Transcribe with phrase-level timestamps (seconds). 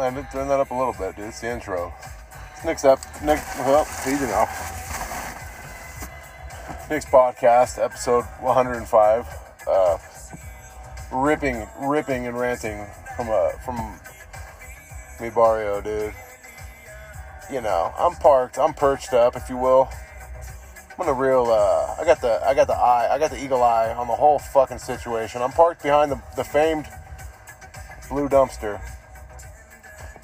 [0.00, 1.26] Landon, turn that up a little bit, dude.
[1.26, 1.92] It's the intro.
[2.54, 3.00] It's Nick's up.
[3.22, 4.46] Nick, well, easy now.
[6.88, 9.28] Nick's podcast, episode 105.
[9.68, 9.98] Uh,
[11.12, 14.00] ripping, ripping, and ranting from a from
[15.20, 16.14] me Barrio, dude.
[17.52, 18.58] You know, I'm parked.
[18.58, 19.90] I'm perched up, if you will.
[20.98, 21.44] I'm in a real.
[21.46, 22.40] Uh, I got the.
[22.42, 23.08] I got the eye.
[23.12, 25.42] I got the eagle eye on the whole fucking situation.
[25.42, 26.86] I'm parked behind the, the famed
[28.08, 28.80] blue dumpster,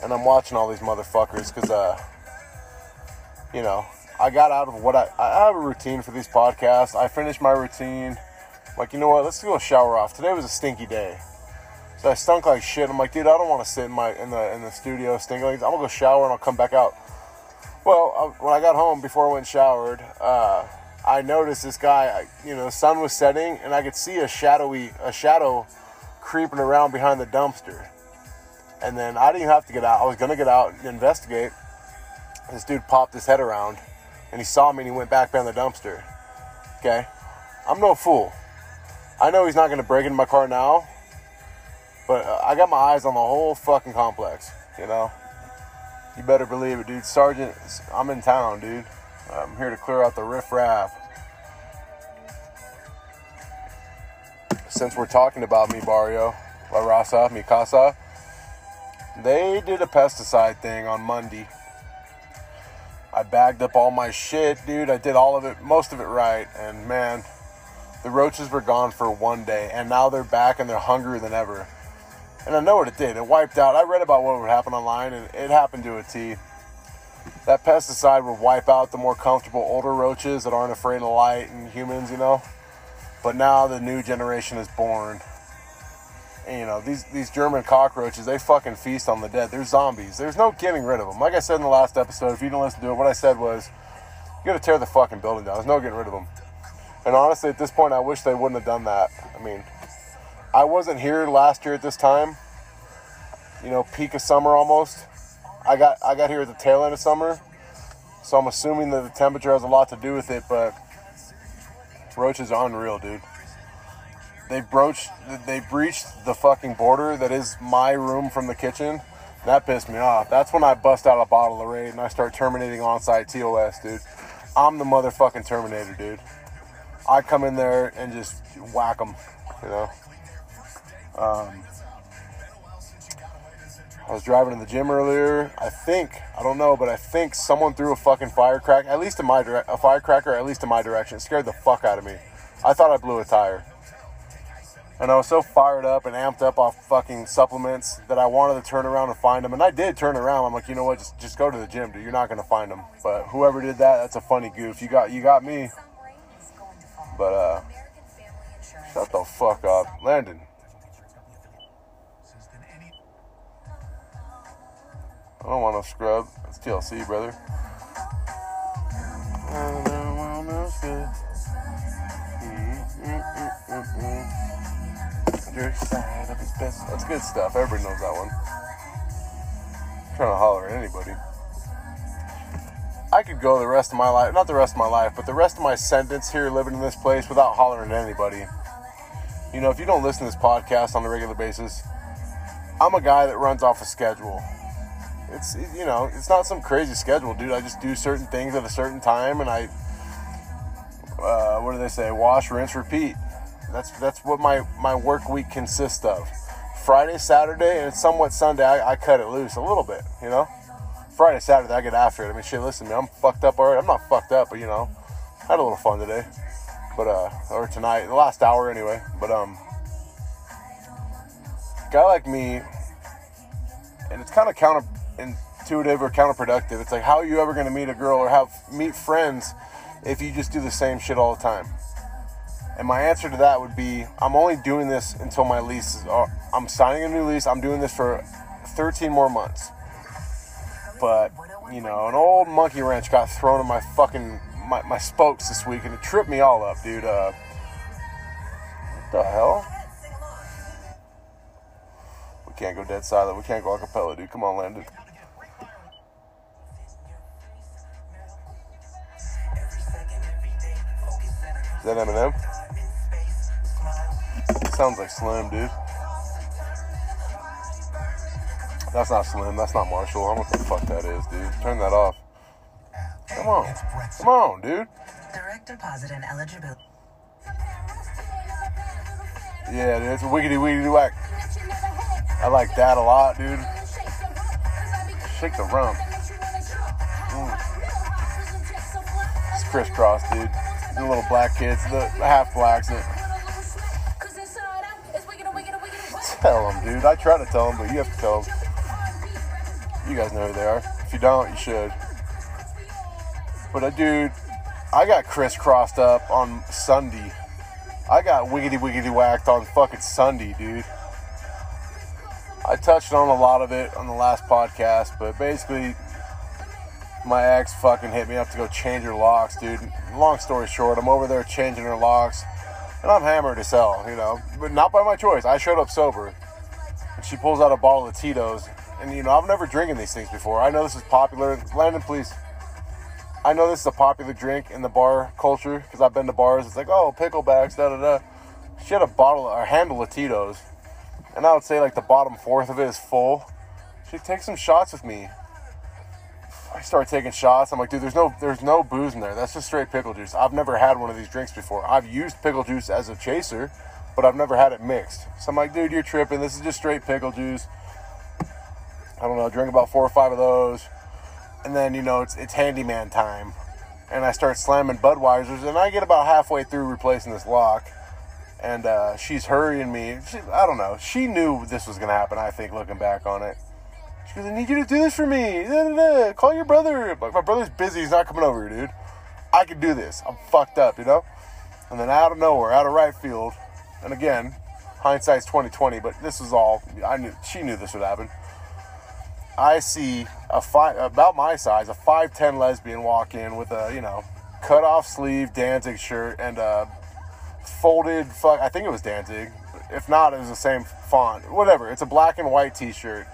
[0.06, 2.01] and I'm watching all these motherfuckers because, uh,
[3.52, 3.84] you know,
[4.20, 5.09] I got out of what I.
[5.19, 6.95] I have a routine for these podcasts.
[6.95, 8.16] I finished my routine.
[8.78, 9.24] Like, you know what?
[9.24, 10.14] Let's go shower off.
[10.14, 11.19] Today was a stinky day.
[11.98, 12.88] So I stunk like shit.
[12.88, 15.19] I'm like, dude, I don't want to sit in my in the in the studio
[15.19, 15.45] stinking.
[15.45, 16.95] I'm gonna go shower and I'll come back out.
[17.84, 20.69] Well, I, when I got home before I went showered, uh,
[21.05, 22.05] I noticed this guy.
[22.05, 25.66] I, you know, the sun was setting and I could see a shadowy a shadow
[26.20, 27.88] creeping around behind the dumpster.
[28.87, 30.01] And then I didn't have to get out.
[30.01, 31.51] I was gonna get out and investigate.
[32.53, 33.78] This dude popped his head around
[34.31, 36.05] and he saw me and he went back behind the dumpster.
[36.78, 37.05] Okay,
[37.69, 38.33] I'm no fool.
[39.20, 40.87] I know he's not gonna break into my car now,
[42.06, 45.11] but uh, I got my eyes on the whole fucking complex, you know?
[46.17, 47.05] You better believe it, dude.
[47.05, 47.56] Sergeant,
[47.93, 48.84] I'm in town, dude.
[49.33, 50.93] I'm here to clear out the riffraff.
[54.69, 56.34] Since we're talking about mi barrio,
[56.73, 57.97] La Raza, mi casa,
[59.22, 61.48] they did a pesticide thing on Monday.
[63.14, 64.91] I bagged up all my shit, dude.
[64.91, 67.25] I did all of it, most of it right, and man,
[68.03, 71.33] the roaches were gone for one day, and now they're back and they're hungrier than
[71.33, 71.67] ever.
[72.47, 73.17] And I know what it did.
[73.17, 73.75] It wiped out.
[73.75, 76.37] I read about what would happen online, and it happened to a T.
[77.47, 81.48] That pesticide would wipe out the more comfortable older roaches that aren't afraid of light
[81.50, 82.42] and humans, you know.
[83.22, 85.21] But now the new generation is born.
[86.49, 89.51] You know, these these German cockroaches, they fucking feast on the dead.
[89.51, 90.17] They're zombies.
[90.17, 91.19] There's no getting rid of them.
[91.19, 93.12] Like I said in the last episode, if you didn't listen to it, what I
[93.12, 93.69] said was,
[94.45, 95.55] you gotta tear the fucking building down.
[95.55, 96.29] There's no getting rid of them.
[97.05, 99.11] And honestly, at this point, I wish they wouldn't have done that.
[99.39, 99.65] I mean,
[100.55, 102.37] I wasn't here last year at this time.
[103.65, 105.05] You know, peak of summer almost.
[105.69, 107.41] I got I got here at the tail end of summer,
[108.23, 110.45] so I'm assuming that the temperature has a lot to do with it.
[110.49, 110.75] But
[112.17, 113.21] roaches are unreal, dude.
[114.49, 115.11] They broached,
[115.47, 119.01] they breached the fucking border that is my room from the kitchen.
[119.45, 120.31] That pissed me off.
[120.31, 123.81] That's when I bust out a bottle of Raid and I start terminating on-site TOS,
[123.81, 124.01] dude.
[124.57, 126.21] I'm the motherfucking Terminator, dude.
[127.09, 128.43] I come in there and just
[128.75, 129.15] whack them,
[129.62, 129.91] you know.
[131.17, 131.63] Um,
[134.09, 135.51] I was driving to the gym earlier.
[135.59, 139.19] I think I don't know, but I think someone threw a fucking firecracker, at least
[139.21, 141.17] in my dire- a firecracker, at least in my direction.
[141.17, 142.17] It scared the fuck out of me.
[142.65, 143.65] I thought I blew a tire,
[144.99, 148.62] and I was so fired up and amped up off fucking supplements that I wanted
[148.62, 149.53] to turn around and find them.
[149.53, 150.47] And I did turn around.
[150.47, 150.99] I'm like, you know what?
[150.99, 152.03] Just just go to the gym, dude.
[152.03, 152.81] You're not gonna find them.
[153.03, 154.81] But whoever did that, that's a funny goof.
[154.81, 155.71] You got you got me.
[157.19, 157.61] But uh,
[158.93, 160.41] shut the fuck up, Landon.
[165.41, 166.27] I don't want no scrub.
[166.49, 167.33] It's TLC, brother.
[175.56, 176.87] Side of his best.
[176.87, 177.56] That's good stuff.
[177.56, 178.28] Everybody knows that one.
[178.28, 181.12] I'm trying to holler at anybody.
[183.11, 185.25] I could go the rest of my life, not the rest of my life, but
[185.25, 188.45] the rest of my sentence here living in this place without hollering at anybody.
[189.55, 191.83] You know, if you don't listen to this podcast on a regular basis,
[192.78, 194.43] I'm a guy that runs off a schedule.
[195.33, 197.53] It's you know, it's not some crazy schedule, dude.
[197.53, 199.71] I just do certain things at a certain time, and I,
[201.19, 202.11] uh, what do they say?
[202.11, 203.16] Wash, rinse, repeat.
[203.72, 206.28] That's that's what my my work week consists of.
[206.84, 208.65] Friday, Saturday, and somewhat Sunday.
[208.65, 210.47] I, I cut it loose a little bit, you know.
[211.16, 212.30] Friday, Saturday, I get after it.
[212.30, 212.60] I mean, shit.
[212.60, 213.80] Listen, man, I'm fucked up already.
[213.80, 214.89] I'm not fucked up, but you know,
[215.42, 216.24] I had a little fun today,
[216.97, 219.03] but uh, or tonight, the last hour anyway.
[219.18, 219.59] But um,
[221.91, 222.60] guy like me,
[224.10, 226.80] and it's kind of counterintuitive or counterproductive.
[226.80, 229.54] It's like, how are you ever going to meet a girl or have meet friends
[230.04, 231.66] if you just do the same shit all the time?
[232.78, 236.05] And my answer to that would be, I'm only doing this until my lease is.
[236.53, 237.47] I'm signing a new lease.
[237.47, 238.23] I'm doing this for
[238.77, 239.71] 13 more months.
[241.01, 241.33] But
[241.73, 245.67] you know, an old monkey wrench got thrown in my fucking my, my spokes this
[245.67, 247.05] week, and it tripped me all up, dude.
[247.05, 249.67] Uh, what the hell?
[252.47, 253.37] We can't go dead silent.
[253.37, 254.31] We can't go acapella, dude.
[254.31, 254.84] Come on, Landon.
[261.78, 262.55] Is that Eminem?
[264.76, 265.71] Sounds like Slim, dude.
[268.93, 269.57] That's not Slim.
[269.57, 270.26] That's not Marshall.
[270.26, 271.62] I don't know what the fuck that is, dude.
[271.62, 272.14] Turn that off.
[273.26, 273.75] Come on.
[274.19, 274.87] Come on, dude.
[275.33, 276.83] Direct deposit and eligibility.
[279.73, 280.09] Yeah, dude.
[280.09, 281.14] It's a wiggity wiggity whack.
[282.43, 283.59] I like that a lot, dude.
[285.40, 285.97] Shake the rump.
[287.33, 287.55] Mm.
[289.55, 290.50] It's Kris Kross, dude.
[290.97, 292.90] The little black kids, the half blacks.
[296.87, 297.04] Dude.
[297.04, 298.54] I try to tell them, but you have to tell them.
[300.09, 300.83] You guys know who they are.
[301.04, 301.92] If you don't, you should.
[303.73, 304.33] But uh, dude,
[304.92, 307.33] I got crisscrossed up on Sunday.
[308.11, 310.85] I got wiggity wiggity whacked on fucking Sunday, dude.
[312.68, 315.94] I touched on a lot of it on the last podcast, but basically,
[317.26, 319.80] my ex fucking hit me up to go change her locks, dude.
[320.14, 322.44] Long story short, I'm over there changing her locks,
[323.02, 325.44] and I'm hammered as hell, you know, but not by my choice.
[325.44, 326.32] I showed up sober.
[327.16, 328.68] And she pulls out a bottle of Tito's,
[329.00, 330.61] and you know, I've never drinking these things before.
[330.61, 331.62] I know this is popular.
[331.75, 332.33] Landon, please.
[333.45, 336.33] I know this is a popular drink in the bar culture because I've been to
[336.33, 336.66] bars.
[336.66, 338.25] It's like, oh, picklebacks, da da da.
[338.85, 340.59] She had a bottle or a handle of Tito's,
[341.37, 343.45] and I would say like the bottom fourth of it is full.
[344.11, 345.28] She takes some shots with me.
[346.75, 347.73] I start taking shots.
[347.73, 349.35] I'm like, dude, there's no there's no booze in there.
[349.35, 350.35] That's just straight pickle juice.
[350.35, 351.87] I've never had one of these drinks before.
[351.88, 353.71] I've used pickle juice as a chaser,
[354.16, 355.26] but I've never had it mixed.
[355.40, 356.40] So I'm like, dude, you're tripping.
[356.40, 357.66] This is just straight pickle juice.
[359.21, 360.88] I don't know, drink about four or five of those
[361.66, 363.52] and then you know it's it's handyman time,
[364.11, 367.85] and I start slamming Budweisers, and I get about halfway through replacing this lock,
[368.62, 370.18] and uh, she's hurrying me.
[370.30, 370.97] She, I don't know.
[371.00, 372.38] She knew this was gonna happen.
[372.38, 373.57] I think looking back on it,
[374.28, 375.64] she goes, "I need you to do this for me.
[375.64, 376.33] Da, da, da.
[376.35, 378.00] Call your brother." My brother's busy.
[378.00, 378.90] He's not coming over here, dude.
[379.52, 380.23] I can do this.
[380.26, 381.25] I'm fucked up, you know.
[381.90, 383.54] And then out of nowhere, out of right field,
[384.06, 384.54] and again,
[385.00, 386.00] hindsight's 2020.
[386.00, 387.32] But this was all I knew.
[387.47, 388.30] She knew this would happen.
[389.58, 393.90] I see a five about my size, a five ten lesbian walk in with a
[393.92, 394.25] you know
[394.62, 396.88] cut off sleeve Danzig shirt and a
[397.82, 398.61] folded fuck.
[398.61, 399.50] I think it was Danzig.
[399.90, 401.50] If not, it was the same font.
[401.50, 401.90] Whatever.
[401.90, 403.26] It's a black and white T-shirt,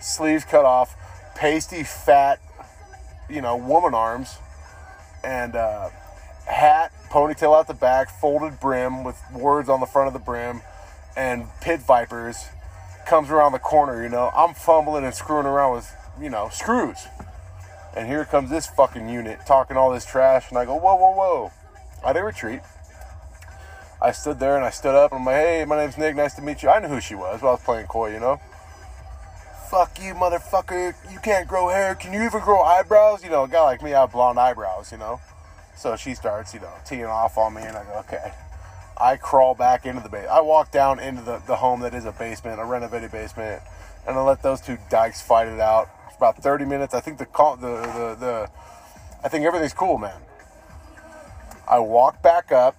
[0.00, 0.94] sleeves cut off,
[1.34, 2.38] pasty fat,
[3.28, 4.38] you know, woman arms,
[5.24, 5.90] and uh,
[6.46, 10.62] hat, ponytail out the back, folded brim with words on the front of the brim,
[11.16, 12.46] and pit vipers
[13.06, 17.06] comes around the corner, you know, I'm fumbling and screwing around with, you know, screws.
[17.96, 21.12] And here comes this fucking unit talking all this trash, and I go, whoa, whoa,
[21.12, 21.52] whoa.
[22.04, 22.60] I didn't retreat.
[24.00, 26.34] I stood there and I stood up and I'm like, hey, my name's Nick, nice
[26.34, 26.68] to meet you.
[26.68, 28.38] I knew who she was, but I was playing coy, you know?
[29.70, 30.94] Fuck you, motherfucker.
[31.10, 31.94] You can't grow hair.
[31.94, 33.24] Can you even grow eyebrows?
[33.24, 35.20] You know, a guy like me, I have blonde eyebrows, you know?
[35.76, 38.32] So she starts, you know, teeing off on me, and I go, okay.
[38.98, 40.26] I crawl back into the base.
[40.30, 43.62] I walk down into the, the home that is a basement, a renovated basement,
[44.06, 45.90] and I let those two dykes fight it out.
[46.06, 46.94] It's about 30 minutes.
[46.94, 48.50] I think the call, the, the, the,
[49.22, 50.18] I think everything's cool, man.
[51.68, 52.74] I walk back up.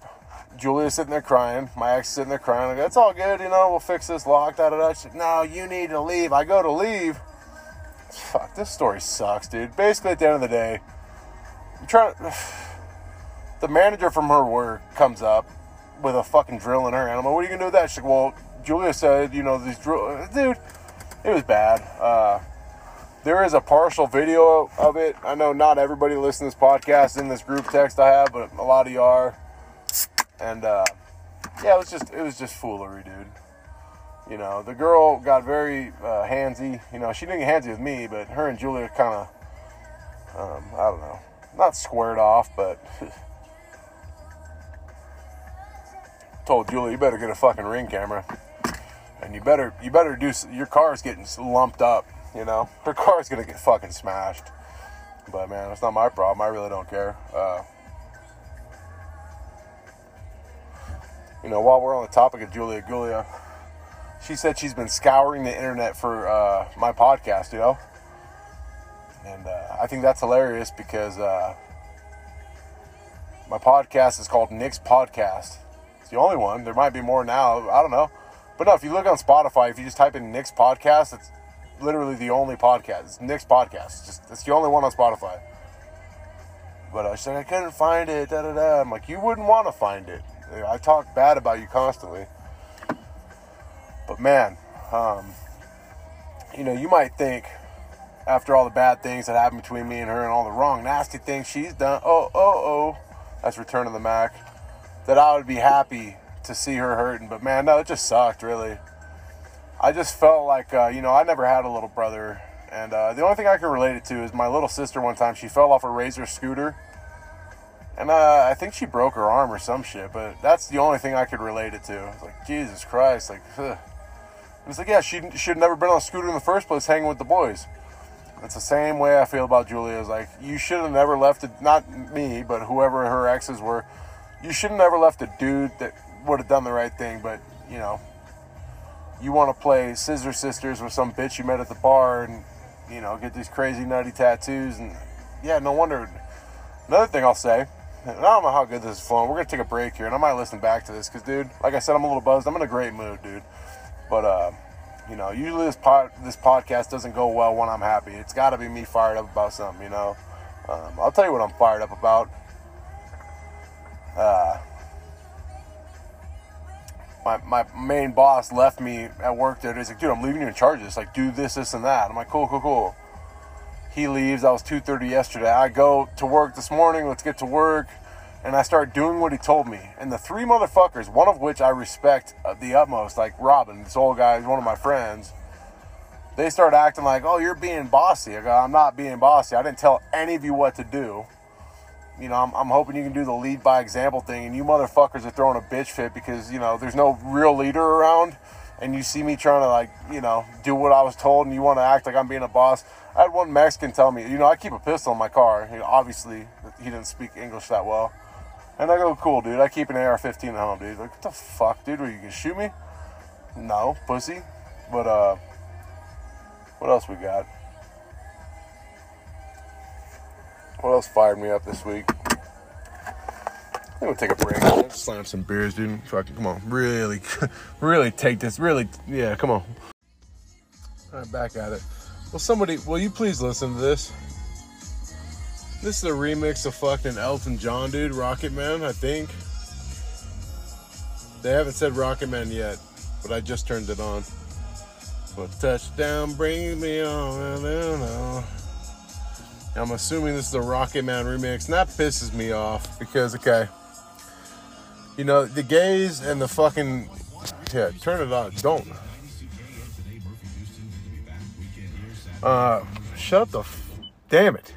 [0.56, 1.70] Julia's sitting there crying.
[1.76, 2.72] My ex is sitting there crying.
[2.72, 4.92] I go, it's all good, you know, we'll fix this lock, da da da.
[4.94, 6.32] She's like, no, you need to leave.
[6.32, 7.16] I go to leave.
[8.10, 9.76] Fuck, this story sucks, dude.
[9.76, 10.80] Basically, at the end of the day,
[11.80, 12.14] I'm trying
[13.60, 15.46] the manager from her work comes up
[16.02, 17.34] with a fucking drill in her animal.
[17.34, 17.90] What are you gonna do with that?
[17.90, 18.34] She's like, well,
[18.64, 20.56] Julia said, you know, these drill, dude,
[21.24, 21.80] it was bad.
[22.00, 22.40] Uh,
[23.24, 25.16] there is a partial video of it.
[25.24, 28.52] I know not everybody listens to this podcast in this group text I have, but
[28.56, 29.36] a lot of you are.
[30.40, 30.84] And uh,
[31.62, 33.26] yeah, it was just it was just foolery, dude.
[34.30, 36.80] You know, the girl got very uh, handsy.
[36.92, 39.28] You know, she didn't get handsy with me, but her and Julia kind of,
[40.38, 41.18] um, I don't know,
[41.56, 42.78] not squared off, but
[46.48, 48.24] told Julie, you better get a fucking ring camera,
[49.22, 50.32] and you better you better do.
[50.50, 52.06] Your car's getting lumped up.
[52.34, 54.44] You know, her car's gonna get fucking smashed.
[55.30, 56.40] But man, it's not my problem.
[56.40, 57.14] I really don't care.
[57.34, 57.62] Uh,
[61.44, 63.26] you know, while we're on the topic of Julia Gulia,
[64.26, 67.52] she said she's been scouring the internet for uh, my podcast.
[67.52, 67.78] You know,
[69.26, 71.54] and uh, I think that's hilarious because uh,
[73.50, 75.58] my podcast is called Nick's Podcast
[76.08, 76.64] the only one.
[76.64, 77.68] There might be more now.
[77.70, 78.10] I don't know.
[78.56, 81.30] But no, if you look on Spotify, if you just type in Nick's podcast, it's
[81.80, 83.04] literally the only podcast.
[83.04, 83.86] It's Nick's podcast.
[83.86, 85.40] It's just it's the only one on Spotify.
[86.92, 88.30] But I said I couldn't find it.
[88.30, 88.80] Da da da.
[88.80, 90.22] I'm like, you wouldn't want to find it.
[90.66, 92.26] I talk bad about you constantly.
[94.08, 94.56] But man,
[94.90, 95.26] um,
[96.56, 97.44] you know, you might think
[98.26, 100.82] after all the bad things that happened between me and her and all the wrong,
[100.82, 102.00] nasty things she's done.
[102.04, 102.96] Oh, oh, oh.
[103.42, 104.34] That's Return of the Mack
[105.08, 107.28] that I would be happy to see her hurting.
[107.28, 108.76] But man, no, it just sucked, really.
[109.80, 112.42] I just felt like, uh, you know, I never had a little brother.
[112.70, 115.14] And uh, the only thing I can relate it to is my little sister one
[115.14, 116.76] time, she fell off a Razor scooter.
[117.96, 120.98] And uh, I think she broke her arm or some shit, but that's the only
[120.98, 122.14] thing I could relate it to.
[122.22, 123.78] Like, Jesus Christ, like, ugh.
[124.76, 127.08] Like, yeah, she should have never been on a scooter in the first place hanging
[127.08, 127.66] with the boys.
[128.42, 129.98] It's the same way I feel about Julia.
[129.98, 133.86] It's like, you should have never left it, not me, but whoever her exes were,
[134.42, 135.94] you should have never left a dude that
[136.26, 137.40] would have done the right thing, but,
[137.70, 138.00] you know,
[139.22, 142.44] you want to play Scissor Sisters with some bitch you met at the bar and,
[142.90, 144.78] you know, get these crazy nutty tattoos.
[144.78, 144.94] And,
[145.42, 146.08] yeah, no wonder.
[146.86, 147.66] Another thing I'll say,
[148.06, 149.28] I don't know how good this is flowing.
[149.28, 151.50] We're to take a break here, and I might listen back to this because, dude,
[151.62, 152.46] like I said, I'm a little buzzed.
[152.46, 153.42] I'm in a great mood, dude.
[154.08, 154.52] But, uh,
[155.10, 158.12] you know, usually this pod, this podcast doesn't go well when I'm happy.
[158.12, 160.16] It's got to be me fired up about something, you know.
[160.68, 162.30] Um, I'll tell you what I'm fired up about.
[164.18, 164.58] Uh,
[167.24, 169.74] my, my main boss left me at work there.
[169.74, 170.96] He's like, dude, I'm leaving you in charge this.
[170.96, 172.10] Like, do this, this, and that.
[172.10, 172.96] I'm like, cool, cool, cool.
[173.94, 174.44] He leaves.
[174.44, 175.50] I was 2.30 yesterday.
[175.50, 177.06] I go to work this morning.
[177.06, 177.86] Let's get to work.
[178.44, 179.80] And I start doing what he told me.
[179.98, 183.96] And the three motherfuckers, one of which I respect uh, the utmost, like Robin, this
[183.96, 185.32] old guy, he's one of my friends.
[186.36, 188.36] They start acting like, oh, you're being bossy.
[188.36, 189.56] I go, I'm not being bossy.
[189.56, 191.26] I didn't tell any of you what to do
[192.20, 194.46] you know, I'm, I'm, hoping you can do the lead by example thing.
[194.46, 197.80] And you motherfuckers are throwing a bitch fit because, you know, there's no real leader
[197.80, 198.36] around.
[198.80, 201.54] And you see me trying to, like, you know, do what I was told and
[201.54, 202.84] you want to act like I'm being a boss.
[203.16, 205.68] I had one Mexican tell me, you know, I keep a pistol in my car.
[205.72, 206.46] You know, obviously,
[206.78, 208.12] he didn't speak English that well.
[208.78, 209.58] And I go, cool, dude.
[209.58, 210.98] I keep an AR 15 at home, dude.
[210.98, 212.00] Like, what the fuck, dude?
[212.00, 212.70] Are you to shoot me?
[213.56, 214.40] No, pussy.
[214.92, 215.36] But, uh,
[216.78, 217.46] what else we got?
[220.80, 222.04] What else fired me up this week?
[224.00, 224.92] I'm gonna take a break.
[224.92, 226.00] Slam some beers, dude.
[226.04, 227.20] Fucking come on, really,
[227.80, 228.60] really take this.
[228.60, 229.64] Really, yeah, come on.
[231.12, 231.82] All right, back at it.
[232.32, 234.12] Well, somebody, will you please listen to this?
[235.82, 238.14] This is a remix of fucking Elton John, dude.
[238.14, 239.30] Rocket Man, I think.
[241.42, 242.78] They haven't said Rocket Man yet,
[243.22, 244.22] but I just turned it on.
[245.36, 248.44] Well, touchdown brings me on.
[249.78, 253.68] I'm assuming this is a Rocket Man remix, and that pisses me off because, okay,
[255.16, 257.08] you know, the gays and the fucking.
[257.72, 258.52] Yeah, turn it on.
[258.56, 258.86] Don't.
[262.42, 262.84] Uh,
[263.16, 263.60] shut the.
[263.60, 263.90] F-
[264.28, 264.74] damn it.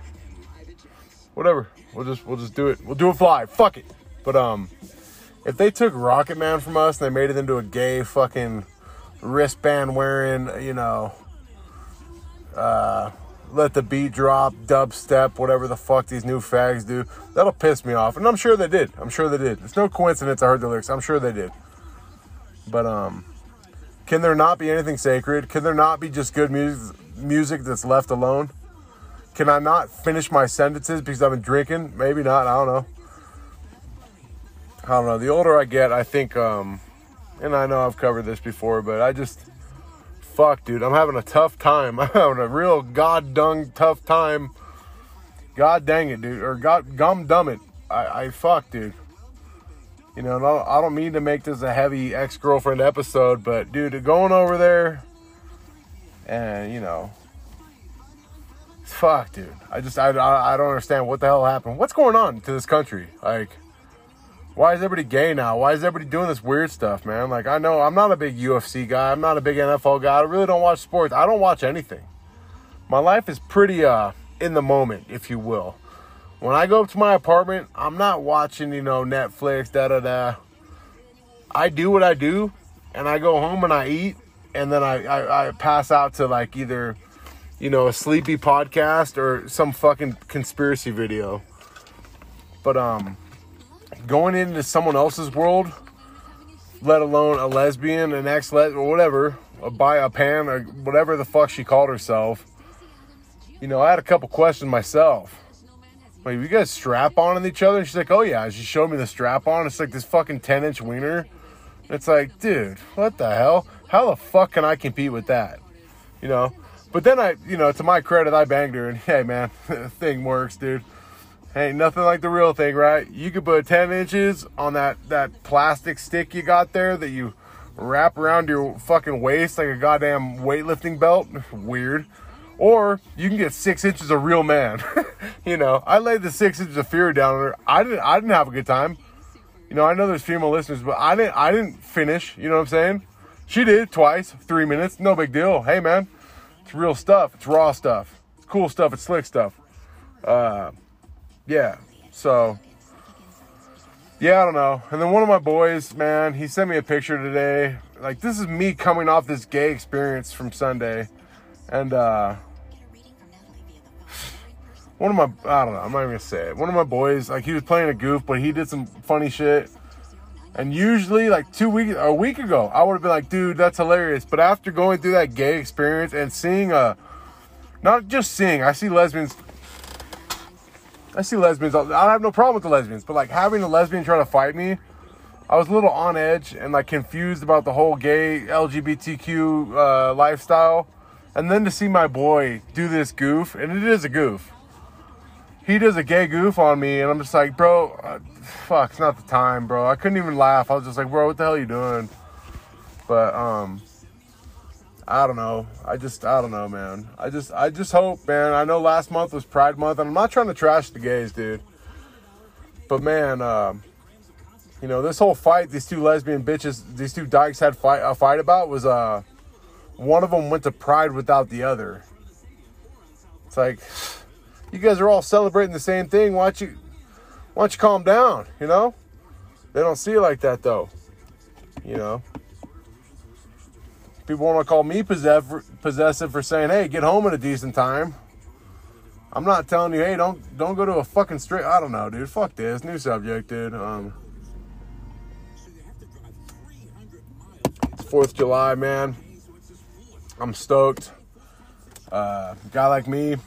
[1.33, 1.67] Whatever.
[1.93, 2.85] We'll just we'll just do it.
[2.85, 3.49] We'll do it live.
[3.49, 3.85] Fuck it.
[4.23, 4.69] But um,
[5.45, 8.65] if they took Rocket Man from us and they made it into a gay fucking
[9.21, 11.13] wristband wearing, you know,
[12.55, 13.11] uh,
[13.53, 17.05] let the beat drop, dubstep, whatever the fuck these new fags do.
[17.33, 18.17] That'll piss me off.
[18.17, 18.91] And I'm sure they did.
[18.97, 19.59] I'm sure they did.
[19.63, 20.89] It's no coincidence I heard the lyrics.
[20.89, 21.51] I'm sure they did.
[22.67, 23.25] But um
[24.05, 25.49] can there not be anything sacred?
[25.49, 28.49] Can there not be just good music music that's left alone?
[29.35, 31.93] Can I not finish my sentences because I've been drinking?
[31.95, 32.47] Maybe not.
[32.47, 32.85] I don't know.
[34.83, 35.17] I don't know.
[35.17, 36.79] The older I get, I think um
[37.41, 39.50] and I know I've covered this before, but I just
[40.31, 41.99] fuck, dude, I'm having a tough time.
[41.99, 44.51] I'm having a real god dung tough time.
[45.55, 47.59] God dang it, dude, or god gum dumb it.
[47.89, 48.93] I, I fuck, dude.
[50.15, 53.71] You know, no, I don't mean to make this a heavy ex girlfriend episode, but
[53.71, 55.03] dude, going over there,
[56.25, 57.11] and you know,
[58.81, 59.53] it's fuck, dude.
[59.69, 61.77] I just I I don't understand what the hell happened.
[61.77, 63.07] What's going on to this country?
[63.23, 63.49] Like
[64.53, 65.57] why is everybody gay now?
[65.57, 67.29] Why is everybody doing this weird stuff, man?
[67.29, 69.11] Like, I know I'm not a big UFC guy.
[69.11, 70.19] I'm not a big NFL guy.
[70.19, 71.13] I really don't watch sports.
[71.13, 72.01] I don't watch anything.
[72.89, 75.75] My life is pretty uh in the moment, if you will.
[76.39, 79.99] When I go up to my apartment, I'm not watching, you know, Netflix, da da
[79.99, 80.35] da.
[81.53, 82.51] I do what I do,
[82.93, 84.15] and I go home and I eat,
[84.55, 86.97] and then I, I, I pass out to like either,
[87.59, 91.41] you know, a sleepy podcast or some fucking conspiracy video.
[92.63, 93.17] But um
[94.07, 95.71] going into someone else's world,
[96.81, 101.15] let alone a lesbian, an ex let or whatever, a bi a pan or whatever
[101.15, 102.45] the fuck she called herself.
[103.59, 105.37] You know, I had a couple questions myself.
[106.23, 107.79] Like, you guys strap on in each other?
[107.79, 108.49] And she's like, oh yeah.
[108.49, 109.65] She showed me the strap on.
[109.65, 111.27] It's like this fucking 10 inch wiener.
[111.89, 113.67] It's like, dude, what the hell?
[113.87, 115.59] How the fuck can I compete with that?
[116.21, 116.53] You know?
[116.91, 119.49] But then I, you know, to my credit, I banged her and hey man,
[119.99, 120.83] thing works, dude.
[121.53, 123.09] Ain't nothing like the real thing, right?
[123.11, 127.33] You could put 10 inches on that, that plastic stick you got there that you
[127.75, 131.27] wrap around your fucking waist like a goddamn weightlifting belt.
[131.51, 132.05] Weird.
[132.57, 134.81] Or you can get six inches of real man.
[135.45, 137.55] you know, I laid the six inches of fear down on her.
[137.67, 138.97] I didn't I didn't have a good time.
[139.69, 142.55] You know, I know there's female listeners, but I didn't I didn't finish, you know
[142.55, 143.07] what I'm saying?
[143.47, 145.63] She did twice, three minutes, no big deal.
[145.63, 146.07] Hey man,
[146.61, 147.35] it's real stuff.
[147.35, 148.21] It's raw stuff.
[148.37, 148.93] It's cool stuff.
[148.93, 149.59] It's slick stuff.
[150.23, 150.71] Uh,
[151.51, 151.75] yeah.
[152.11, 152.57] So,
[154.21, 154.81] yeah, I don't know.
[154.89, 157.77] And then one of my boys, man, he sent me a picture today.
[157.99, 161.07] Like this is me coming off this gay experience from Sunday,
[161.69, 162.35] and uh,
[164.97, 165.81] one of my I don't know.
[165.81, 166.57] I'm not even gonna say it.
[166.57, 169.29] One of my boys, like he was playing a goof, but he did some funny
[169.29, 169.69] shit.
[170.55, 173.77] And usually, like two weeks, a week ago, I would have been like, dude, that's
[173.77, 174.25] hilarious.
[174.25, 176.97] But after going through that gay experience and seeing a,
[177.83, 179.35] not just seeing, I see lesbians.
[181.15, 181.75] I see lesbians.
[181.75, 184.55] I have no problem with the lesbians, but like having a lesbian try to fight
[184.55, 184.77] me,
[185.49, 190.13] I was a little on edge and like confused about the whole gay LGBTQ uh,
[190.13, 190.87] lifestyle.
[191.35, 194.51] And then to see my boy do this goof, and it is a goof.
[195.65, 198.99] He does a gay goof on me, and I'm just like, bro, uh, fuck, it's
[198.99, 199.87] not the time, bro.
[199.87, 200.71] I couldn't even laugh.
[200.71, 202.09] I was just like, bro, what the hell are you doing?
[203.07, 203.81] But um,
[205.11, 205.67] I don't know.
[205.83, 207.05] I just, I don't know, man.
[207.19, 208.53] I just, I just hope, man.
[208.53, 211.33] I know last month was Pride Month, and I'm not trying to trash the gays,
[211.33, 211.61] dude.
[212.87, 213.83] But man, um,
[214.81, 218.15] you know, this whole fight, these two lesbian bitches, these two dykes had fight a
[218.15, 219.23] fight about was uh,
[219.97, 222.05] one of them went to Pride without the other.
[223.47, 223.81] It's like,
[224.71, 226.35] you guys are all celebrating the same thing.
[226.35, 226.77] Why don't you,
[227.53, 228.47] why don't you calm down?
[228.61, 228.95] You know,
[229.73, 230.87] they don't see it like that though.
[231.83, 232.23] You know,
[234.31, 238.15] people want to call me possessive, for saying, "Hey, get home at a decent time."
[239.33, 242.09] I'm not telling you, "Hey, don't don't go to a fucking straight." I don't know,
[242.09, 242.29] dude.
[242.29, 242.83] Fuck this.
[242.83, 243.73] New subject, dude.
[243.73, 244.13] Um,
[248.07, 249.15] Fourth July, man.
[250.39, 251.11] I'm stoked.
[252.11, 253.37] Uh, guy like me,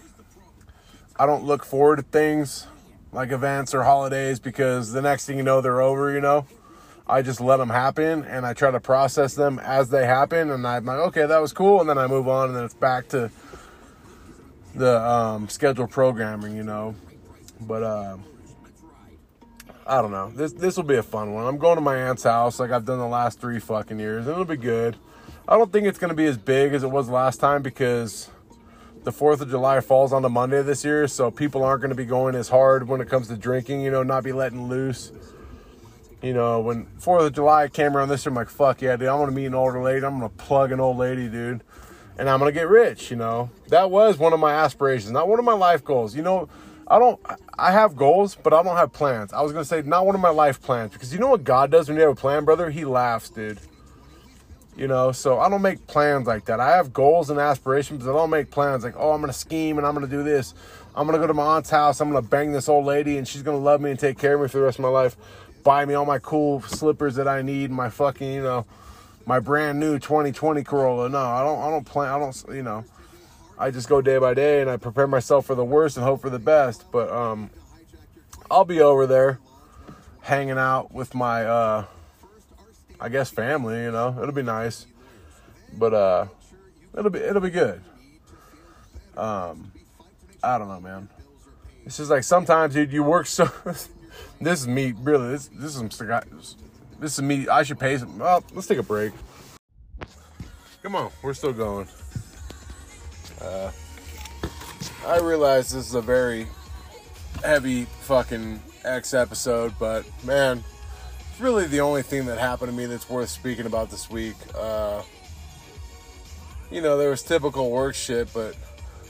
[1.19, 2.67] I don't look forward to things
[3.13, 6.47] like events or holidays because the next thing you know, they're over, you know.
[7.07, 10.51] I just let them happen and I try to process them as they happen.
[10.51, 11.81] And I'm like, okay, that was cool.
[11.81, 13.31] And then I move on and then it's back to
[14.75, 16.95] the um, scheduled programming, you know.
[17.61, 18.17] But uh,
[19.87, 20.31] I don't know.
[20.31, 21.47] This this will be a fun one.
[21.47, 24.45] I'm going to my aunt's house like I've done the last three fucking years, it'll
[24.45, 24.97] be good.
[25.47, 28.31] I don't think it's gonna be as big as it was last time because
[29.05, 32.07] the Fourth of July falls on a Monday this year, so people aren't gonna be
[32.07, 33.83] going as hard when it comes to drinking.
[33.83, 35.13] You know, not be letting loose.
[36.25, 39.09] You know, when Fourth of July came around this year, I'm like, fuck yeah, dude.
[39.09, 40.07] I'm gonna meet an older lady.
[40.07, 41.63] I'm gonna plug an old lady, dude,
[42.17, 43.11] and I'm gonna get rich.
[43.11, 46.17] You know, that was one of my aspirations, not one of my life goals.
[46.17, 46.49] You know.
[46.87, 47.19] I don't.
[47.59, 49.33] I have goals, but I don't have plans.
[49.33, 51.71] I was gonna say not one of my life plans because you know what God
[51.71, 52.69] does when you have a plan, brother.
[52.69, 53.59] He laughs, dude.
[54.77, 56.61] You know, so I don't make plans like that.
[56.61, 59.79] I have goals and aspirations, but I don't make plans like, oh, I'm gonna scheme
[59.79, 60.53] and I'm gonna do this.
[60.95, 62.01] I'm gonna go to my aunt's house.
[62.01, 64.43] I'm gonna bang this old lady, and she's gonna love me and take care of
[64.43, 65.17] me for the rest of my life.
[65.65, 68.67] Buy me all my cool slippers that I need, my fucking, you know,
[69.27, 71.09] my brand new 2020 Corolla.
[71.09, 71.59] No, I don't.
[71.59, 72.11] I don't plan.
[72.11, 72.45] I don't.
[72.55, 72.85] You know.
[73.59, 76.21] I just go day by day and I prepare myself for the worst and hope
[76.21, 76.85] for the best.
[76.91, 77.51] But um,
[78.51, 79.39] I'll be over there
[80.23, 81.85] hanging out with my, uh,
[83.01, 83.83] I guess, family.
[83.83, 84.87] You know, it'll be nice.
[85.73, 86.27] But uh,
[86.97, 87.81] it'll be it'll be good.
[89.17, 89.73] Um,
[90.43, 91.09] I don't know, man.
[91.87, 93.49] It's just like sometimes, dude, you work so.
[94.41, 95.29] this is me, really.
[95.31, 95.89] This this is some
[97.01, 97.49] this is me.
[97.49, 98.19] I should pay some.
[98.19, 99.13] Well, let's take a break.
[100.83, 101.89] Come on, we're still going.
[103.41, 103.71] Uh,
[105.07, 106.47] I realize this is a very
[107.43, 110.63] heavy fucking X episode, but man,
[111.31, 114.37] it's really the only thing that happened to me that's worth speaking about this week.
[114.57, 115.03] Uh,
[116.71, 118.57] you know, there was typical work shit, but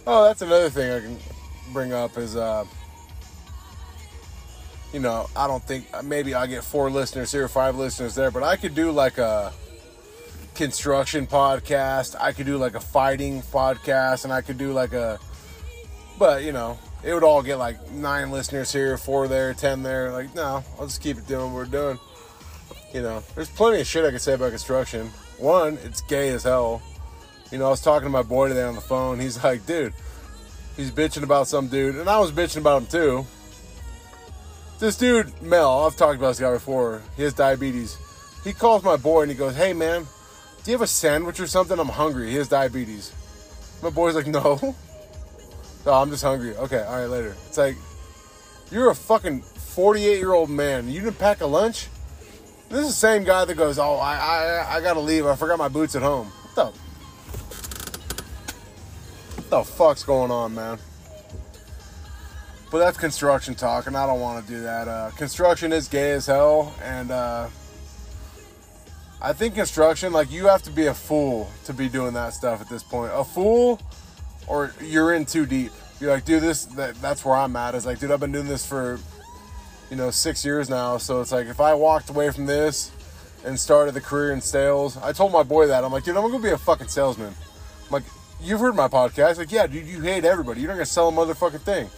[0.07, 1.19] oh, that's another thing I can
[1.73, 2.65] bring up is, uh,
[4.95, 8.45] you know, I don't think maybe I get four listeners here, five listeners there, but
[8.45, 9.53] I could do like a
[10.55, 12.15] construction podcast.
[12.21, 15.19] I could do like a fighting podcast, and I could do like a,
[16.17, 20.13] but you know, it would all get like nine listeners here, four there, ten there.
[20.13, 21.99] Like, no, I'll just keep it doing what we're doing.
[22.95, 25.09] You know, there's plenty of shit I could say about construction.
[25.39, 26.81] One, it's gay as hell.
[27.51, 29.19] You know, I was talking to my boy today on the phone.
[29.19, 29.93] He's like, dude,
[30.77, 33.27] he's bitching about some dude, and I was bitching about him too.
[34.85, 37.01] This dude, Mel, I've talked about this guy before.
[37.17, 37.97] He has diabetes.
[38.45, 40.07] He calls my boy and he goes, hey man,
[40.63, 41.79] do you have a sandwich or something?
[41.79, 42.29] I'm hungry.
[42.29, 43.11] He has diabetes.
[43.83, 44.77] My boy's like, no.
[45.87, 46.55] No, I'm just hungry.
[46.57, 47.35] Okay, all right, later.
[47.47, 47.77] It's like,
[48.71, 50.87] you're a fucking 48 year old man.
[50.91, 51.89] You didn't pack a lunch?
[52.69, 55.25] This is the same guy that goes, oh, I, I, I gotta leave.
[55.25, 56.27] I forgot my boots at home.
[56.27, 56.65] What the?
[59.37, 60.79] What the fuck's going on, man?
[62.75, 64.89] But that's construction talk, and I don't want to do that.
[64.89, 67.47] Uh, construction is gay as hell, and uh,
[69.23, 72.61] I think construction, like you have to be a fool to be doing that stuff
[72.61, 73.13] at this point.
[73.15, 73.81] A fool,
[74.49, 75.71] or you're in too deep.
[76.01, 77.77] You're like, dude, this that, that's where I'm at.
[77.77, 78.99] Is like, dude, I've been doing this for,
[79.89, 80.97] you know, six years now.
[80.97, 82.91] So it's like, if I walked away from this
[83.45, 86.29] and started the career in sales, I told my boy that I'm like, dude, I'm
[86.29, 87.29] gonna be a fucking salesman.
[87.87, 88.03] I'm like,
[88.43, 89.39] you've heard my podcast.
[89.39, 90.61] Like, yeah, dude, you hate everybody.
[90.61, 91.89] You're not gonna sell a motherfucking thing.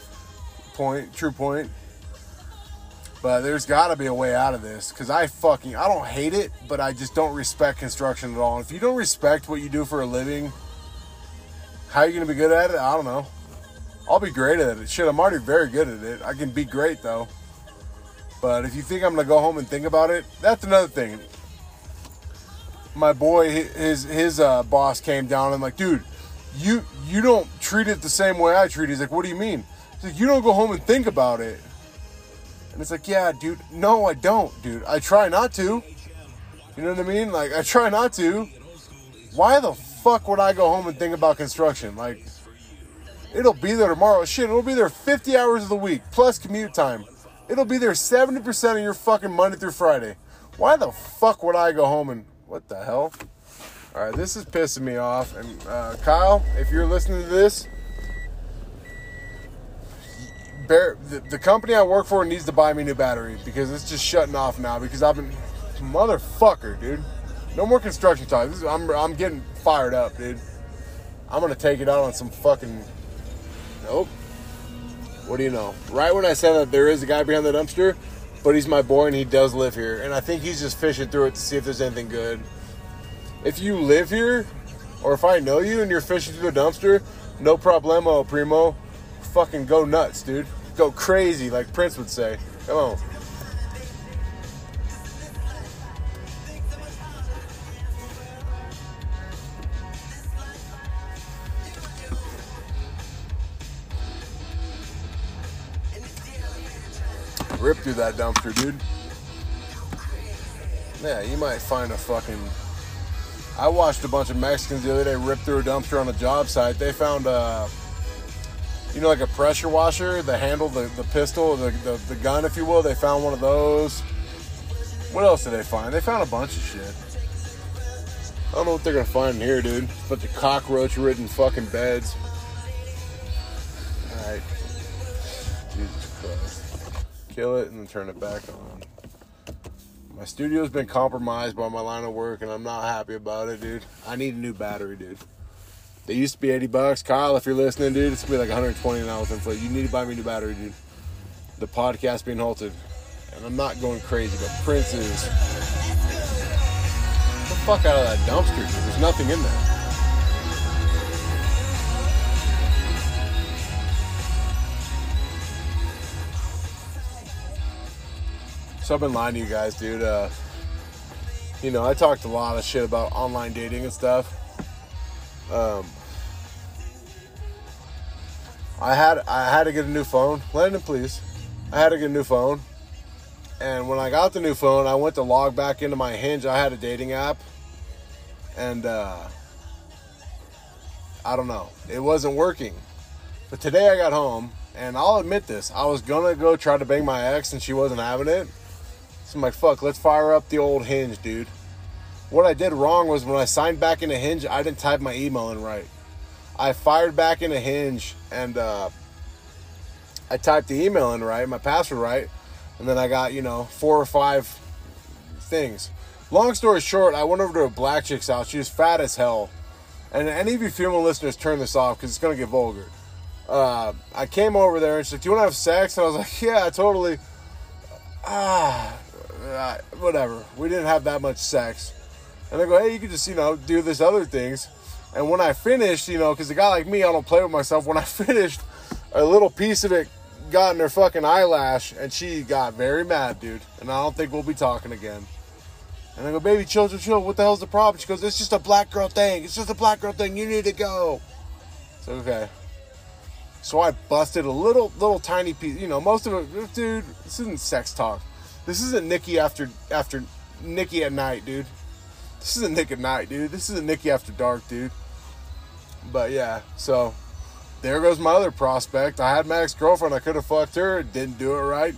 [0.76, 1.70] Point, true point.
[3.22, 6.06] But there's got to be a way out of this because I fucking I don't
[6.06, 8.58] hate it, but I just don't respect construction at all.
[8.58, 10.52] And if you don't respect what you do for a living,
[11.88, 12.76] how are you gonna be good at it?
[12.76, 13.26] I don't know.
[14.08, 14.88] I'll be great at it.
[14.90, 16.20] Shit, I'm already very good at it.
[16.22, 17.26] I can be great though.
[18.42, 21.18] But if you think I'm gonna go home and think about it, that's another thing.
[22.94, 26.04] My boy, his his uh, boss came down and like, dude,
[26.58, 28.90] you you don't treat it the same way I treat it.
[28.90, 29.64] He's like, what do you mean?
[30.06, 31.58] Like, you don't go home and think about it.
[32.72, 34.84] And it's like, yeah, dude, no, I don't, dude.
[34.84, 35.82] I try not to.
[36.76, 37.32] You know what I mean?
[37.32, 38.48] Like, I try not to.
[39.34, 41.96] Why the fuck would I go home and think about construction?
[41.96, 42.24] Like,
[43.34, 44.24] it'll be there tomorrow.
[44.24, 47.04] Shit, it'll be there 50 hours of the week plus commute time.
[47.48, 50.14] It'll be there 70% of your fucking Monday through Friday.
[50.56, 53.12] Why the fuck would I go home and what the hell?
[53.96, 55.36] All right, this is pissing me off.
[55.36, 57.66] And uh, Kyle, if you're listening to this,
[60.66, 63.70] Bear, the, the company I work for needs to buy me a new battery because
[63.70, 64.78] it's just shutting off now.
[64.78, 65.30] Because I've been
[65.78, 67.02] motherfucker, dude.
[67.56, 68.48] No more construction talk.
[68.48, 70.40] Is, I'm I'm getting fired up, dude.
[71.30, 72.84] I'm gonna take it out on some fucking.
[73.84, 74.08] Nope.
[75.26, 75.74] What do you know?
[75.90, 77.96] Right when I said that there is a guy behind the dumpster,
[78.44, 81.08] but he's my boy and he does live here, and I think he's just fishing
[81.08, 82.40] through it to see if there's anything good.
[83.44, 84.46] If you live here,
[85.02, 87.02] or if I know you and you're fishing through the dumpster,
[87.40, 88.76] no problemo, primo.
[89.32, 90.46] Fucking go nuts, dude.
[90.76, 92.36] Go crazy, like Prince would say.
[92.66, 92.98] Come on.
[107.58, 108.74] Rip through that dumpster, dude.
[111.02, 112.38] Yeah, you might find a fucking.
[113.58, 116.12] I watched a bunch of Mexicans the other day rip through a dumpster on a
[116.12, 116.78] job site.
[116.78, 117.66] They found a,
[118.96, 122.46] you know, like a pressure washer, the handle, the, the pistol, the, the, the gun,
[122.46, 122.80] if you will.
[122.80, 124.00] They found one of those.
[125.12, 125.92] What else did they find?
[125.92, 126.94] They found a bunch of shit.
[128.48, 129.86] I don't know what they're gonna find in here, dude.
[130.08, 132.16] But the cockroach-ridden fucking beds.
[134.12, 134.40] All right.
[135.74, 137.04] Jesus Christ.
[137.28, 138.82] Kill it and then turn it back on.
[140.16, 143.60] My studio's been compromised by my line of work, and I'm not happy about it,
[143.60, 143.84] dude.
[144.06, 145.18] I need a new battery, dude.
[146.06, 147.02] They used to be 80 bucks.
[147.02, 149.64] Kyle, if you're listening, dude, it's gonna be like 120 now with inflation.
[149.64, 150.72] You need to buy me a new battery, dude.
[151.58, 152.72] The podcast being halted.
[153.34, 155.24] And I'm not going crazy, but Prince is.
[157.48, 158.68] The fuck out of that dumpster, dude.
[158.68, 159.72] There's nothing in there.
[168.84, 170.02] So I've been lying to you guys, dude.
[170.02, 170.28] Uh,
[171.60, 174.32] you know, I talked a lot of shit about online dating and stuff.
[175.52, 175.84] Um,
[178.80, 180.42] I had I had to get a new phone.
[180.52, 181.20] Landon, please.
[181.72, 182.60] I had to get a new phone.
[183.60, 186.44] And when I got the new phone, I went to log back into my Hinge.
[186.44, 187.38] I had a dating app,
[188.56, 189.28] and uh,
[191.24, 192.74] I don't know, it wasn't working.
[193.48, 196.84] But today I got home, and I'll admit this: I was gonna go try to
[196.84, 198.46] bang my ex, and she wasn't having it.
[199.24, 201.48] So I'm like, fuck, let's fire up the old Hinge, dude.
[202.28, 205.14] What I did wrong was when I signed back into Hinge, I didn't type my
[205.14, 205.86] email in right.
[206.58, 208.90] I fired back into Hinge and uh,
[210.30, 212.28] I typed the email in right, my password right,
[212.78, 214.46] and then I got, you know, four or five
[215.38, 215.90] things.
[216.30, 218.48] Long story short, I went over to a black chick's house.
[218.48, 219.50] She was fat as hell.
[220.12, 222.86] And any of you female listeners, turn this off because it's going to get vulgar.
[223.48, 225.96] Uh, I came over there and she's like, Do you want to have sex?
[225.96, 227.18] And I was like, Yeah, totally.
[228.24, 228.98] Ah,
[229.44, 230.44] uh, whatever.
[230.56, 231.92] We didn't have that much sex.
[232.50, 234.68] And they go, Hey, you could just, you know, do this other things.
[235.14, 237.52] And when I finished, you know, because a guy like me, I don't play with
[237.52, 237.86] myself.
[237.86, 238.60] When I finished,
[239.12, 240.08] a little piece of it
[240.50, 243.62] got in her fucking eyelash, and she got very mad, dude.
[243.80, 245.26] And I don't think we'll be talking again.
[246.16, 247.22] And I go, baby, chill, chill, chill.
[247.22, 248.00] What the hell's the problem?
[248.00, 249.44] She goes, it's just a black girl thing.
[249.44, 250.36] It's just a black girl thing.
[250.36, 251.20] You need to go.
[252.00, 252.48] So okay.
[253.62, 255.78] So I busted a little, little tiny piece.
[255.78, 257.04] You know, most of it, dude.
[257.24, 258.22] This isn't sex talk.
[258.64, 260.22] This isn't Nikki after after
[260.62, 261.66] Nikki at night, dude.
[262.40, 263.50] This is a Nick at night, dude.
[263.50, 264.92] This is a Nikki after dark, dude.
[266.12, 267.14] But yeah, so
[267.82, 269.20] there goes my other prospect.
[269.20, 270.14] I had my ex girlfriend.
[270.14, 271.02] I could have fucked her.
[271.02, 271.94] Didn't do it right.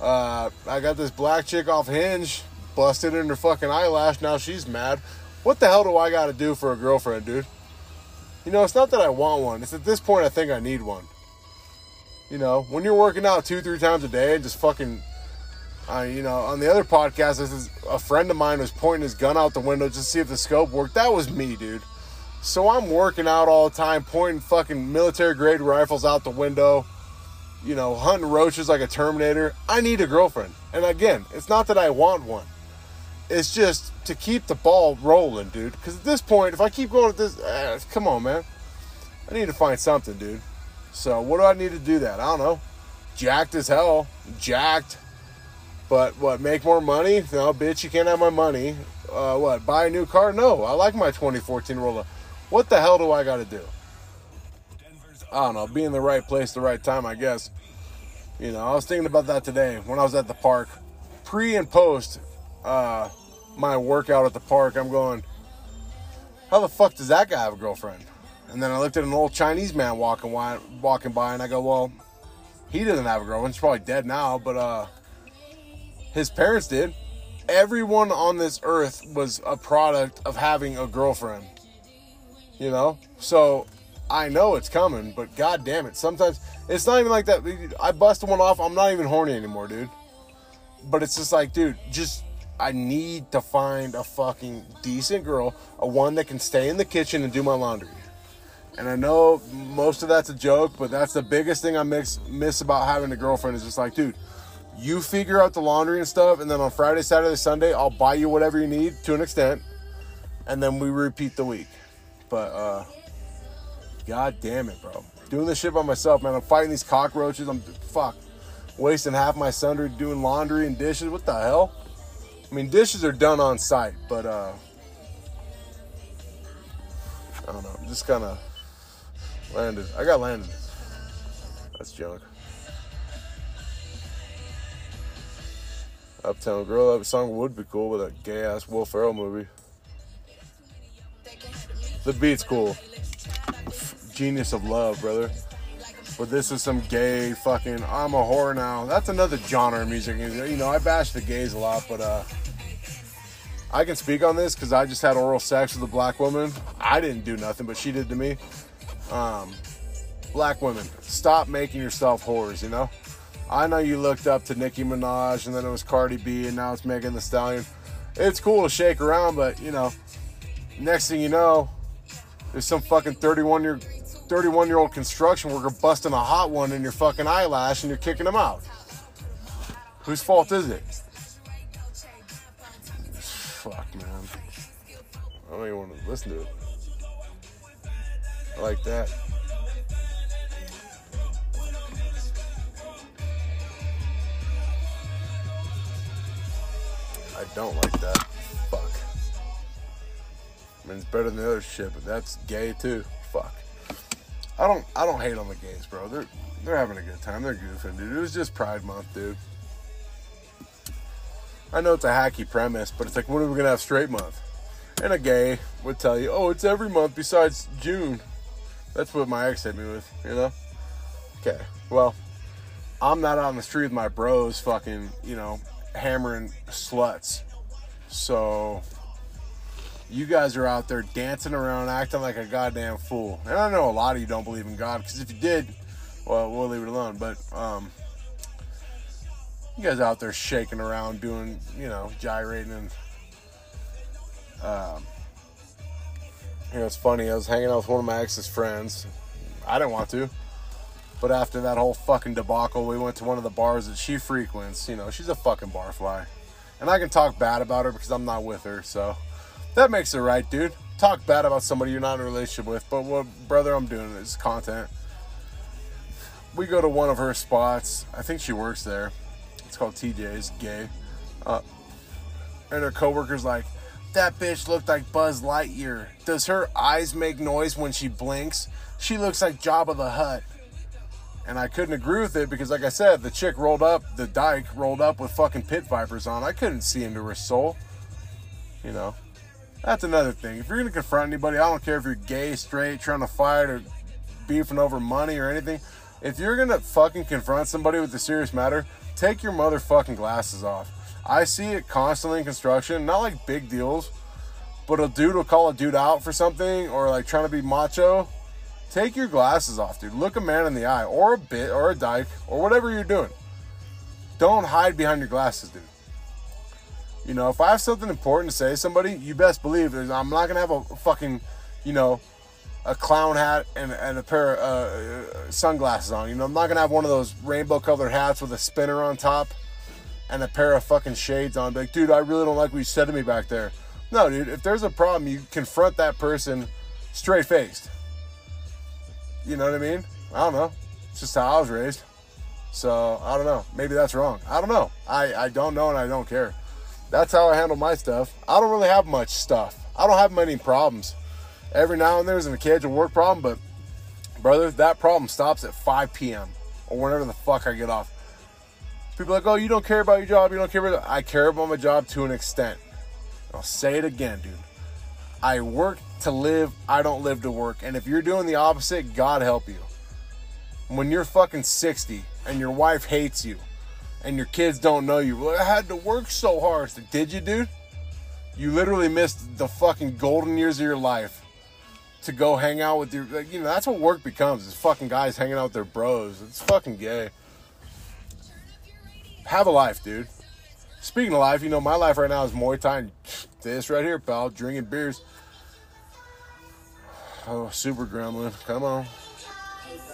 [0.00, 2.42] Uh, I got this black chick off Hinge.
[2.74, 4.20] busted in her fucking eyelash.
[4.20, 5.00] Now she's mad.
[5.42, 7.46] What the hell do I got to do for a girlfriend, dude?
[8.44, 9.62] You know, it's not that I want one.
[9.62, 11.04] It's at this point I think I need one.
[12.30, 15.00] You know, when you're working out two, three times a day and just fucking,
[15.88, 19.02] uh, you know, on the other podcast, this is a friend of mine was pointing
[19.02, 20.94] his gun out the window just to see if the scope worked.
[20.94, 21.82] That was me, dude.
[22.42, 26.86] So I'm working out all the time, pointing fucking military grade rifles out the window,
[27.64, 29.54] you know, hunting roaches like a Terminator.
[29.68, 30.54] I need a girlfriend.
[30.72, 32.46] And again, it's not that I want one.
[33.28, 35.72] It's just to keep the ball rolling, dude.
[35.72, 38.44] Because at this point, if I keep going at this, eh, come on, man.
[39.28, 40.40] I need to find something, dude.
[40.92, 42.20] So what do I need to do that?
[42.20, 42.60] I don't know.
[43.16, 44.06] Jacked as hell.
[44.38, 44.98] Jacked.
[45.88, 47.20] But what, make more money?
[47.32, 48.74] No, bitch, you can't have my money.
[49.10, 50.32] Uh, what, buy a new car?
[50.32, 52.04] No, I like my 2014 Rolla.
[52.50, 53.60] What the hell do I got to do?
[55.32, 55.66] I don't know.
[55.66, 57.50] Be in the right place, the right time, I guess.
[58.40, 60.68] You know, I was thinking about that today when I was at the park.
[61.24, 62.20] Pre and post
[62.64, 63.08] uh,
[63.56, 65.22] my workout at the park, I'm going,
[66.50, 68.04] how the fuck does that guy have a girlfriend?
[68.50, 70.30] And then I looked at an old Chinese man walking
[70.80, 71.92] walking by, and I go, well,
[72.70, 73.54] he doesn't have a girlfriend.
[73.54, 74.86] He's probably dead now, but uh,
[76.16, 76.94] his parents did.
[77.48, 81.44] Everyone on this earth was a product of having a girlfriend.
[82.58, 83.66] You know, so
[84.10, 87.42] I know it's coming, but god damn it, sometimes it's not even like that.
[87.78, 88.60] I busted one off.
[88.60, 89.90] I'm not even horny anymore, dude.
[90.90, 92.24] But it's just like, dude, just
[92.58, 96.84] I need to find a fucking decent girl, a one that can stay in the
[96.84, 97.88] kitchen and do my laundry.
[98.78, 102.18] And I know most of that's a joke, but that's the biggest thing I miss,
[102.28, 104.14] miss about having a girlfriend is just like, dude,
[104.78, 108.14] you figure out the laundry and stuff, and then on Friday, Saturday, Sunday, I'll buy
[108.14, 109.62] you whatever you need to an extent,
[110.46, 111.68] and then we repeat the week.
[112.28, 112.84] But uh
[114.06, 115.04] god damn it, bro.
[115.30, 116.34] Doing this shit by myself, man.
[116.34, 117.48] I'm fighting these cockroaches.
[117.48, 118.16] I'm fuck
[118.78, 121.08] wasting half my Sunday doing laundry and dishes.
[121.08, 121.72] What the hell?
[122.50, 124.52] I mean, dishes are done on site, but uh,
[127.48, 127.74] I don't know.
[127.78, 128.38] I'm just kind of
[129.54, 129.86] landed.
[129.98, 130.50] I got landed.
[131.78, 132.22] That's junk.
[136.26, 139.48] Uptown Girl, that song would be cool with a gay ass Will Ferrell movie.
[142.04, 142.76] The beat's cool.
[144.12, 145.30] Genius of love, brother.
[146.18, 148.86] But this is some gay fucking I'm a whore now.
[148.86, 150.18] That's another genre of music.
[150.18, 152.24] You know, I bash the gays a lot, but uh
[153.72, 156.52] I can speak on this because I just had oral sex with a black woman.
[156.80, 158.36] I didn't do nothing, but she did to me.
[159.10, 159.52] Um,
[160.32, 162.88] black women, stop making yourself whores, you know?
[163.48, 166.56] I know you looked up to Nicki Minaj and then it was Cardi B and
[166.56, 167.64] now it's Megan Thee Stallion.
[168.16, 169.92] It's cool to shake around, but you know,
[170.80, 171.70] next thing you know,
[172.52, 176.82] there's some fucking 31 year 31 year old construction worker busting a hot one in
[176.82, 178.62] your fucking eyelash and you're kicking him out.
[180.00, 180.82] Whose fault is it?
[183.12, 184.06] Fuck, man.
[185.48, 186.48] I don't even want to listen to it.
[188.56, 189.25] I like that.
[197.36, 198.18] I don't like that.
[198.70, 198.90] Fuck.
[200.84, 203.04] I mean, it's better than the other shit, but that's gay too.
[203.30, 203.54] Fuck.
[204.58, 204.84] I don't.
[204.96, 206.08] I don't hate on the gays, bro.
[206.08, 206.26] They're
[206.64, 207.42] they're having a good time.
[207.42, 208.16] They're goofing, dude.
[208.16, 209.36] It was just Pride Month, dude.
[211.72, 214.08] I know it's a hacky premise, but it's like, when are we gonna have straight
[214.08, 214.40] month?
[215.02, 218.20] And a gay would tell you, oh, it's every month besides June.
[218.94, 220.52] That's what my ex hit me with, you know?
[221.40, 222.14] Okay, well,
[223.02, 225.60] I'm not out on the street with my bros fucking, you know,
[225.96, 227.42] hammering sluts.
[228.08, 228.82] So,
[230.08, 233.40] you guys are out there dancing around, acting like a goddamn fool.
[233.44, 235.66] And I know a lot of you don't believe in God, because if you did,
[236.26, 237.16] well, we'll leave it alone.
[237.16, 237.90] But, um,
[239.76, 242.90] you guys out there shaking around, doing, you know, gyrating and.
[244.62, 245.02] Um,
[246.72, 247.30] you know, it's funny.
[247.30, 249.06] I was hanging out with one of my ex's friends.
[249.66, 250.28] I didn't want to,
[251.20, 254.18] but after that whole fucking debacle, we went to one of the bars that she
[254.18, 254.88] frequents.
[254.88, 256.26] You know, she's a fucking barfly,
[256.80, 258.82] and I can talk bad about her because I'm not with her.
[258.82, 259.16] So
[259.74, 260.72] that makes it right, dude.
[260.98, 264.10] Talk bad about somebody you're not in a relationship with, but what, brother, I'm doing
[264.12, 264.88] is content.
[266.54, 268.06] We go to one of her spots.
[268.16, 269.12] I think she works there
[269.76, 270.88] it's called TJ's, gay.
[271.44, 271.60] Uh,
[272.70, 273.66] and her coworker's like,
[274.14, 276.06] that bitch looked like Buzz Lightyear.
[276.24, 278.68] Does her eyes make noise when she blinks?
[278.98, 280.42] She looks like Jabba the Hutt.
[281.46, 284.26] And I couldn't agree with it because, like I said, the chick rolled up, the
[284.26, 286.42] dyke rolled up with fucking pit vipers on.
[286.42, 287.76] I couldn't see into her soul.
[288.82, 289.14] You know,
[289.84, 290.58] that's another thing.
[290.58, 293.70] If you're gonna confront anybody, I don't care if you're gay, straight, trying to fight,
[293.70, 293.82] or
[294.48, 295.80] beefing over money or anything.
[296.20, 300.90] If you're gonna fucking confront somebody with a serious matter, take your motherfucking glasses off.
[301.24, 304.10] I see it constantly in construction, not like big deals,
[304.86, 307.62] but a dude will call a dude out for something or like trying to be
[307.62, 308.28] macho.
[308.96, 310.14] Take your glasses off, dude.
[310.14, 313.04] Look a man in the eye, or a bit, or a dyke, or whatever you're
[313.04, 313.28] doing.
[314.38, 315.82] Don't hide behind your glasses, dude.
[317.26, 320.10] You know, if I have something important to say to somebody, you best believe that
[320.10, 321.42] I'm not gonna have a fucking,
[321.84, 322.22] you know,
[322.86, 326.30] a clown hat and, and a pair of uh, sunglasses on.
[326.30, 329.04] You know, I'm not gonna have one of those rainbow colored hats with a spinner
[329.04, 329.48] on top
[330.30, 331.74] and a pair of fucking shades on.
[331.74, 333.72] Like, dude, I really don't like what you said to me back there.
[334.10, 336.66] No, dude, if there's a problem, you confront that person
[337.12, 337.90] straight faced.
[339.46, 340.04] You know what I mean?
[340.34, 340.72] I don't know.
[341.10, 342.02] It's just how I was raised.
[342.72, 343.64] So I don't know.
[343.76, 344.40] Maybe that's wrong.
[344.48, 344.90] I don't know.
[345.08, 346.52] I, I don't know and I don't care.
[347.10, 348.34] That's how I handle my stuff.
[348.48, 349.76] I don't really have much stuff.
[349.96, 351.14] I don't have many problems.
[351.72, 355.74] Every now and then there's an occasional work problem, but brother, that problem stops at
[355.74, 356.48] 5 p.m.
[356.88, 358.12] or whenever the fuck I get off.
[359.16, 360.52] People like, oh, you don't care about your job.
[360.52, 361.08] You don't care about.
[361.08, 362.78] I care about my job to an extent.
[363.54, 364.52] I'll say it again, dude.
[365.42, 366.72] I work to live.
[366.88, 367.78] I don't live to work.
[367.82, 369.78] And if you're doing the opposite, God help you.
[370.88, 373.58] When you're fucking 60 and your wife hates you
[374.24, 376.90] and your kids don't know you, well, I had to work so hard.
[377.10, 377.68] Did you, dude?
[378.56, 381.42] You literally missed the fucking golden years of your life
[382.22, 384.66] to go hang out with your, like, you know, that's what work becomes.
[384.66, 386.40] Is fucking guys hanging out with their bros.
[386.42, 387.30] It's fucking gay.
[389.44, 390.28] Have a life, dude.
[391.00, 392.98] Speaking of life, you know, my life right now is Muay Thai.
[392.98, 393.12] And
[393.62, 395.20] this right here, pal, drinking beers.
[397.46, 398.52] Oh, super gremlin.
[398.66, 399.06] Come on.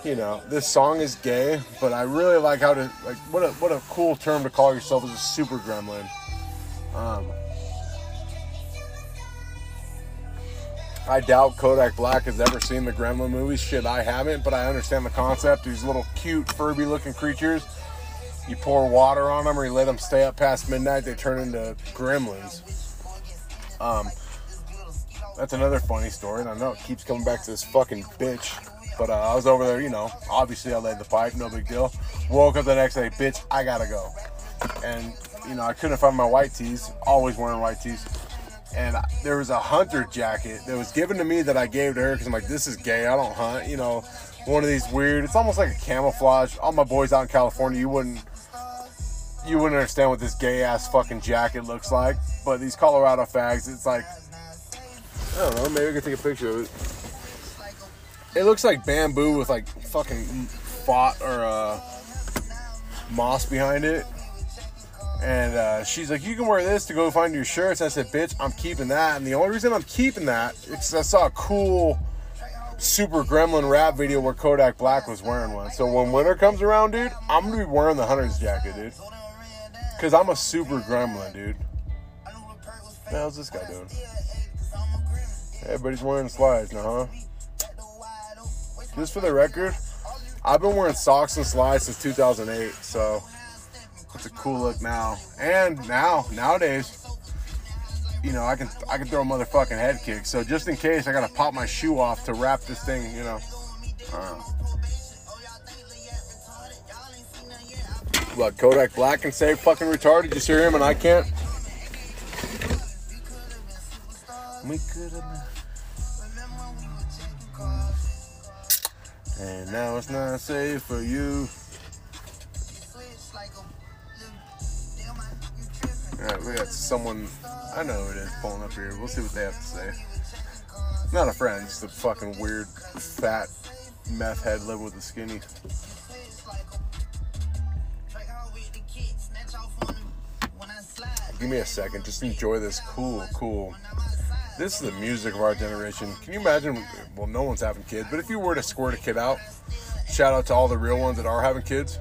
[0.05, 3.49] You know, this song is gay, but I really like how to like what a
[3.53, 6.09] what a cool term to call yourself as a super gremlin.
[6.95, 7.27] Um,
[11.09, 13.61] I doubt Kodak Black has ever seen the Gremlin movies.
[13.61, 15.65] Shit, I haven't, but I understand the concept.
[15.65, 17.65] These little cute Furby looking creatures.
[18.49, 21.41] You pour water on them or you let them stay up past midnight, they turn
[21.41, 22.63] into gremlins.
[23.81, 24.09] Um,
[25.43, 28.65] that's another funny story, and I know it keeps coming back to this fucking bitch.
[28.97, 30.09] But uh, I was over there, you know.
[30.31, 31.93] Obviously, I laid the pipe, no big deal.
[32.31, 34.09] Woke up the next day, bitch, I gotta go.
[34.85, 35.13] And
[35.49, 36.93] you know, I couldn't find my white tees.
[37.09, 38.07] Always wearing white tees.
[38.77, 41.97] And I- there was a hunter jacket that was given to me that I gave
[41.97, 43.09] to her because I'm like, this is gay.
[43.09, 43.67] I don't hunt.
[43.67, 44.05] You know,
[44.45, 45.25] one of these weird.
[45.25, 46.57] It's almost like a camouflage.
[46.59, 48.21] All my boys out in California, you wouldn't
[49.45, 52.15] you wouldn't understand what this gay ass fucking jacket looks like.
[52.45, 54.05] But these Colorado fags, it's like
[55.35, 55.69] I don't know.
[55.71, 58.39] Maybe I could take a picture of it.
[58.39, 61.81] It looks like bamboo with like fucking fought or uh,
[63.11, 64.07] moss behind it.
[65.23, 68.07] And uh, she's like, "You can wear this to go find your shirts." I said,
[68.07, 71.31] "Bitch, I'm keeping that." And the only reason I'm keeping that is I saw a
[71.31, 71.99] cool
[72.79, 75.71] Super Gremlin rap video where Kodak Black was wearing one.
[75.71, 78.93] So when winter comes around, dude, I'm gonna be wearing the hunter's jacket, dude.
[80.01, 81.57] Cause I'm a super gremlin, dude.
[83.09, 83.87] Hell's this guy doing?
[85.67, 87.67] Everybody's wearing slides now, huh?
[88.97, 89.75] Just for the record,
[90.45, 93.23] I've been wearing socks and slides since 2008, so
[94.15, 95.17] it's a cool look now.
[95.41, 97.07] And now, nowadays,
[98.23, 100.27] you know, I can I can throw a motherfucking head kick.
[100.27, 103.23] So just in case, I gotta pop my shoe off to wrap this thing, you
[103.23, 103.39] know.
[104.13, 104.35] Uh,
[108.35, 110.35] what Kodak Black can say fucking retarded?
[110.35, 111.27] You see him and I can't.
[114.65, 115.52] We could have.
[119.43, 121.49] And now it's not safe for you.
[126.21, 127.27] Alright, we got someone.
[127.77, 128.95] I know it is pulling up here.
[128.99, 129.91] We'll see what they have to say.
[131.13, 133.49] Not a friend, just a fucking weird, fat
[134.13, 135.41] meth head living with a skinny.
[141.41, 142.05] Give me a second.
[142.05, 143.75] Just enjoy this cool, cool.
[144.63, 146.15] This is the music of our generation.
[146.23, 146.87] Can you imagine?
[147.17, 149.39] Well, no one's having kids, but if you were to squirt a kid out,
[150.09, 151.99] shout out to all the real ones that are having kids.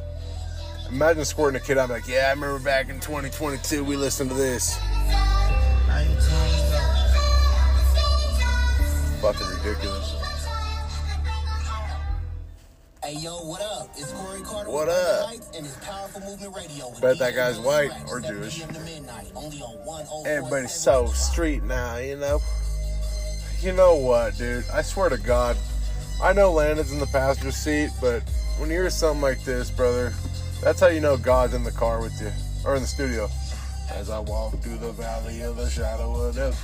[0.87, 4.35] Imagine squirting a kid out, like, yeah, I remember back in 2022, we listened to
[4.35, 4.77] this.
[9.21, 10.30] Fucking ridiculous.
[13.11, 13.89] Hey yo, what up?
[13.97, 14.71] It's Corey Carter.
[14.71, 15.25] What up?
[15.25, 16.89] Lights And it's Powerful Movement Radio.
[16.91, 18.59] with Bet that guy's white or Jewish.
[18.59, 22.39] PM to midnight, only on oh Everybody's so street now, you know.
[23.59, 24.63] You know what, dude?
[24.71, 25.57] I swear to God,
[26.23, 28.23] I know Landon's in the passenger seat, but
[28.57, 30.13] when you hear something like this, brother,
[30.63, 32.31] that's how you know God's in the car with you
[32.65, 33.27] or in the studio.
[33.89, 36.55] As I walk through the valley of the shadow of death.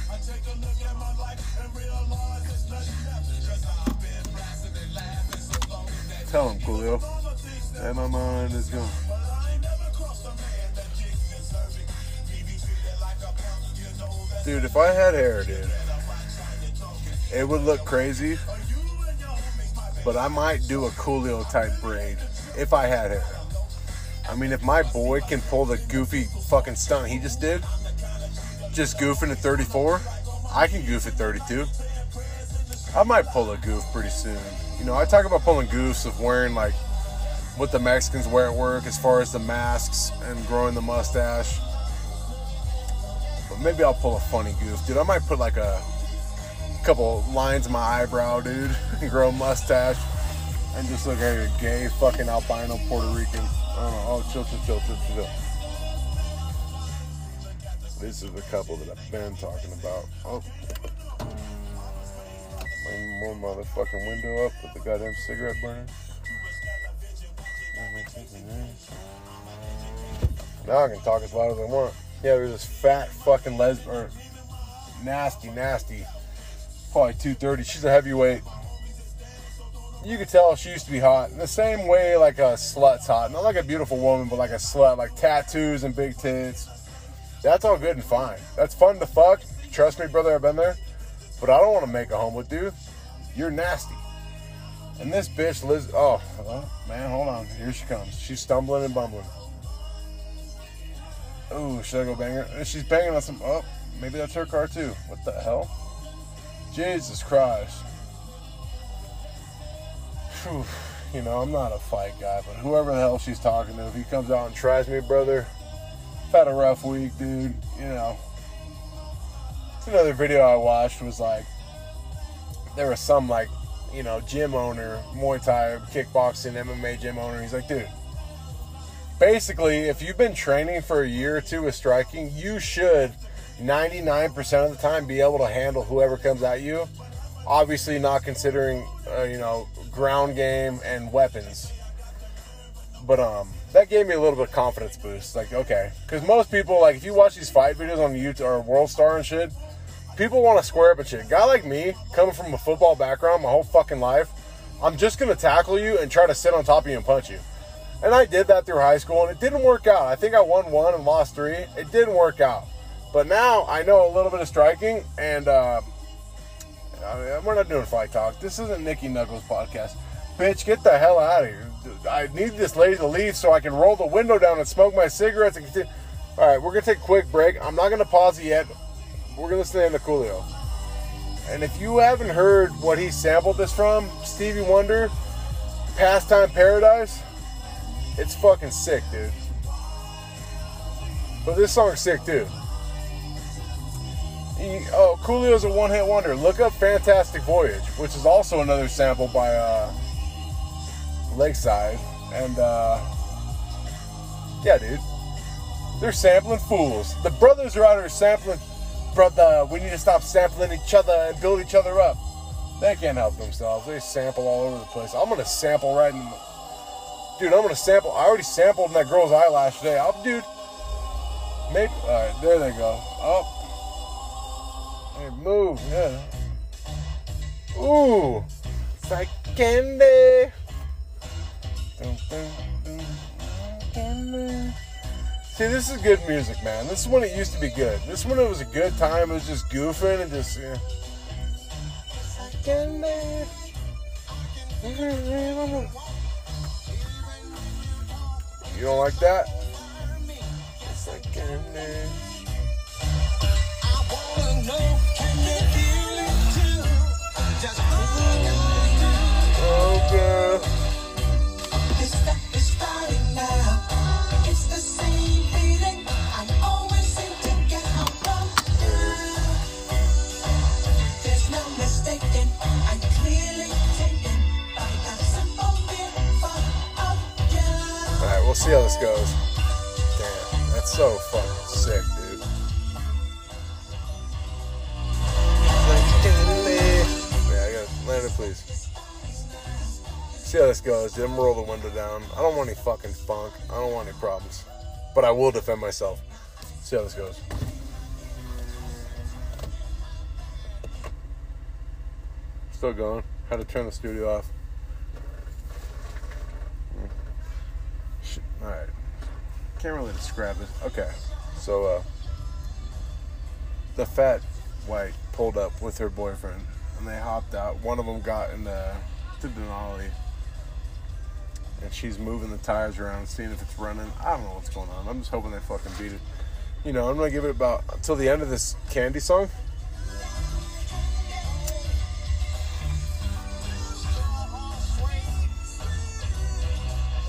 [6.30, 7.02] Tell him, Coolio.
[7.82, 8.90] And my mind is gone.
[14.44, 15.70] Dude, if I had hair, dude,
[17.34, 18.38] it would look crazy.
[20.04, 22.18] But I might do a Coolio type braid
[22.58, 23.26] if I had hair.
[24.30, 27.62] I mean, if my boy can pull the goofy fucking stunt he just did,
[28.74, 30.02] just goofing at 34,
[30.52, 31.66] I can goof at 32.
[32.96, 34.38] I might pull a goof pretty soon.
[34.80, 36.74] You know, I talk about pulling goofs of wearing like
[37.58, 41.60] what the Mexicans wear at work as far as the masks and growing the mustache.
[43.50, 44.98] But maybe I'll pull a funny goof, dude.
[44.98, 45.82] I might put like a
[46.84, 49.98] couple lines in my eyebrow, dude, and grow a mustache
[50.76, 53.44] and just look like a gay fucking albino Puerto Rican.
[53.44, 53.50] Know.
[53.80, 55.30] Oh, chill, chill, chill, chill, chill.
[58.00, 60.06] This is the couple that I've been talking about.
[60.24, 60.44] Oh.
[62.90, 65.86] One more motherfucking window up with the goddamn cigarette burner.
[70.66, 71.94] Now I can talk as loud as I want.
[72.24, 74.10] Yeah, there's this fat fucking lesbian,
[75.04, 76.04] nasty, nasty,
[76.92, 77.64] probably 230.
[77.64, 78.42] She's a heavyweight.
[80.06, 81.32] You could tell she used to be hot.
[81.32, 83.32] In the same way like a slut's hot.
[83.32, 86.68] Not like a beautiful woman, but like a slut, like tattoos and big tits.
[87.44, 88.40] That's all good and fine.
[88.56, 89.42] That's fun to fuck.
[89.72, 90.76] Trust me, brother, I've been there.
[91.40, 92.72] But I don't want to make a home with you.
[93.36, 93.94] You're nasty.
[95.00, 97.46] And this bitch Liz oh, oh man, hold on.
[97.46, 98.20] Here she comes.
[98.20, 99.26] She's stumbling and bumbling.
[101.54, 102.48] Ooh, should I go bang her?
[102.60, 103.64] Uh, she's banging on some oh,
[104.02, 104.90] maybe that's her car too.
[105.08, 105.70] What the hell?
[106.74, 107.84] Jesus Christ.
[110.44, 110.66] Whew.
[111.14, 113.94] You know, I'm not a fight guy, but whoever the hell she's talking to, if
[113.94, 115.48] he comes out and tries me, brother,
[116.26, 117.54] I've had a rough week, dude.
[117.80, 118.18] You know.
[119.88, 121.46] Another video I watched was like
[122.76, 123.48] there was some like,
[123.94, 127.42] you know, gym owner, Muay Thai, kickboxing, MMA gym owner.
[127.42, 127.88] He's like, dude,
[129.18, 133.14] basically, if you've been training for a year or two with striking, you should
[133.62, 136.86] 99% of the time be able to handle whoever comes at you.
[137.48, 138.86] Obviously, not considering,
[139.18, 141.72] uh, you know, ground game and weapons.
[143.06, 145.34] But um, that gave me a little bit of confidence boost.
[145.34, 148.62] Like, okay, because most people, like, if you watch these fight videos on YouTube or
[148.62, 149.50] World Star and shit,
[150.18, 151.26] people want to square up and shit.
[151.26, 154.30] A guy like me, coming from a football background my whole fucking life,
[154.82, 157.30] I'm just gonna tackle you and try to sit on top of you and punch
[157.30, 157.40] you.
[158.04, 160.04] And I did that through high school, and it didn't work out.
[160.04, 161.54] I think I won one and lost three.
[161.78, 162.66] It didn't work out.
[163.14, 165.82] But now I know a little bit of striking, and uh,
[167.06, 168.40] I mean, we're not doing fight talk.
[168.40, 169.96] This isn't Nicky Knuckles podcast.
[170.38, 171.68] Bitch, get the hell out of here.
[172.10, 174.94] I need this lady to leave so I can roll the window down and smoke
[174.94, 175.92] my cigarettes and continue.
[176.38, 177.56] All right, we're gonna take a quick break.
[177.64, 178.68] I'm not gonna pause it yet.
[179.38, 180.44] We're gonna stay in the Coolio.
[181.50, 185.10] And if you haven't heard what he sampled this from, Stevie Wonder,
[185.96, 187.22] Pastime Paradise,
[188.18, 189.32] it's fucking sick, dude.
[191.46, 192.46] But this song's sick too.
[194.58, 196.36] He, oh, Coolio's a one-hit wonder.
[196.36, 199.94] Look up "Fantastic Voyage," which is also another sample by uh,
[201.36, 202.00] Lakeside,
[202.34, 203.00] and uh,
[204.64, 205.00] yeah, dude,
[206.02, 207.14] they're sampling fools.
[207.22, 208.60] The brothers are out here sampling.
[209.18, 212.18] Brother, we need to stop sampling each other and build each other up.
[212.80, 213.88] They can't help themselves.
[213.88, 215.16] They sample all over the place.
[215.16, 216.22] I'm gonna sample right in.
[217.40, 218.12] Dude, I'm gonna sample.
[218.12, 219.98] I already sampled in that girl's eyelash today.
[219.98, 220.44] I'll, dude.
[221.74, 221.92] Maybe.
[222.04, 223.00] All right, there they go.
[223.20, 223.44] Oh.
[225.18, 226.22] Hey, move, yeah.
[227.82, 228.46] Ooh,
[229.02, 230.52] it's like candy.
[231.98, 232.52] Dun, dun,
[232.86, 233.02] dun,
[233.96, 234.74] candy.
[235.58, 236.86] See, this is good music, man.
[236.86, 238.00] This is when it used to be good.
[238.02, 239.32] This is when it was a good time.
[239.32, 240.60] It was just goofing and just.
[240.60, 240.78] Yeah.
[248.76, 249.48] You don't like that?
[250.80, 251.24] It's like.
[259.60, 260.87] Oh, girl.
[278.48, 279.30] We'll see how this goes.
[280.18, 282.40] Damn, that's so fucking sick, dude.
[287.52, 288.88] Yeah, I got Landon, please.
[290.48, 291.14] See how this goes.
[291.14, 292.24] Then roll the window down.
[292.38, 293.54] I don't want any fucking funk.
[293.70, 294.64] I don't want any problems.
[295.14, 296.22] But I will defend myself.
[296.82, 297.42] See how this goes.
[302.72, 303.24] Still going.
[303.50, 304.50] Had to turn the studio off.
[308.24, 308.44] Shit.
[308.62, 308.90] All right.
[309.80, 310.68] Can't really describe it.
[310.86, 311.10] Okay.
[311.58, 312.04] So, uh,
[313.96, 314.42] the fat
[314.86, 316.62] white pulled up with her boyfriend,
[316.98, 317.82] and they hopped out.
[317.82, 318.94] One of them got in the
[319.42, 320.10] Denali,
[321.84, 324.12] and she's moving the tires around, seeing if it's running.
[324.24, 325.08] I don't know what's going on.
[325.08, 326.22] I'm just hoping they fucking beat it.
[326.84, 329.50] You know, I'm gonna give it about until the end of this Candy song.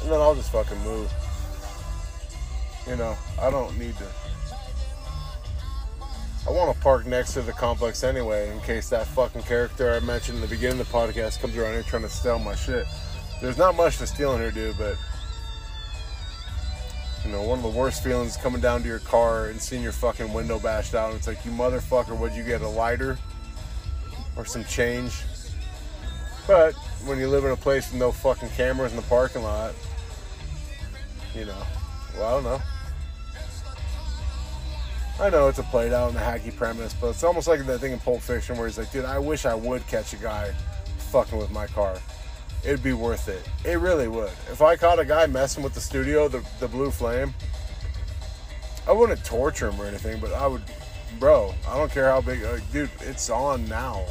[0.08, 1.12] And then I'll just fucking move.
[2.88, 4.06] You know, I don't need to.
[6.46, 10.00] I want to park next to the complex anyway, in case that fucking character I
[10.00, 12.86] mentioned in the beginning of the podcast comes around here trying to steal my shit.
[13.42, 14.96] There's not much to steal in here, dude, but
[17.22, 19.82] you know, one of the worst feelings is coming down to your car and seeing
[19.82, 21.14] your fucking window bashed out.
[21.16, 23.18] It's like, you motherfucker, would you get a lighter
[24.36, 25.12] or some change?
[26.46, 26.72] But
[27.04, 29.74] when you live in a place with no fucking cameras in the parking lot,
[31.38, 31.62] you know,
[32.16, 32.62] well, I don't know.
[35.20, 37.78] I know it's a played out and a hacky premise, but it's almost like that
[37.80, 40.52] thing in Pulp Fiction where he's like, dude, I wish I would catch a guy
[41.10, 41.98] fucking with my car.
[42.64, 43.48] It'd be worth it.
[43.64, 44.30] It really would.
[44.50, 47.34] If I caught a guy messing with the studio, the, the Blue Flame,
[48.86, 50.62] I wouldn't torture him or anything, but I would,
[51.18, 54.04] bro, I don't care how big, like, dude, it's on now.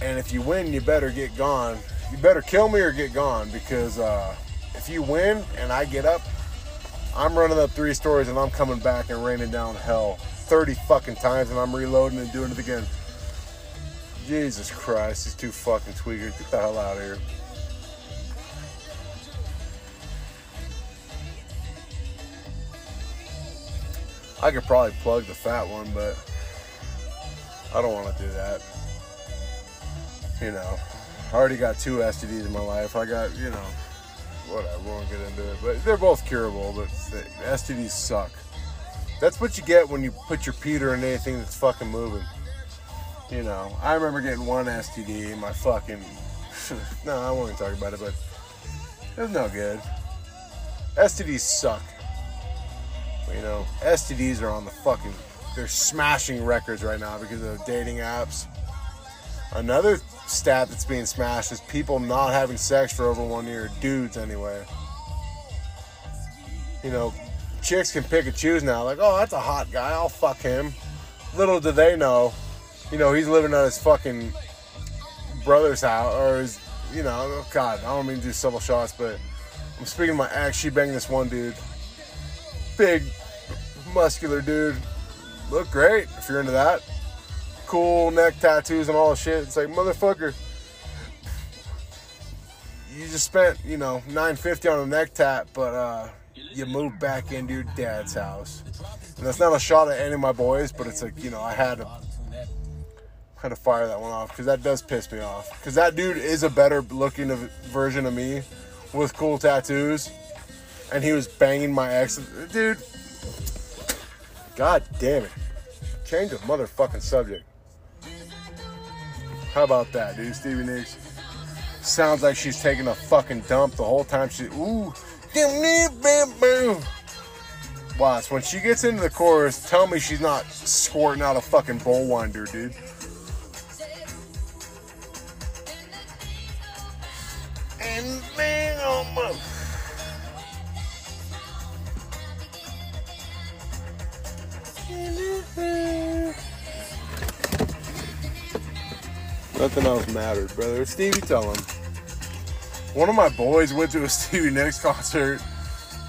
[0.00, 1.78] And if you win, you better get gone.
[2.10, 4.34] You better kill me or get gone because uh,
[4.82, 6.20] if you win and I get up,
[7.14, 11.14] I'm running up three stories and I'm coming back and raining down hell 30 fucking
[11.16, 12.82] times and I'm reloading and doing it again.
[14.26, 16.36] Jesus Christ, these two fucking tweakers.
[16.36, 17.18] Get the hell out of here.
[24.42, 26.18] I could probably plug the fat one, but
[27.72, 28.60] I don't want to do that.
[30.40, 30.76] You know,
[31.32, 32.96] I already got two STDs in my life.
[32.96, 33.66] I got, you know,
[34.52, 35.58] whatever, we won't get into it.
[35.62, 38.30] But they're both curable, but STDs suck.
[39.20, 42.24] That's what you get when you put your Peter in anything that's fucking moving.
[43.30, 46.00] You know, I remember getting one STD in my fucking.
[47.06, 48.14] no, I won't even talk about it, but
[49.16, 49.80] it was no good.
[50.96, 51.82] STDs suck.
[53.34, 55.14] You know, STDs are on the fucking.
[55.56, 58.46] They're smashing records right now because of dating apps.
[59.54, 63.70] Another stat that's being smashed is people not having sex for over one year.
[63.80, 64.64] Dudes, anyway.
[66.82, 67.12] You know,
[67.62, 68.82] chicks can pick and choose now.
[68.82, 69.90] Like, oh, that's a hot guy.
[69.90, 70.72] I'll fuck him.
[71.36, 72.32] Little do they know,
[72.90, 74.32] you know, he's living at his fucking
[75.44, 76.58] brother's house or his,
[76.92, 79.18] you know, oh God, I don't mean to do several shots, but
[79.78, 80.56] I'm speaking my ex.
[80.58, 81.54] She banged this one dude.
[82.76, 83.02] Big,
[83.94, 84.76] muscular dude.
[85.50, 86.82] Look great if you're into that
[87.72, 89.44] cool neck tattoos and all the shit.
[89.44, 90.34] It's like motherfucker.
[92.94, 97.32] You just spent, you know, 950 on a neck tat, but uh you moved back
[97.32, 98.62] into your dad's house.
[99.16, 101.40] And that's not a shot at any of my boys, but it's like, you know,
[101.40, 101.88] I had to
[103.40, 105.58] had to fire that one off because that does piss me off.
[105.58, 107.38] Because that dude is a better looking of,
[107.72, 108.42] version of me
[108.92, 110.10] with cool tattoos,
[110.92, 112.18] and he was banging my ex.
[112.52, 112.76] Dude,
[114.56, 115.30] god damn it.
[116.04, 117.46] Change the motherfucking subject.
[119.54, 120.34] How about that, dude?
[120.34, 120.96] Stevie Nicks.
[121.82, 124.44] Sounds like she's taking a fucking dump the whole time she.
[124.44, 124.94] Ooh.
[127.98, 131.78] Watch, when she gets into the chorus, tell me she's not squirting out a fucking
[131.78, 132.74] bowl winder, dude.
[137.80, 139.34] And bang on my.
[149.58, 150.84] Nothing else mattered, brother.
[150.84, 151.62] Stevie, tell him.
[152.94, 155.40] One of my boys went to a Stevie Nicks concert,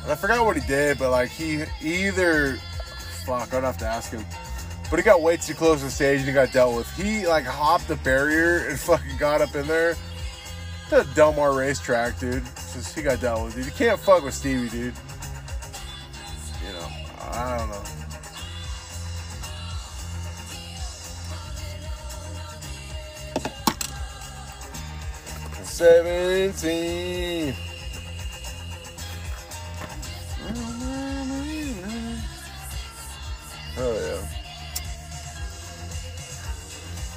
[0.03, 2.57] and I forgot what he did, but like he either,
[3.25, 4.25] fuck, I'd have to ask him.
[4.89, 6.95] But he got way too close to the stage and he got dealt with.
[6.95, 9.95] He like hopped the barrier and fucking got up in there.
[10.89, 12.43] The Del Mar racetrack, dude.
[12.43, 13.65] Just he got dealt with, dude.
[13.65, 14.93] You can't fuck with Stevie, dude.
[16.61, 16.87] You know,
[17.21, 18.02] I don't know.
[25.73, 27.55] Seventeen.
[33.75, 34.27] Oh yeah.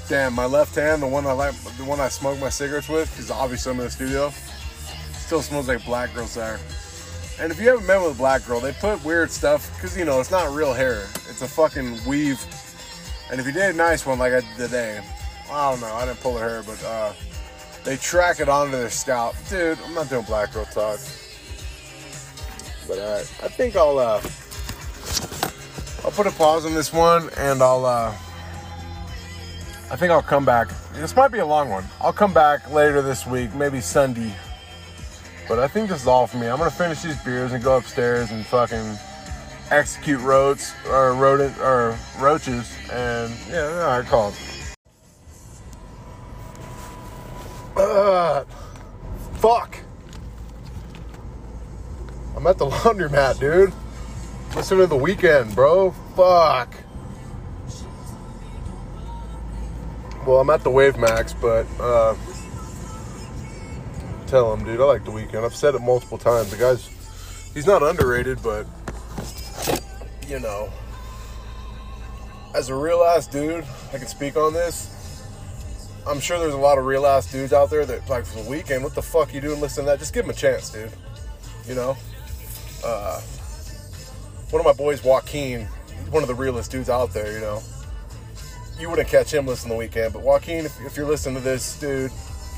[0.09, 3.11] Damn, my left hand, the one I like, the one I smoke my cigarettes with,
[3.11, 4.32] because obviously I'm in the studio,
[5.12, 6.59] still smells like black girl sour.
[7.38, 10.07] And if you haven't met with a black girl, they put weird stuff, because you
[10.07, 12.42] know it's not real hair, it's a fucking weave.
[13.30, 15.04] And if you did a nice one like I did today,
[15.50, 17.12] I don't know, I didn't pull her hair, but uh,
[17.87, 19.37] they track it onto their scalp.
[19.49, 20.99] Dude, I'm not doing black girl talk.
[22.89, 24.20] But uh, I think I'll uh,
[26.05, 27.87] I'll put a pause on this one, and I'll.
[27.87, 28.14] uh
[29.89, 30.68] I think I'll come back.
[30.95, 31.84] This might be a long one.
[32.01, 34.34] I'll come back later this week, maybe Sunday.
[35.49, 36.49] But I think this is all for me.
[36.49, 38.99] I'm gonna finish these beers and go upstairs and fucking
[39.70, 44.45] execute roads or rodent or roaches, and yeah, right, call it.
[47.76, 48.44] Uh,
[49.34, 49.78] fuck.
[52.36, 53.72] I'm at the laundromat, dude.
[54.54, 55.90] Listen to the Weeknd, bro.
[56.16, 56.74] Fuck.
[60.26, 62.16] Well, I'm at the WaveMAX, but uh,
[64.26, 65.44] tell him, dude, I like the Weeknd.
[65.44, 66.50] I've said it multiple times.
[66.50, 66.88] The guy's
[67.54, 68.66] he's not underrated, but
[70.26, 70.68] you know,
[72.54, 74.95] as a real ass dude, I can speak on this.
[76.07, 78.48] I'm sure there's a lot of real ass dudes out there that like for the
[78.48, 79.98] Weeknd, what the fuck you doing listening to that?
[79.98, 80.92] Just give him a chance, dude.
[81.66, 81.96] You know?
[82.84, 83.20] Uh,
[84.50, 85.62] one of my boys, Joaquin,
[86.11, 87.61] one of the realest dudes out there, you know.
[88.78, 91.78] You wouldn't catch him listening the Weeknd, but Joaquin, if, if you're listening to this,
[91.80, 92.12] dude,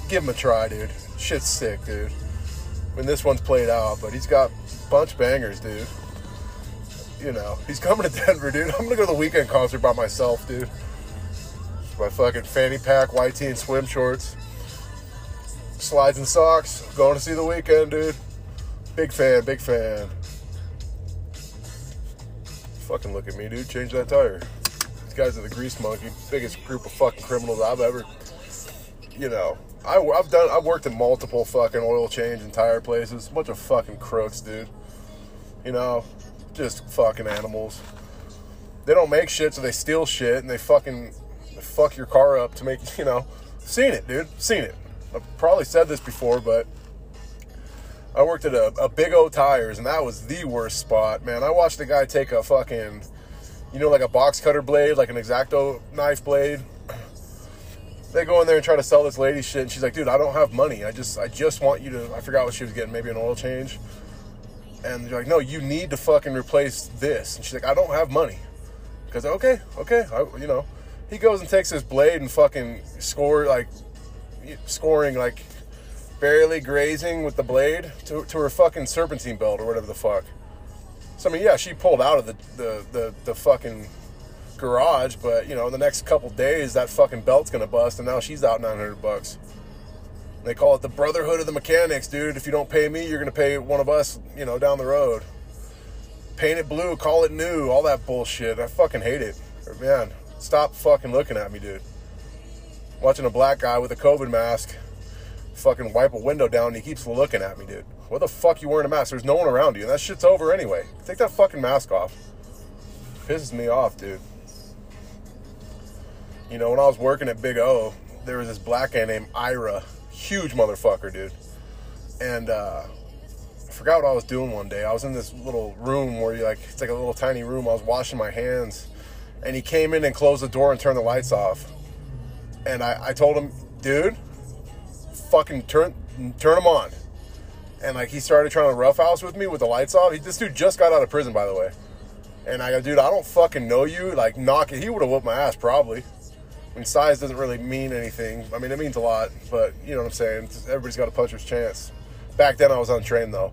[0.09, 0.91] give him a try, dude.
[1.17, 2.13] Shit's sick, dude.
[2.93, 4.51] I mean, this one's played out, but he's got
[4.91, 5.87] bunch bangers, dude.
[7.21, 8.75] You know, he's coming to Denver, dude.
[8.79, 10.69] I'm gonna go to the Weeknd concert by myself, dude.
[11.99, 14.37] My fucking fanny pack, white tee, and swim shorts,
[15.79, 16.83] slides and socks.
[16.95, 18.15] Going to see the Weeknd, dude.
[18.95, 20.09] Big fan, big fan.
[22.87, 23.69] Fucking look at me, dude.
[23.69, 24.41] Change that tire.
[25.05, 28.05] These guys are the grease monkey, biggest group of fucking criminals I've ever.
[29.17, 30.49] You know, I, have done.
[30.51, 33.29] I've worked in multiple fucking oil change and tire places.
[33.29, 34.69] Bunch of fucking crooks, dude.
[35.65, 36.05] You know,
[36.55, 37.81] just fucking animals.
[38.85, 41.13] They don't make shit, so they steal shit and they fucking
[41.79, 43.25] fuck your car up to make you know.
[43.61, 44.27] Seen it, dude.
[44.41, 44.75] Seen it.
[45.15, 46.67] I've probably said this before, but
[48.17, 51.45] I worked at a, a Big O Tires, and that was the worst spot, man.
[51.45, 53.03] I watched a guy take a fucking,
[53.73, 56.61] you know, like a box cutter blade, like an X-Acto knife blade.
[58.11, 60.09] They go in there and try to sell this lady shit, and she's like, "Dude,
[60.09, 60.83] I don't have money.
[60.83, 63.19] I just, I just want you to." I forgot what she was getting, maybe an
[63.19, 63.79] oil change.
[64.83, 67.91] And you're like, "No, you need to fucking replace this." And she's like, "I don't
[67.91, 68.39] have money."
[69.05, 70.65] Because okay, okay, I, you know,
[71.11, 73.69] he goes and takes his blade and fucking score like,
[74.67, 75.43] scoring like
[76.21, 80.25] barely grazing with the blade to, to her fucking serpentine belt or whatever the fuck.
[81.17, 83.87] So I mean, yeah, she pulled out of the the the, the fucking
[84.57, 88.07] garage, but you know, in the next couple days that fucking belt's gonna bust, and
[88.07, 89.39] now she's out nine hundred bucks.
[90.45, 92.37] They call it the brotherhood of the mechanics, dude.
[92.37, 94.87] If you don't pay me, you're gonna pay one of us, you know, down the
[94.87, 95.23] road.
[96.37, 98.61] Paint it blue, call it new, all that bullshit.
[98.61, 99.37] I fucking hate it,
[99.81, 100.13] man.
[100.39, 101.83] Stop fucking looking at me, dude.
[103.01, 104.75] Watching a black guy with a COVID mask
[105.59, 107.85] fucking wipe a window down and he keeps looking at me, dude.
[108.09, 109.11] What the fuck you wearing a mask?
[109.11, 109.83] There's no one around you.
[109.83, 110.85] And that shit's over anyway.
[111.05, 112.17] Take that fucking mask off.
[113.27, 114.21] Pisses me off, dude.
[116.51, 117.93] You know, when I was working at Big O,
[118.25, 119.83] there was this black guy named Ira.
[120.11, 121.33] Huge motherfucker, dude.
[122.21, 124.85] And uh I forgot what I was doing one day.
[124.85, 127.69] I was in this little room where you like it's like a little tiny room.
[127.69, 128.89] I was washing my hands
[129.45, 131.71] and he came in and closed the door and turned the lights off.
[132.67, 134.17] And I, I told him, dude,
[135.31, 135.95] fucking turn
[136.39, 136.91] turn them on.
[137.83, 140.13] And like he started trying to roughhouse with me with the lights off.
[140.13, 141.71] He, this dude just got out of prison, by the way.
[142.47, 144.13] And I go, dude, I don't fucking know you.
[144.13, 144.83] Like, knock it.
[144.83, 146.03] He would have whooped my ass probably.
[146.73, 148.45] I mean, size doesn't really mean anything.
[148.55, 150.49] I mean, it means a lot, but you know what I'm saying.
[150.67, 151.93] Everybody's got a puncher's chance.
[152.37, 153.53] Back then, I was untrained though.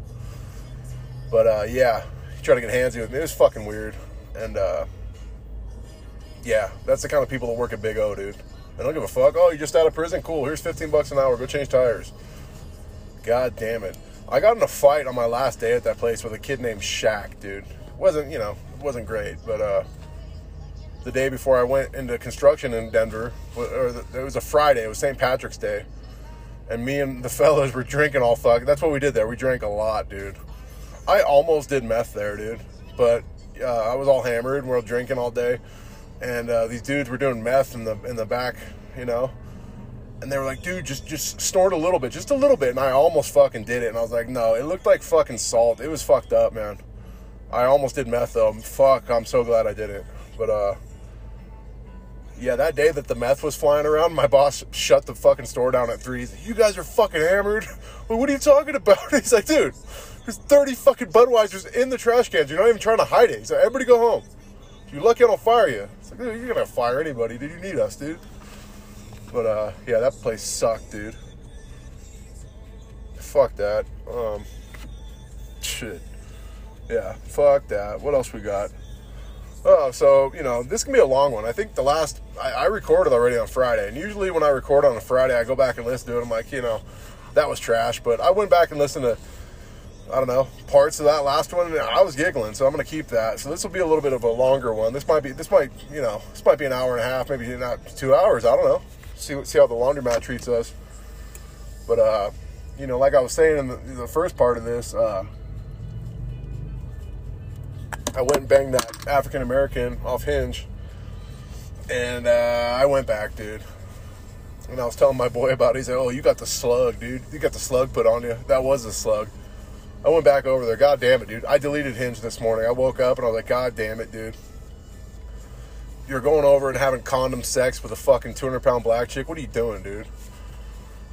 [1.31, 2.03] But uh, yeah,
[2.37, 3.17] he tried to get handsy with me.
[3.17, 3.95] It was fucking weird.
[4.35, 4.85] And uh,
[6.45, 8.37] yeah, that's the kind of people that work at Big O, dude.
[8.77, 9.35] They don't give a fuck.
[9.37, 10.21] Oh, you're just out of prison?
[10.21, 10.45] Cool.
[10.45, 11.35] Here's 15 bucks an hour.
[11.37, 12.11] Go change tires.
[13.23, 13.97] God damn it.
[14.29, 16.59] I got in a fight on my last day at that place with a kid
[16.59, 17.63] named Shaq, dude.
[17.97, 19.83] wasn't you know it wasn't great, but uh,
[21.03, 24.83] the day before I went into construction in Denver, or the, it was a Friday.
[24.83, 25.17] It was St.
[25.17, 25.85] Patrick's Day,
[26.69, 28.65] and me and the fellas were drinking all fuck.
[28.65, 29.27] That's what we did there.
[29.27, 30.35] We drank a lot, dude.
[31.07, 32.61] I almost did meth there, dude,
[32.97, 33.23] but
[33.61, 34.63] uh, I was all hammered.
[34.63, 35.59] and We are drinking all day
[36.25, 38.55] and uh, these dudes were doing meth in the in the back,
[38.97, 39.29] you know.
[40.21, 42.69] And they were like, dude, just just snort a little bit, just a little bit.
[42.69, 43.89] And I almost fucking did it.
[43.89, 45.79] And I was like, no, it looked like fucking salt.
[45.79, 46.79] It was fucked up, man.
[47.51, 48.53] I almost did meth though.
[48.53, 50.03] Fuck, I'm so glad I did it.
[50.35, 50.75] But uh,
[52.39, 55.69] yeah, that day that the meth was flying around, my boss shut the fucking store
[55.69, 56.25] down at three.
[56.25, 57.65] Like, you guys are fucking hammered.
[58.07, 58.99] What are you talking about?
[59.09, 59.73] He's like, dude,
[60.25, 62.51] there's 30 fucking Budweisers in the trash cans.
[62.51, 63.39] You're not even trying to hide it.
[63.39, 64.23] He's like, everybody go home.
[64.85, 65.89] If you're lucky, I don't fire you.
[66.05, 67.49] It's like, dude, you're gonna fire anybody, dude.
[67.49, 68.19] You need us, dude.
[69.33, 71.15] But uh, yeah, that place sucked, dude.
[73.15, 73.85] Fuck that.
[74.07, 74.43] Um,
[75.61, 75.99] shit.
[76.91, 77.99] Yeah, fuck that.
[78.01, 78.69] What else we got?
[79.65, 81.43] Oh, so you know this can be a long one.
[81.43, 84.85] I think the last I, I recorded already on Friday, and usually when I record
[84.85, 86.21] on a Friday, I go back and listen to it.
[86.21, 86.81] I'm like, you know,
[87.33, 87.99] that was trash.
[87.99, 89.17] But I went back and listened to
[90.11, 92.53] I don't know parts of that last one, I was giggling.
[92.53, 93.39] So I'm gonna keep that.
[93.39, 94.93] So this will be a little bit of a longer one.
[94.93, 97.29] This might be this might you know this might be an hour and a half,
[97.29, 98.45] maybe not two hours.
[98.45, 98.81] I don't know.
[99.15, 100.73] See see how the laundromat treats us.
[101.87, 102.31] But uh,
[102.77, 105.23] you know, like I was saying in the, the first part of this, uh,
[108.15, 110.67] I went and banged that African American off Hinge,
[111.89, 113.61] and uh, I went back, dude.
[114.67, 115.79] And I was telling my boy about it.
[115.79, 117.21] He's like, "Oh, you got the slug, dude.
[117.31, 118.35] You got the slug put on you.
[118.47, 119.29] That was a slug."
[120.05, 120.75] I went back over there.
[120.75, 121.45] God damn it, dude.
[121.45, 122.67] I deleted Hinge this morning.
[122.67, 124.37] I woke up and I was like, God damn it, dude.
[126.07, 129.27] You're going over and having condom sex with a fucking 200 pound black chick.
[129.27, 130.05] What are you doing, dude?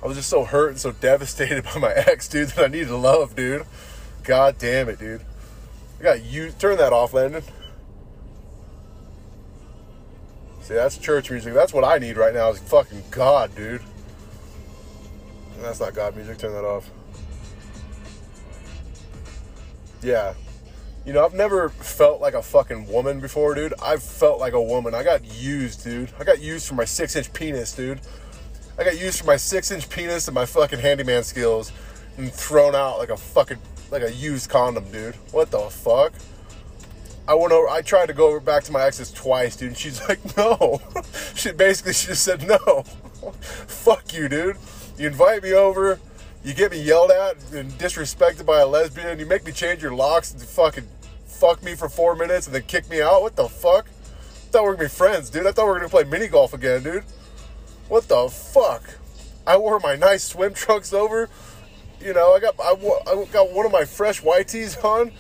[0.03, 2.91] I was just so hurt and so devastated by my ex, dude, that I needed
[2.91, 3.65] love, dude.
[4.25, 5.23] God damn it, dude.
[5.99, 6.51] I got you.
[6.51, 7.45] Turn that off, Landon.
[10.61, 11.55] See, that's church music.
[11.55, 13.81] That's what I need right now is fucking God, dude.
[15.61, 16.37] That's not God music.
[16.37, 16.91] Turn that off.
[20.03, 20.35] Yeah.
[21.05, 23.75] You know, I've never felt like a fucking woman before, dude.
[23.83, 24.95] I've felt like a woman.
[24.95, 26.11] I got used, dude.
[26.19, 28.01] I got used for my six inch penis, dude.
[28.79, 31.73] I got used for my six inch penis and my fucking handyman skills
[32.17, 33.59] and thrown out like a fucking
[33.91, 35.17] like a used condom, dude.
[35.33, 36.13] What the fuck?
[37.27, 37.69] I went over.
[37.69, 39.69] I tried to go over back to my exes twice, dude.
[39.69, 40.81] And she's like, no.
[41.35, 42.83] she basically she just said no.
[43.41, 44.57] Fuck you, dude.
[44.99, 46.01] You invite me over.
[46.45, 49.19] You get me yelled at and disrespected by a lesbian.
[49.21, 50.89] You make me change your locks and fucking
[51.25, 53.23] fuck me for four minutes and then kick me out.
[53.23, 53.87] What the fuck?
[53.89, 55.47] I thought we were gonna be friends, dude.
[55.47, 57.05] I thought we were gonna play mini golf again, dude.
[57.89, 58.83] What the fuck?
[59.47, 61.29] I wore my nice swim trunks over.
[62.01, 65.13] You know, I got I, I got one of my fresh white tees on,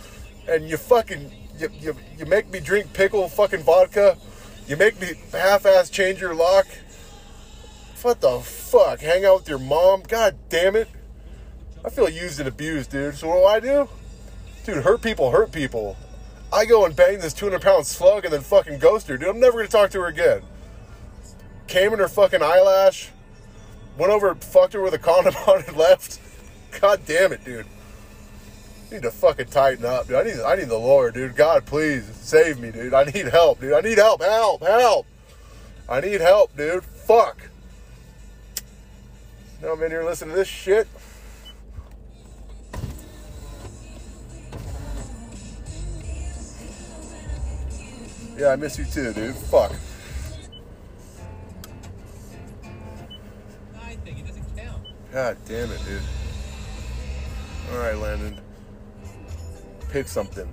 [0.49, 4.17] and you fucking you, you, you make me drink pickle fucking vodka.
[4.67, 6.67] You make me half-ass change your lock.
[8.03, 9.01] What the fuck?
[9.01, 10.03] Hang out with your mom?
[10.03, 10.89] God damn it!
[11.85, 13.15] I feel used and abused, dude.
[13.17, 13.89] So what do I do?
[14.65, 15.97] Dude, hurt people hurt people.
[16.53, 19.29] I go and bang this 200 pound slug and then fucking ghost her, dude.
[19.29, 20.43] I'm never gonna talk to her again.
[21.67, 23.09] Came in her fucking eyelash,
[23.97, 26.21] went over, fucked her with a condom on and left.
[26.81, 27.67] God damn it, dude.
[28.91, 30.17] Need to fucking tighten up, dude.
[30.17, 31.35] I need, I need the Lord, dude.
[31.35, 32.93] God, please save me, dude.
[32.95, 33.73] I need help, dude.
[33.73, 35.07] I need help, help, help.
[35.89, 36.85] I need help, dude.
[36.85, 37.49] Fuck.
[39.63, 40.87] Now I'm in here listening to this shit.
[48.37, 49.35] Yeah, I miss you too, dude.
[49.35, 49.73] Fuck.
[55.13, 56.03] God damn it, dude.
[57.71, 58.41] All right, Landon.
[59.91, 60.51] Pick something.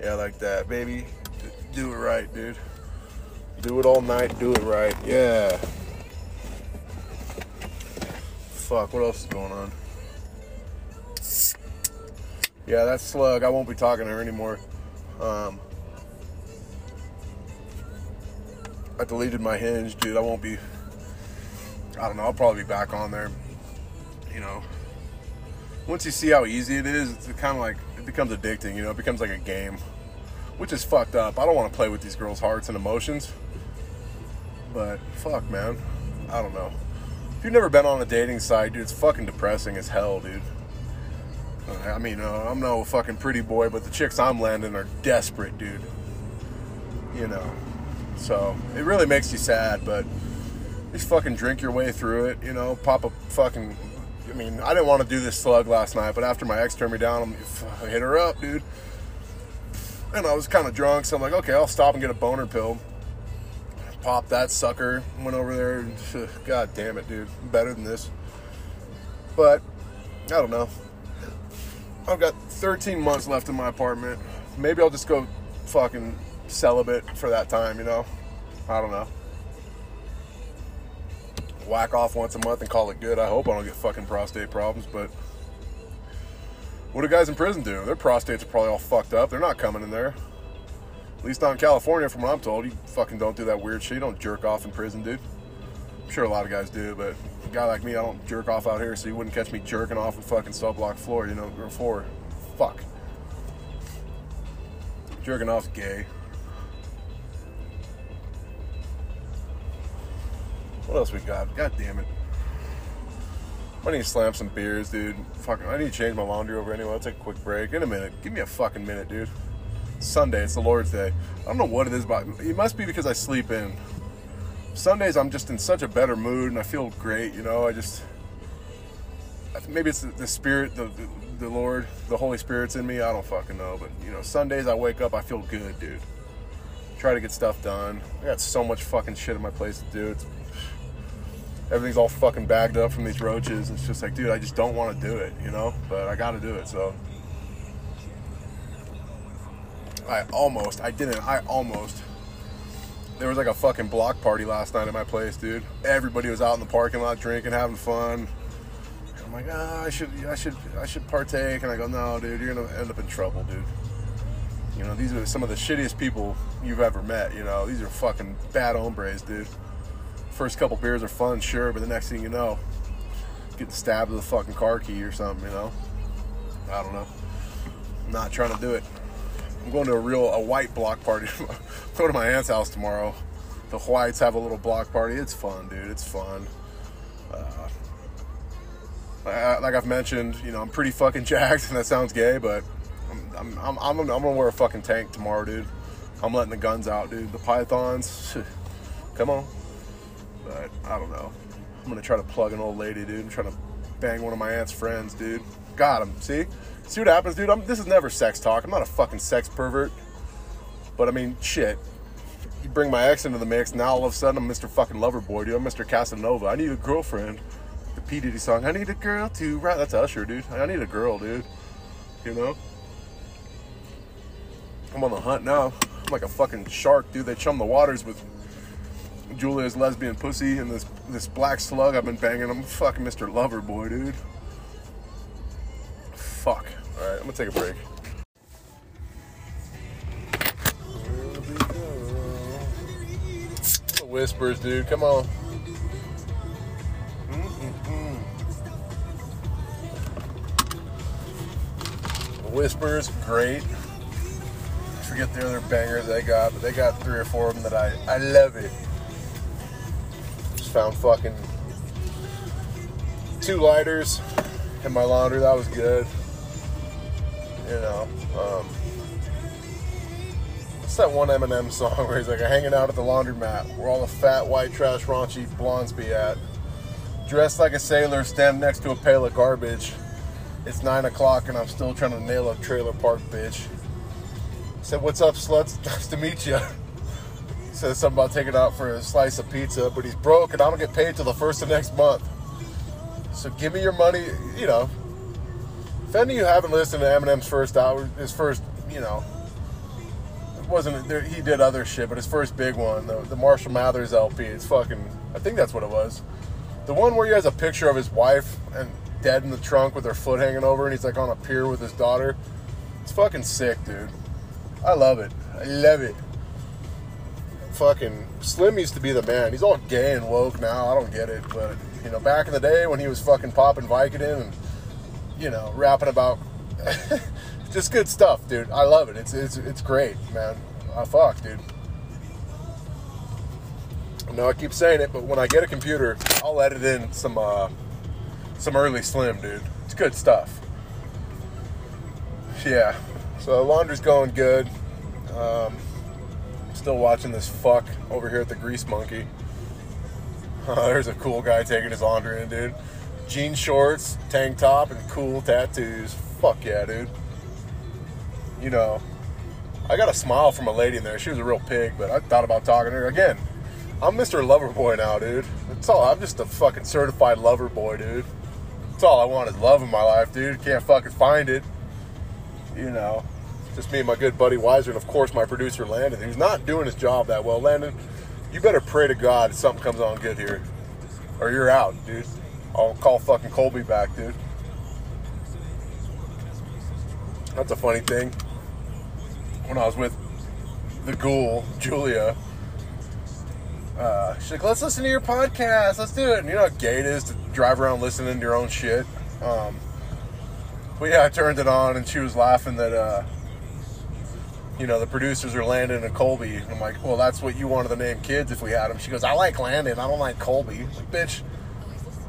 [0.00, 1.06] Yeah, like that, baby.
[1.72, 2.56] Do it right, dude.
[3.62, 4.36] Do it all night.
[4.40, 4.94] Do it right.
[5.04, 5.56] Yeah.
[8.50, 8.92] Fuck.
[8.92, 9.70] What else is going on?
[12.66, 13.44] Yeah, that's Slug.
[13.44, 14.58] I won't be talking to her anymore.
[15.20, 15.60] Um,
[18.98, 20.16] I deleted my hinge, dude.
[20.16, 20.56] I won't be.
[21.98, 22.22] I don't know.
[22.24, 23.30] I'll probably be back on there.
[24.32, 24.62] You know,
[25.86, 28.74] once you see how easy it is, it's kind of like it becomes addicting.
[28.74, 29.78] You know, it becomes like a game,
[30.58, 31.38] which is fucked up.
[31.38, 33.32] I don't want to play with these girls' hearts and emotions,
[34.72, 35.78] but fuck, man.
[36.30, 36.72] I don't know.
[37.38, 40.40] If you've never been on a dating site, dude, it's fucking depressing as hell, dude.
[41.68, 44.86] Uh, I mean, uh, I'm no fucking pretty boy, but the chicks I'm landing are
[45.02, 45.80] desperate, dude.
[47.14, 47.50] You know,
[48.16, 50.04] so it really makes you sad, but
[50.92, 52.38] just fucking drink your way through it.
[52.42, 53.76] You know, pop a fucking.
[54.28, 56.74] I mean, I didn't want to do this slug last night, but after my ex
[56.74, 57.36] turned me down, I'm,
[57.82, 58.62] I hit her up, dude.
[60.14, 62.14] And I was kind of drunk, so I'm like, okay, I'll stop and get a
[62.14, 62.78] boner pill.
[64.02, 65.02] Pop that sucker.
[65.20, 65.80] Went over there.
[65.80, 65.94] And,
[66.44, 67.28] God damn it, dude.
[67.50, 68.10] Better than this.
[69.34, 69.62] But
[70.26, 70.68] I don't know.
[72.08, 74.20] I've got 13 months left in my apartment.
[74.56, 75.26] Maybe I'll just go
[75.66, 76.16] fucking
[76.48, 78.04] celibate for that time, you know?
[78.68, 79.06] I don't know.
[81.66, 83.18] Whack off once a month and call it good.
[83.18, 85.10] I hope I don't get fucking prostate problems, but
[86.92, 87.84] what do guys in prison do?
[87.84, 89.30] Their prostates are probably all fucked up.
[89.30, 90.14] They're not coming in there.
[91.18, 92.64] At least not in California, from what I'm told.
[92.64, 93.96] You fucking don't do that weird shit.
[93.96, 95.18] You don't jerk off in prison, dude.
[96.04, 98.48] I'm sure a lot of guys do, but a guy like me, I don't jerk
[98.48, 101.26] off out here, so you wouldn't catch me jerking off a fucking cell block floor,
[101.26, 102.04] you know, or floor.
[102.56, 102.82] Fuck.
[105.24, 106.06] Jerking off's gay.
[110.86, 111.54] What else we got?
[111.56, 112.06] God damn it.
[113.84, 115.16] I need to slam some beers, dude.
[115.34, 116.92] Fucking, I need to change my laundry over anyway.
[116.92, 117.72] I'll take a quick break.
[117.72, 118.12] In a minute.
[118.22, 119.28] Give me a fucking minute, dude.
[120.00, 120.42] Sunday.
[120.42, 121.12] It's the Lord's Day.
[121.40, 123.72] I don't know what it is, but it must be because I sleep in.
[124.74, 127.32] Sundays, I'm just in such a better mood and I feel great.
[127.34, 128.02] You know, I just
[129.68, 131.08] maybe it's the, the Spirit, the, the
[131.38, 133.00] the Lord, the Holy Spirit's in me.
[133.00, 136.00] I don't fucking know, but you know, Sundays I wake up, I feel good, dude.
[136.98, 138.00] Try to get stuff done.
[138.22, 140.06] I got so much fucking shit in my place to do.
[140.08, 140.26] It's
[141.70, 143.70] everything's all fucking bagged up from these roaches.
[143.70, 145.74] It's just like, dude, I just don't want to do it, you know.
[145.88, 146.68] But I got to do it.
[146.68, 146.94] So
[150.08, 152.02] I almost, I didn't, I almost.
[153.18, 155.62] There was like a fucking block party last night at my place, dude.
[155.84, 158.28] Everybody was out in the parking lot drinking, having fun.
[159.24, 162.40] I'm like, ah, I should, I should, I should partake, and I go, no, dude,
[162.40, 163.64] you're gonna end up in trouble, dude.
[164.76, 167.34] You know, these are some of the shittiest people you've ever met.
[167.34, 169.48] You know, these are fucking bad hombres, dude.
[170.36, 172.58] First couple beers are fun, sure, but the next thing you know,
[173.52, 175.48] getting stabbed with a fucking car key or something.
[175.48, 175.72] You know,
[176.70, 177.06] I don't know.
[178.06, 178.84] I'm not trying to do it.
[179.64, 181.28] I'm going to a real a white block party.
[181.96, 183.14] Go to my aunt's house tomorrow.
[183.70, 185.14] The whites have a little block party.
[185.16, 185.90] It's fun, dude.
[185.90, 186.46] It's fun.
[187.32, 187.68] Uh,
[189.24, 192.62] I- like I've mentioned, you know, I'm pretty fucking jacked, and that sounds gay, but
[193.10, 195.66] I'm, I'm, I'm, I'm, I'm gonna wear a fucking tank tomorrow, dude.
[196.22, 197.32] I'm letting the guns out, dude.
[197.32, 198.36] The pythons,
[199.14, 199.46] come on.
[200.46, 201.32] But I don't know.
[201.82, 203.20] I'm gonna try to plug an old lady, dude.
[203.20, 203.56] I'm trying to
[204.00, 205.42] bang one of my aunt's friends, dude.
[205.76, 206.14] Got him.
[206.20, 206.46] See,
[206.86, 207.50] see what happens, dude.
[207.50, 208.64] I'm, this is never sex talk.
[208.64, 209.92] I'm not a fucking sex pervert.
[210.96, 211.78] But I mean, shit.
[212.62, 214.68] You bring my ex into the mix, now all of a sudden I'm Mr.
[214.68, 215.54] fucking lover boy, dude.
[215.54, 215.86] I'm Mr.
[215.86, 216.46] Casanova.
[216.46, 217.40] I need a girlfriend.
[217.94, 218.64] The P Diddy song.
[218.64, 219.78] I need a girl to right.
[219.78, 220.44] That's Usher, dude.
[220.50, 221.44] I need a girl, dude.
[222.24, 222.56] You know.
[224.94, 225.72] I'm on the hunt now.
[225.82, 227.26] I'm like a fucking shark, dude.
[227.26, 228.22] They chum the waters with
[229.36, 232.50] Julia's lesbian pussy and this this black slug I've been banging.
[232.50, 233.32] I'm fucking Mr.
[233.32, 234.14] Lover Boy, dude.
[236.14, 236.66] Fuck.
[237.00, 237.76] All right, I'm gonna take a break.
[244.04, 244.86] Whispers, dude.
[244.86, 245.24] Come on.
[252.52, 253.62] Whispers, great
[255.16, 257.72] forget the other bangers they got, but they got three or four of them that
[257.72, 258.70] I, I love it.
[260.76, 261.34] Found fucking
[263.40, 264.20] two lighters
[264.84, 265.38] in my laundry.
[265.38, 266.06] That was good.
[267.66, 268.02] You know,
[268.34, 268.66] um,
[270.80, 274.02] what's that one Eminem song where he's like, hanging out at the laundromat where all
[274.02, 276.36] the fat, white, trash, raunchy blondes be at?
[277.26, 279.94] Dressed like a sailor, standing next to a pail of garbage.
[280.66, 283.66] It's nine o'clock and I'm still trying to nail a trailer park bitch.
[284.82, 285.82] Said, "What's up, sluts?
[285.86, 286.58] Nice to meet you."
[287.76, 290.70] Said something about taking out for a slice of pizza, but he's broke and I
[290.70, 292.26] don't get paid till the first of next month.
[293.34, 294.24] So give me your money.
[294.56, 294.88] You know,
[296.08, 299.22] if any of you haven't listened to Eminem's first hour, his first, you know,
[300.58, 303.72] it wasn't there, he did other shit, but his first big one, the, the Marshall
[303.72, 305.04] Mathers LP, it's fucking.
[305.34, 306.22] I think that's what it was.
[306.86, 309.94] The one where he has a picture of his wife and dead in the trunk
[309.94, 312.36] with her foot hanging over, and he's like on a pier with his daughter.
[313.02, 314.08] It's fucking sick, dude.
[314.82, 315.30] I love it.
[315.60, 316.14] I love it.
[317.76, 319.52] Fucking Slim used to be the man.
[319.52, 320.86] He's all gay and woke now.
[320.86, 323.52] I don't get it, but you know, back in the day when he was fucking
[323.52, 324.56] popping Vicodin and
[325.38, 326.38] you know, rapping about
[327.72, 328.70] just good stuff, dude.
[328.70, 329.16] I love it.
[329.18, 330.56] It's it's it's great, man.
[330.96, 331.60] I fuck, dude.
[334.34, 337.36] No, I keep saying it, but when I get a computer, I'll edit in some
[337.36, 337.68] uh
[338.58, 339.62] some early Slim, dude.
[339.84, 340.60] It's good stuff.
[342.64, 342.96] Yeah.
[343.38, 344.68] So laundry's going good.
[345.36, 345.76] Um,
[346.86, 349.26] still watching this fuck over here at the Grease Monkey.
[350.66, 352.76] there's a cool guy taking his laundry in, dude.
[353.26, 356.14] Jean shorts, tank top, and cool tattoos.
[356.14, 357.10] Fuck yeah, dude.
[358.62, 359.02] You know,
[359.90, 361.18] I got a smile from a lady in there.
[361.18, 363.36] She was a real pig, but I thought about talking to her again.
[364.00, 364.46] I'm Mr.
[364.46, 365.44] Lover Boy now, dude.
[365.68, 366.04] That's all.
[366.04, 368.24] I'm just a fucking certified lover boy, dude.
[368.92, 370.62] That's all I want is love in my life, dude.
[370.62, 371.64] Can't fucking find it.
[372.76, 373.24] You know,
[373.76, 376.64] just me and my good buddy Weiser, and of course my producer Landon, who's not
[376.64, 377.60] doing his job that well.
[377.60, 377.94] Landon,
[378.52, 380.62] you better pray to God something comes on good here,
[381.40, 382.26] or you're out, dude.
[382.74, 384.34] I'll call fucking Colby back, dude.
[387.54, 388.32] That's a funny thing.
[389.66, 390.16] When I was with
[391.04, 392.34] the ghoul, Julia,
[393.98, 395.98] uh, she's like, let's listen to your podcast.
[395.98, 396.40] Let's do it.
[396.40, 399.06] And you know how gay it is to drive around listening to your own shit?
[399.42, 399.76] Um,
[400.98, 403.22] but yeah, I turned it on and she was laughing that, uh,
[404.78, 406.60] you know, the producers are Landon and Colby.
[406.70, 408.98] I'm like, well, that's what you wanted to name kids if we had them.
[408.98, 409.98] She goes, I like Landon.
[409.98, 410.80] I don't like Colby.
[410.80, 411.42] I'm like, bitch,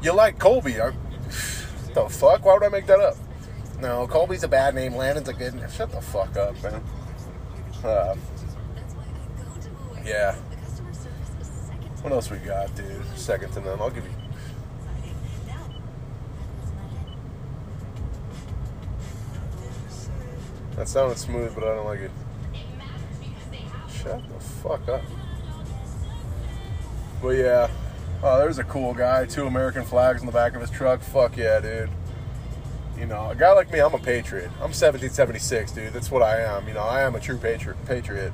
[0.02, 0.80] you like Colby.
[0.80, 0.90] I,
[1.94, 2.44] the fuck?
[2.44, 3.16] Why would I make that up?
[3.80, 4.94] No, Colby's a bad name.
[4.94, 5.70] Landon's a good name.
[5.70, 6.82] Shut the fuck up, man.
[7.84, 8.16] Uh,
[10.04, 10.34] yeah.
[12.02, 13.04] What else we got, dude?
[13.16, 13.80] Second to none.
[13.80, 14.10] I'll give you.
[20.76, 22.10] That sounded smooth, but I don't like it.
[24.08, 25.02] Shut the fuck up.
[27.20, 27.68] But yeah,
[28.22, 29.26] oh, there's a cool guy.
[29.26, 31.02] Two American flags in the back of his truck.
[31.02, 31.90] Fuck yeah, dude.
[32.98, 34.46] You know, a guy like me, I'm a patriot.
[34.56, 35.92] I'm 1776, dude.
[35.92, 36.66] That's what I am.
[36.66, 37.76] You know, I am a true patriot.
[37.84, 38.32] Patriot.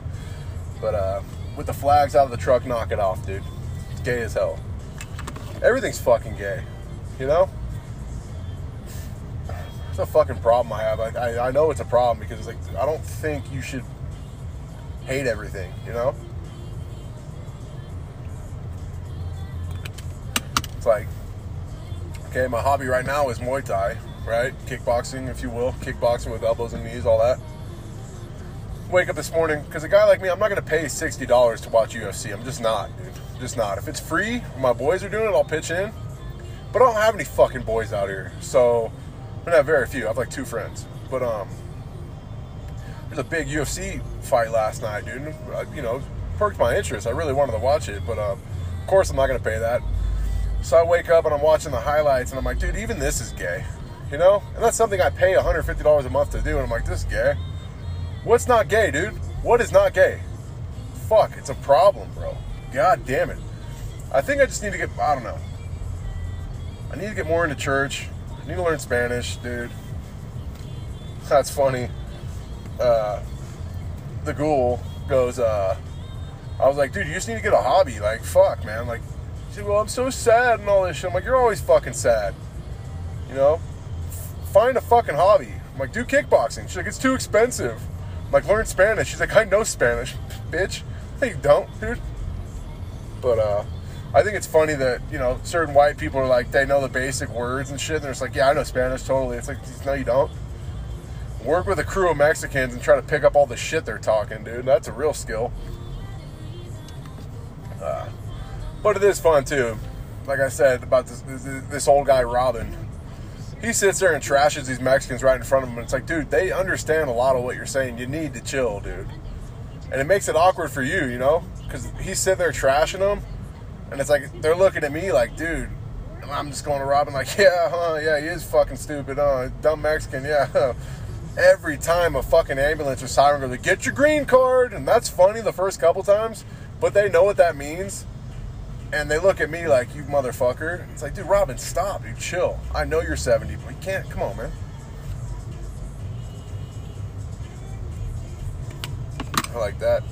[0.80, 1.22] But uh,
[1.56, 3.42] with the flags out of the truck, knock it off, dude.
[3.90, 4.60] It's gay as hell.
[5.60, 6.62] Everything's fucking gay.
[7.18, 7.50] You know?
[9.90, 11.00] It's a fucking problem I have.
[11.00, 13.84] I, I, I know it's a problem because it's like I don't think you should
[15.06, 15.72] hate everything.
[15.86, 16.14] You know?
[20.76, 21.06] It's like,
[22.28, 23.96] okay, my hobby right now is Muay Thai,
[24.26, 24.52] right?
[24.66, 27.38] Kickboxing, if you will, kickboxing with elbows and knees, all that.
[28.90, 31.62] Wake up this morning because a guy like me, I'm not gonna pay sixty dollars
[31.62, 32.34] to watch UFC.
[32.34, 33.12] I'm just not, dude.
[33.40, 33.78] Just not.
[33.78, 35.90] If it's free, my boys are doing it, I'll pitch in.
[36.70, 38.92] But I don't have any fucking boys out here, so
[39.46, 40.04] I have very few.
[40.04, 41.48] I have like two friends, but um,
[43.14, 45.22] there's a big UFC fight last night, dude.
[45.22, 46.02] and, uh, You know,
[46.38, 47.06] perked my interest.
[47.06, 48.40] I really wanted to watch it, but um,
[48.80, 49.82] of course I'm not gonna pay that.
[50.62, 53.20] So I wake up and I'm watching the highlights and I'm like, dude, even this
[53.20, 53.64] is gay.
[54.10, 54.42] You know?
[54.54, 56.50] And that's something I pay $150 a month to do.
[56.50, 57.34] And I'm like, this is gay.
[58.24, 59.12] What's not gay, dude?
[59.42, 60.20] What is not gay?
[61.08, 62.36] Fuck, it's a problem, bro.
[62.72, 63.38] God damn it.
[64.12, 65.38] I think I just need to get, I don't know.
[66.90, 68.08] I need to get more into church.
[68.42, 69.70] I need to learn Spanish, dude.
[71.28, 71.88] That's funny.
[72.80, 73.22] Uh,
[74.24, 75.76] the ghoul goes, uh,
[76.60, 78.00] I was like, dude, you just need to get a hobby.
[78.00, 78.86] Like, fuck, man.
[78.86, 79.00] Like,
[79.50, 81.06] she said, well, I'm so sad and all this shit.
[81.06, 82.34] I'm like, you're always fucking sad.
[83.28, 83.60] You know?
[84.52, 85.52] Find a fucking hobby.
[85.72, 86.68] I'm like, do kickboxing.
[86.68, 87.80] She's like, it's too expensive.
[88.26, 89.08] I'm like, learn Spanish.
[89.08, 90.14] She's like, I know Spanish,
[90.50, 90.82] bitch.
[91.20, 92.00] No, you don't, dude.
[93.20, 93.64] But, uh,
[94.14, 96.88] I think it's funny that, you know, certain white people are like, they know the
[96.88, 97.96] basic words and shit.
[97.96, 99.38] And they're just like, yeah, I know Spanish totally.
[99.38, 100.30] It's like, no, you don't.
[101.44, 103.98] Work with a crew of Mexicans and try to pick up all the shit they're
[103.98, 104.64] talking, dude.
[104.64, 105.52] That's a real skill.
[107.82, 108.08] Uh,
[108.82, 109.76] but it is fun too.
[110.26, 111.20] Like I said about this
[111.68, 112.74] this, old guy Robin.
[113.60, 116.06] He sits there and trashes these Mexicans right in front of him, and it's like,
[116.06, 117.98] dude, they understand a lot of what you're saying.
[117.98, 119.08] You need to chill, dude.
[119.92, 123.20] And it makes it awkward for you, you know, because he's sitting there trashing them,
[123.90, 125.68] and it's like they're looking at me like, dude.
[126.30, 129.50] I'm just going to Robin like, yeah, huh, yeah, he is fucking stupid, huh?
[129.60, 130.72] Dumb Mexican, yeah.
[131.36, 135.08] Every time a fucking ambulance or siren goes, like, get your green card, and that's
[135.08, 136.44] funny the first couple times,
[136.80, 138.06] but they know what that means
[138.94, 140.88] and they look at me like you motherfucker.
[140.92, 142.60] It's like, dude, Robin, stop, dude, chill.
[142.72, 144.08] I know you're 70, but you can't.
[144.08, 144.52] Come on, man.
[149.52, 150.04] I like that.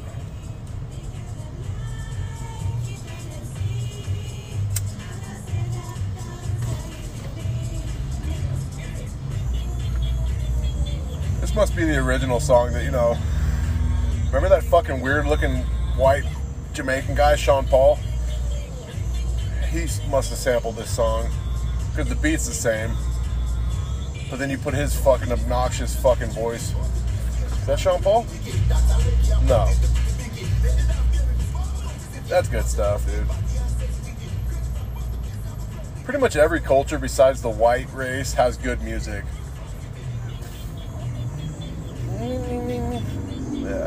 [11.53, 13.15] This must be the original song that you know.
[14.29, 15.57] Remember that fucking weird looking
[15.99, 16.25] white
[16.73, 17.99] Jamaican guy, Sean Paul?
[19.69, 21.29] he must have sampled this song
[21.91, 22.93] because the beat's the same.
[24.31, 26.75] But then you put his fucking obnoxious fucking voice.
[27.61, 28.25] Is that Sean Paul?
[29.47, 29.71] No.
[32.29, 33.27] That's good stuff, dude.
[36.05, 39.27] Pretty much every culture besides the white race has good music.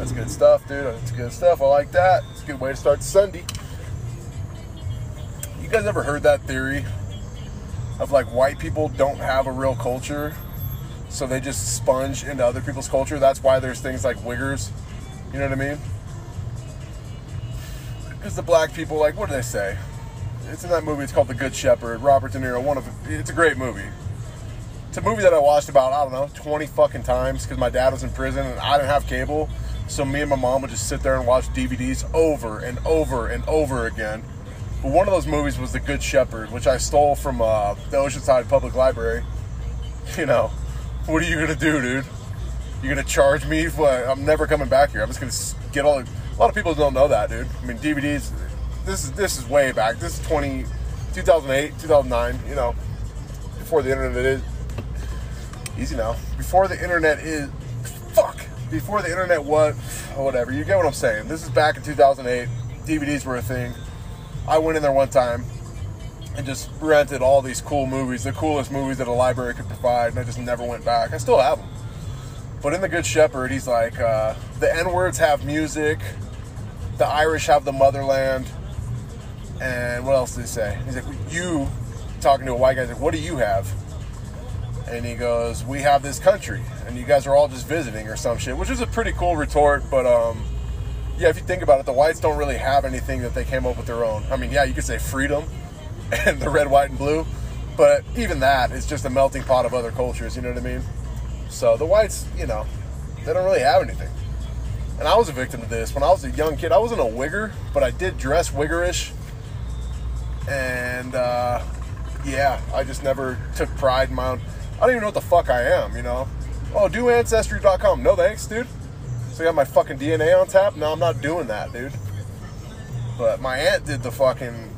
[0.05, 0.85] That's good stuff, dude.
[0.85, 1.63] That's good stuff.
[1.63, 2.21] I like that.
[2.29, 3.43] It's a good way to start Sunday.
[5.59, 6.85] You guys ever heard that theory
[7.99, 10.35] of like white people don't have a real culture,
[11.09, 13.17] so they just sponge into other people's culture?
[13.17, 14.69] That's why there's things like wiggers.
[15.33, 15.79] You know what I mean?
[18.09, 19.75] Because the black people, like, what do they say?
[20.49, 21.01] It's in that movie.
[21.01, 22.01] It's called The Good Shepherd.
[22.01, 22.61] Robert De Niro.
[22.61, 23.89] One of it's a great movie.
[24.89, 27.71] It's a movie that I watched about I don't know 20 fucking times because my
[27.71, 29.49] dad was in prison and I didn't have cable,
[29.87, 33.27] so me and my mom would just sit there and watch DVDs over and over
[33.27, 34.23] and over again.
[34.81, 37.97] But one of those movies was The Good Shepherd, which I stole from uh, the
[37.97, 39.23] Oceanside Public Library.
[40.19, 40.51] You know,
[41.07, 42.05] what are you gonna do, dude?
[42.83, 43.65] You're gonna charge me?
[43.65, 45.01] For, I'm never coming back here.
[45.01, 45.99] I'm just gonna get all.
[45.99, 47.47] A lot of people don't know that, dude.
[47.63, 48.31] I mean, DVDs.
[48.85, 49.97] This is this is way back.
[49.97, 50.65] This is 20,
[51.15, 52.39] 2008, 2009.
[52.47, 52.75] You know,
[53.57, 54.41] before the internet is
[55.77, 56.15] easy now.
[56.37, 57.49] Before the internet is
[58.13, 58.45] fuck.
[58.71, 59.75] Before the internet was
[60.15, 60.51] whatever.
[60.51, 61.27] You get what I'm saying.
[61.27, 62.49] This is back in 2008.
[62.85, 63.73] DVDs were a thing.
[64.47, 65.45] I went in there one time
[66.35, 70.11] and just rented all these cool movies, the coolest movies that a library could provide,
[70.11, 71.13] and I just never went back.
[71.13, 71.67] I still have them.
[72.61, 75.99] But in the Good Shepherd, he's like, uh, the N words have music,
[76.97, 78.47] the Irish have the motherland,
[79.61, 80.79] and what else did he say?
[80.85, 81.67] He's like, you
[82.19, 83.71] talking to a white guy, like, what do you have?
[84.87, 88.15] And he goes, we have this country, and you guys are all just visiting or
[88.15, 90.43] some shit, which is a pretty cool retort, but um,
[91.17, 93.65] yeah, if you think about it, the whites don't really have anything that they came
[93.65, 94.23] up with their own.
[94.31, 95.43] I mean, yeah, you could say freedom
[96.25, 97.25] and the red, white, and blue,
[97.75, 100.61] but even that is just a melting pot of other cultures, you know what I
[100.61, 100.81] mean?
[101.49, 102.65] So the whites, you know,
[103.25, 104.09] they don't really have anything.
[104.99, 105.93] And I was a victim of this.
[105.93, 109.11] When I was a young kid, I wasn't a wigger, but I did dress wiggerish.
[110.47, 111.61] And uh,
[112.25, 114.41] yeah, I just never took pride in my own.
[114.75, 116.27] I don't even know what the fuck I am, you know?
[116.73, 118.03] Oh, do ancestry.com.
[118.03, 118.67] No thanks, dude.
[119.31, 120.75] So I got my fucking DNA on tap?
[120.75, 121.93] No, I'm not doing that, dude.
[123.17, 124.69] But my aunt did the fucking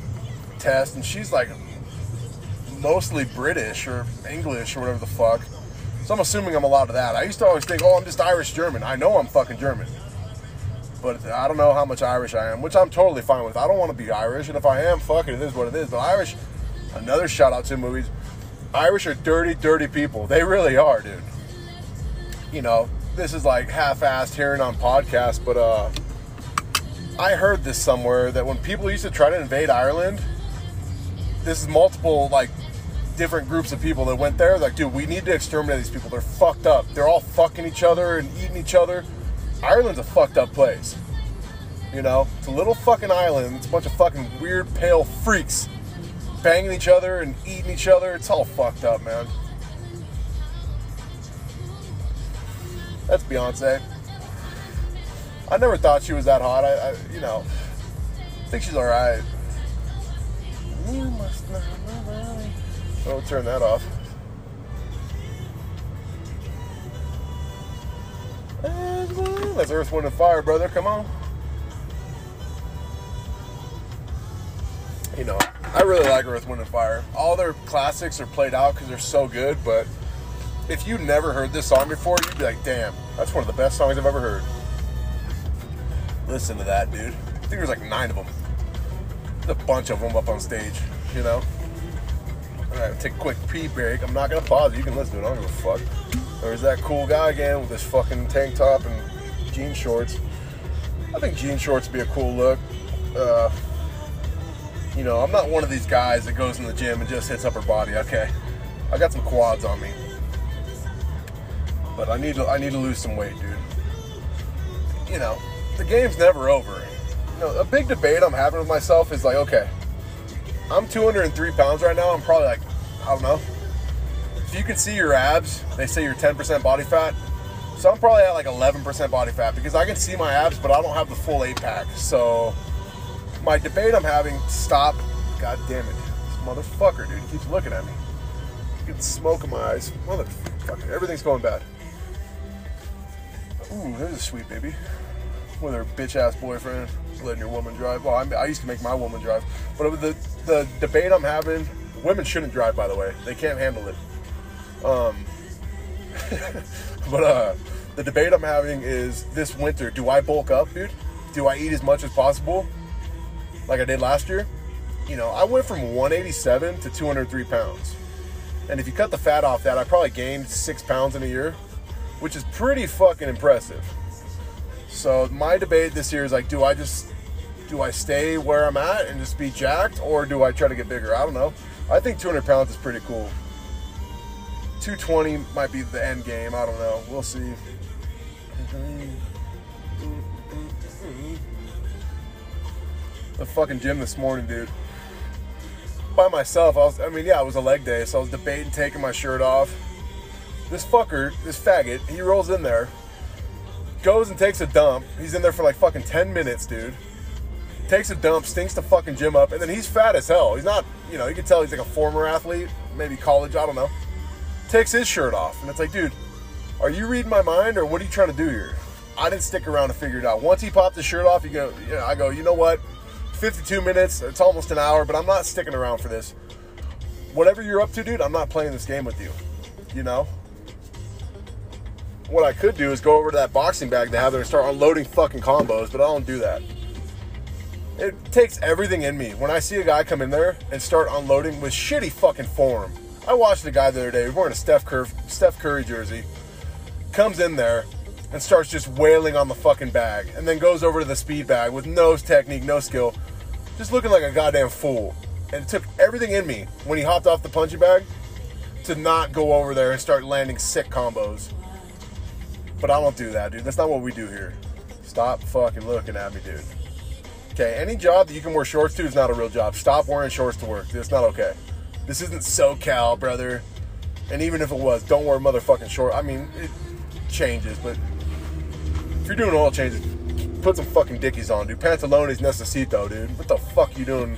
[0.60, 1.50] test, and she's like
[2.80, 5.42] mostly British or English or whatever the fuck.
[6.06, 7.16] So I'm assuming I'm a lot of that.
[7.16, 8.84] I used to always think, oh, I'm just Irish German.
[8.84, 9.88] I know I'm fucking German.
[11.02, 13.58] But I don't know how much Irish I am, which I'm totally fine with.
[13.58, 15.68] I don't want to be Irish, and if I am, fuck it, it is what
[15.68, 15.90] it is.
[15.90, 16.36] But Irish,
[16.96, 18.10] another shout out to movies.
[18.74, 20.28] Irish are dirty, dirty people.
[20.28, 21.22] They really are, dude.
[22.52, 25.90] You know, this is like half-assed hearing on podcasts, but uh,
[27.20, 30.22] I heard this somewhere that when people used to try to invade Ireland,
[31.44, 32.50] this is multiple like
[33.16, 34.58] different groups of people that went there.
[34.58, 36.10] Like, dude, we need to exterminate these people.
[36.10, 36.88] They're fucked up.
[36.94, 39.04] They're all fucking each other and eating each other.
[39.64, 40.96] Ireland's a fucked up place.
[41.94, 43.56] You know, it's a little fucking island.
[43.56, 45.68] It's a bunch of fucking weird, pale freaks
[46.44, 48.16] banging each other and eating each other.
[48.16, 49.28] It's all fucked up, man.
[53.08, 53.82] That's Beyonce.
[55.50, 56.66] I never thought she was that hot.
[56.66, 57.44] I, I you know,
[58.46, 59.22] I think she's all right.
[60.92, 62.52] You must mind.
[63.08, 63.84] Oh, turn that off.
[68.62, 70.68] That's Earth, Wind, and Fire, brother.
[70.70, 71.17] Come on.
[75.18, 75.40] You know,
[75.74, 77.04] I really like Earth, Wind, and Fire.
[77.16, 79.88] All their classics are played out because they're so good, but
[80.70, 83.54] if you never heard this song before, you'd be like, damn, that's one of the
[83.54, 84.44] best songs I've ever heard.
[86.28, 87.14] Listen to that, dude.
[87.14, 88.28] I think there's like nine of them.
[89.42, 90.80] There's a bunch of them up on stage,
[91.16, 91.42] you know?
[92.74, 94.04] All right, take a quick pee break.
[94.04, 94.78] I'm not gonna pause it.
[94.78, 95.26] You can listen to it.
[95.26, 96.42] I don't give a fuck.
[96.42, 100.20] There's that cool guy again with his fucking tank top and jean shorts.
[101.16, 102.60] I think jean shorts would be a cool look.
[103.16, 103.50] Uh,
[104.98, 107.30] you know, I'm not one of these guys that goes in the gym and just
[107.30, 107.94] hits upper body.
[107.94, 108.30] Okay,
[108.92, 109.92] I got some quads on me,
[111.96, 113.56] but I need to I need to lose some weight, dude.
[115.08, 115.38] You know,
[115.78, 116.84] the game's never over.
[117.36, 119.70] You know, a big debate I'm having with myself is like, okay,
[120.72, 122.10] I'm 203 pounds right now.
[122.10, 122.62] I'm probably like,
[123.04, 123.40] I don't know.
[124.38, 127.14] If you can see your abs, they say you're 10% body fat.
[127.78, 130.72] So I'm probably at like 11% body fat because I can see my abs, but
[130.72, 131.86] I don't have the full eight pack.
[131.96, 132.56] So
[133.44, 134.96] my debate I'm having, stop.
[135.40, 135.96] God damn it.
[135.96, 137.92] This motherfucker, dude, he keeps looking at me.
[138.86, 139.92] Getting smoke in my eyes.
[140.06, 140.90] Motherfucker.
[140.90, 141.62] Everything's going bad.
[143.74, 144.74] Ooh, there's a sweet baby.
[145.62, 146.90] With her bitch ass boyfriend
[147.24, 148.06] letting your woman drive.
[148.06, 149.44] Well, I, I used to make my woman drive.
[149.78, 151.68] But the, the debate I'm having,
[152.04, 153.14] women shouldn't drive, by the way.
[153.26, 153.96] They can't handle it.
[154.86, 155.26] Um,
[157.12, 157.56] but uh,
[157.96, 160.92] the debate I'm having is this winter, do I bulk up, dude?
[161.34, 162.68] Do I eat as much as possible?
[163.68, 164.48] Like I did last year?
[165.08, 167.96] You know, I went from 187 to 203 pounds.
[168.70, 171.26] And if you cut the fat off that, I probably gained six pounds in a
[171.26, 171.54] year,
[172.20, 173.86] which is pretty fucking impressive.
[174.90, 177.14] So my debate this year is like, do I just
[177.70, 180.76] do I stay where I'm at and just be jacked, or do I try to
[180.76, 181.16] get bigger?
[181.16, 181.54] I don't know.
[181.92, 183.30] I think 200 pounds is pretty cool.
[184.82, 186.56] 220 might be the end game.
[186.56, 187.02] I don't know.
[187.10, 187.54] We'll see.
[193.38, 194.70] The fucking gym this morning, dude.
[196.16, 197.00] By myself, I was.
[197.00, 199.42] I mean, yeah, it was a leg day, so I was debating taking my shirt
[199.42, 199.74] off.
[200.72, 202.90] This fucker, this faggot, he rolls in there,
[204.02, 205.06] goes and takes a dump.
[205.20, 206.96] He's in there for like fucking 10 minutes, dude.
[207.88, 210.56] Takes a dump, stinks the fucking gym up, and then he's fat as hell.
[210.56, 213.66] He's not, you know, you can tell he's like a former athlete, maybe college, I
[213.66, 213.90] don't know.
[214.68, 216.12] Takes his shirt off, and it's like, dude,
[216.82, 218.76] are you reading my mind or what are you trying to do here?
[219.18, 220.42] I didn't stick around to figure it out.
[220.42, 222.82] Once he popped his shirt off, you go, yeah, I go, you know what?
[223.38, 226.34] 52 minutes, it's almost an hour, but I'm not sticking around for this.
[227.34, 229.32] Whatever you're up to, dude, I'm not playing this game with you.
[229.96, 230.28] You know?
[232.30, 234.48] what I could do is go over to that boxing bag they have there and
[234.48, 236.62] start unloading fucking combos, but I don't do that.
[237.98, 241.08] It takes everything in me when I see a guy come in there and start
[241.10, 242.92] unloading with shitty fucking form.
[243.28, 246.24] I watched a guy the other day wearing a Steph Curry, Steph Curry jersey,
[247.12, 247.86] comes in there
[248.32, 251.48] and starts just wailing on the fucking bag, and then goes over to the speed
[251.48, 253.14] bag with no technique, no skill,
[253.78, 255.16] just looking like a goddamn fool.
[255.54, 258.04] And it took everything in me when he hopped off the punching bag
[258.84, 261.54] to not go over there and start landing sick combos.
[262.82, 263.64] But I don't do that, dude.
[263.64, 264.54] That's not what we do here.
[265.04, 266.64] Stop fucking looking at me, dude.
[267.52, 269.74] Okay, any job that you can wear shorts to is not a real job.
[269.74, 270.94] Stop wearing shorts to work.
[270.94, 271.54] It's not okay.
[272.06, 273.64] This isn't SoCal, brother.
[274.32, 276.14] And even if it was, don't wear motherfucking short.
[276.14, 276.70] I mean, it
[277.30, 277.98] changes, but
[279.30, 280.02] if you're doing oil changes,
[280.62, 281.82] put some fucking dickies on, dude.
[281.82, 283.38] Pantalones necesito, dude.
[283.38, 284.38] What the fuck you doing?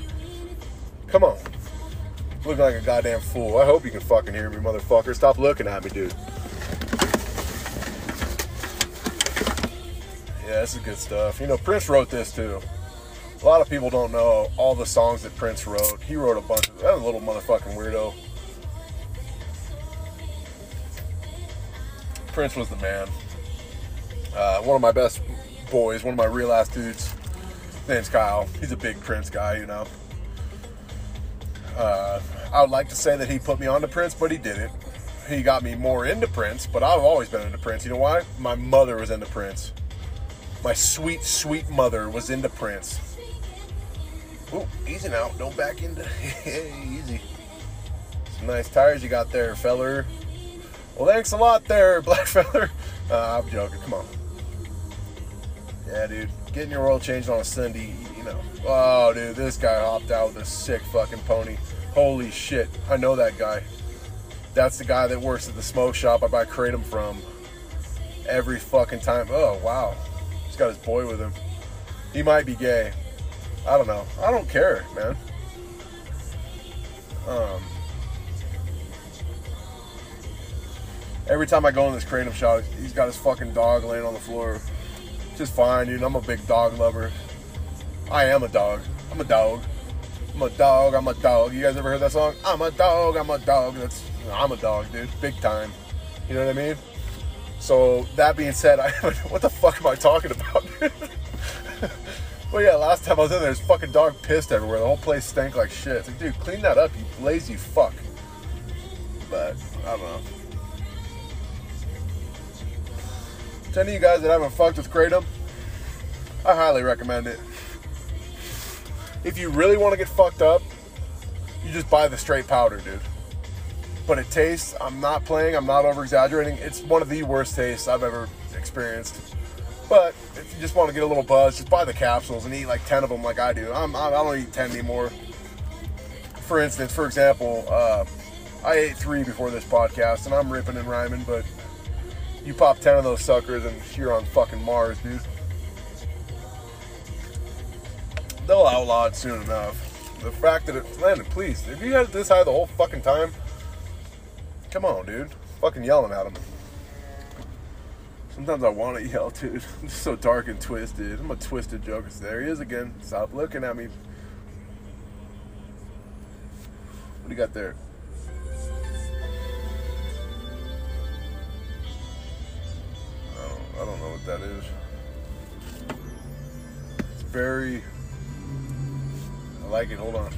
[1.06, 1.38] Come on.
[2.44, 3.60] Looking like a goddamn fool.
[3.60, 5.14] I hope you can fucking hear me, motherfucker.
[5.14, 6.12] Stop looking at me, dude.
[10.44, 11.40] Yeah, this is good stuff.
[11.40, 12.60] You know, Prince wrote this too.
[13.44, 16.02] A lot of people don't know all the songs that Prince wrote.
[16.02, 18.16] He wrote a bunch of that was a little motherfucking weirdo.
[22.34, 23.08] Prince was the man.
[24.36, 25.22] Uh, one of my best
[25.72, 27.14] boys, one of my real ass dudes.
[27.88, 28.48] Name's Kyle.
[28.60, 29.86] He's a big Prince guy, you know.
[31.76, 32.22] Uh,
[32.54, 34.72] I would like to say that he put me on to Prince, but he didn't.
[35.28, 37.86] He got me more into Prince, but I've always been into Prince.
[37.86, 38.24] You know why?
[38.40, 39.74] My mother was into Prince.
[40.64, 43.00] My sweet, sweet mother was into Prince.
[44.54, 45.30] Ooh, easy now.
[45.38, 46.04] Don't back into.
[46.44, 47.22] Hey, easy.
[48.38, 50.06] Some nice tires you got there, feller.
[50.98, 52.72] Well, thanks a lot there, black feller.
[53.10, 53.80] Uh, I'm joking.
[53.82, 54.06] Come on.
[55.92, 56.30] Yeah, dude.
[56.54, 58.40] Getting your oil changed on a Sunday, you know.
[58.66, 61.58] Oh, dude, this guy hopped out with a sick fucking pony.
[61.94, 62.70] Holy shit.
[62.90, 63.64] I know that guy.
[64.54, 67.18] That's the guy that works at the smoke shop I buy kratom from.
[68.28, 69.28] Every fucking time.
[69.32, 69.96] Oh, wow.
[70.46, 71.34] He's got his boy with him.
[72.14, 72.94] He might be gay.
[73.68, 74.06] I don't know.
[74.22, 75.16] I don't care, man.
[77.28, 77.62] Um,
[81.28, 84.14] every time I go in this kratom shop, he's got his fucking dog laying on
[84.14, 84.60] the floor.
[85.40, 86.04] Just fine, dude.
[86.04, 87.14] I'm a big dog lover.
[88.12, 88.82] I am a dog.
[89.10, 89.62] I'm a dog.
[90.36, 90.94] I'm a dog.
[90.94, 91.54] I'm a dog.
[91.54, 92.36] You guys ever heard that song?
[92.46, 93.16] I'm a dog.
[93.16, 93.76] I'm a dog.
[93.76, 94.04] That's
[94.34, 95.08] I'm a dog, dude.
[95.22, 95.72] Big time.
[96.28, 96.76] You know what I mean?
[97.62, 98.92] So that being said, I
[99.30, 100.66] what the fuck am I talking about?
[102.52, 104.80] well, yeah, last time I was in there, there's fucking dog pissed everywhere.
[104.80, 105.96] The whole place stank like shit.
[105.96, 107.94] It's like, dude, clean that up, you lazy fuck.
[109.30, 109.56] But
[109.86, 110.39] I don't know.
[113.74, 115.24] To any of you guys that haven't fucked with kratom,
[116.44, 117.40] I highly recommend it.
[119.24, 120.64] If you really want to get fucked up,
[121.64, 123.00] you just buy the straight powder, dude.
[124.08, 126.58] But it tastes, I'm not playing, I'm not over exaggerating.
[126.58, 128.28] It's one of the worst tastes I've ever
[128.58, 129.36] experienced.
[129.88, 132.56] But if you just want to get a little buzz, just buy the capsules and
[132.56, 133.72] eat like 10 of them like I do.
[133.72, 135.10] I'm, I don't eat 10 anymore.
[136.48, 138.06] For instance, for example, uh,
[138.66, 141.46] I ate three before this podcast and I'm ripping and rhyming, but
[142.50, 145.22] you pop 10 of those suckers and you're on fucking Mars, dude.
[148.48, 150.20] They'll outlaw it soon enough.
[150.22, 153.04] The fact that it landed, please, if you had it this high the whole fucking
[153.04, 153.32] time,
[154.72, 155.30] come on, dude.
[155.62, 156.34] Fucking yelling at him.
[158.32, 159.64] Sometimes I want to yell, dude.
[159.82, 161.20] I'm just so dark and twisted.
[161.20, 162.10] I'm a twisted joker.
[162.10, 162.96] So There he is again.
[163.02, 163.90] Stop looking at me.
[167.22, 167.76] What do you got there?
[173.80, 174.66] I don't, know what that is.
[177.14, 177.82] It's very.
[179.64, 179.98] I like it.
[179.98, 180.34] Hold on.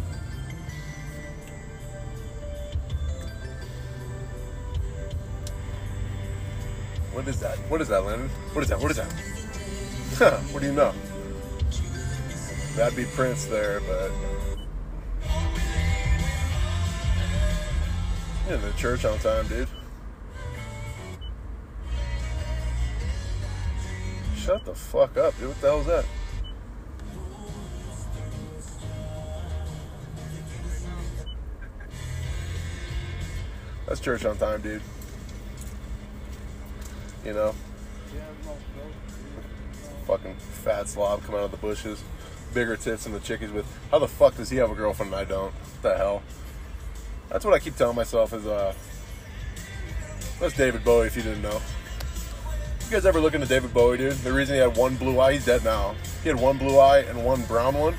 [7.13, 7.57] What is that?
[7.67, 8.29] What is that, Landon?
[8.53, 8.79] What is that?
[8.79, 9.11] What is that?
[10.17, 10.93] Huh, what do you know?
[12.75, 14.11] That'd be Prince there, but.
[18.53, 19.67] In the church on time, dude.
[24.51, 25.47] Shut the fuck up, dude.
[25.47, 26.05] What the hell is that?
[33.87, 34.81] That's church on time, dude.
[37.23, 37.55] You know?
[40.05, 42.03] Fucking fat slob coming out of the bushes.
[42.53, 43.65] Bigger tits than the chickies with.
[43.89, 45.53] How the fuck does he have a girlfriend and I don't?
[45.53, 46.23] What the hell?
[47.29, 48.73] That's what I keep telling myself is, uh.
[50.41, 51.61] That's David Bowie if you didn't know.
[52.91, 54.17] You guys ever look into David Bowie, dude?
[54.17, 55.95] The reason he had one blue eye, he's dead now.
[56.23, 57.95] He had one blue eye and one brown one.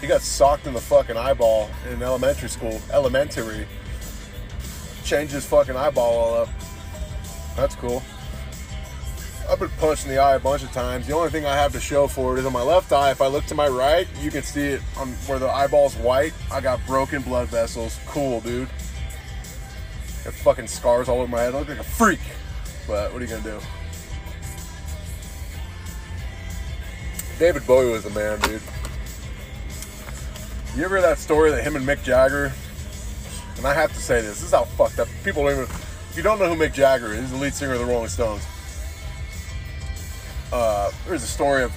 [0.00, 2.80] He got socked in the fucking eyeball in elementary school.
[2.92, 3.66] Elementary.
[5.02, 6.48] Changed his fucking eyeball all up.
[7.56, 8.00] That's cool.
[9.50, 11.08] I've been punched in the eye a bunch of times.
[11.08, 13.10] The only thing I have to show for it is on my left eye.
[13.10, 16.32] If I look to my right, you can see it on where the eyeball's white.
[16.52, 17.98] I got broken blood vessels.
[18.06, 18.68] Cool, dude.
[20.22, 21.56] Got fucking scars all over my head.
[21.56, 22.20] I look like a freak.
[22.86, 23.60] but what are you gonna do?
[27.38, 28.60] David Bowie was the man, dude.
[30.76, 32.52] You ever hear that story that him and Mick Jagger?
[33.56, 34.40] And I have to say this.
[34.40, 35.08] This is how fucked up.
[35.22, 35.64] People don't even.
[35.64, 38.08] If you don't know who Mick Jagger is, he's the lead singer of the Rolling
[38.08, 38.44] Stones.
[40.52, 41.70] Uh, there's a story of,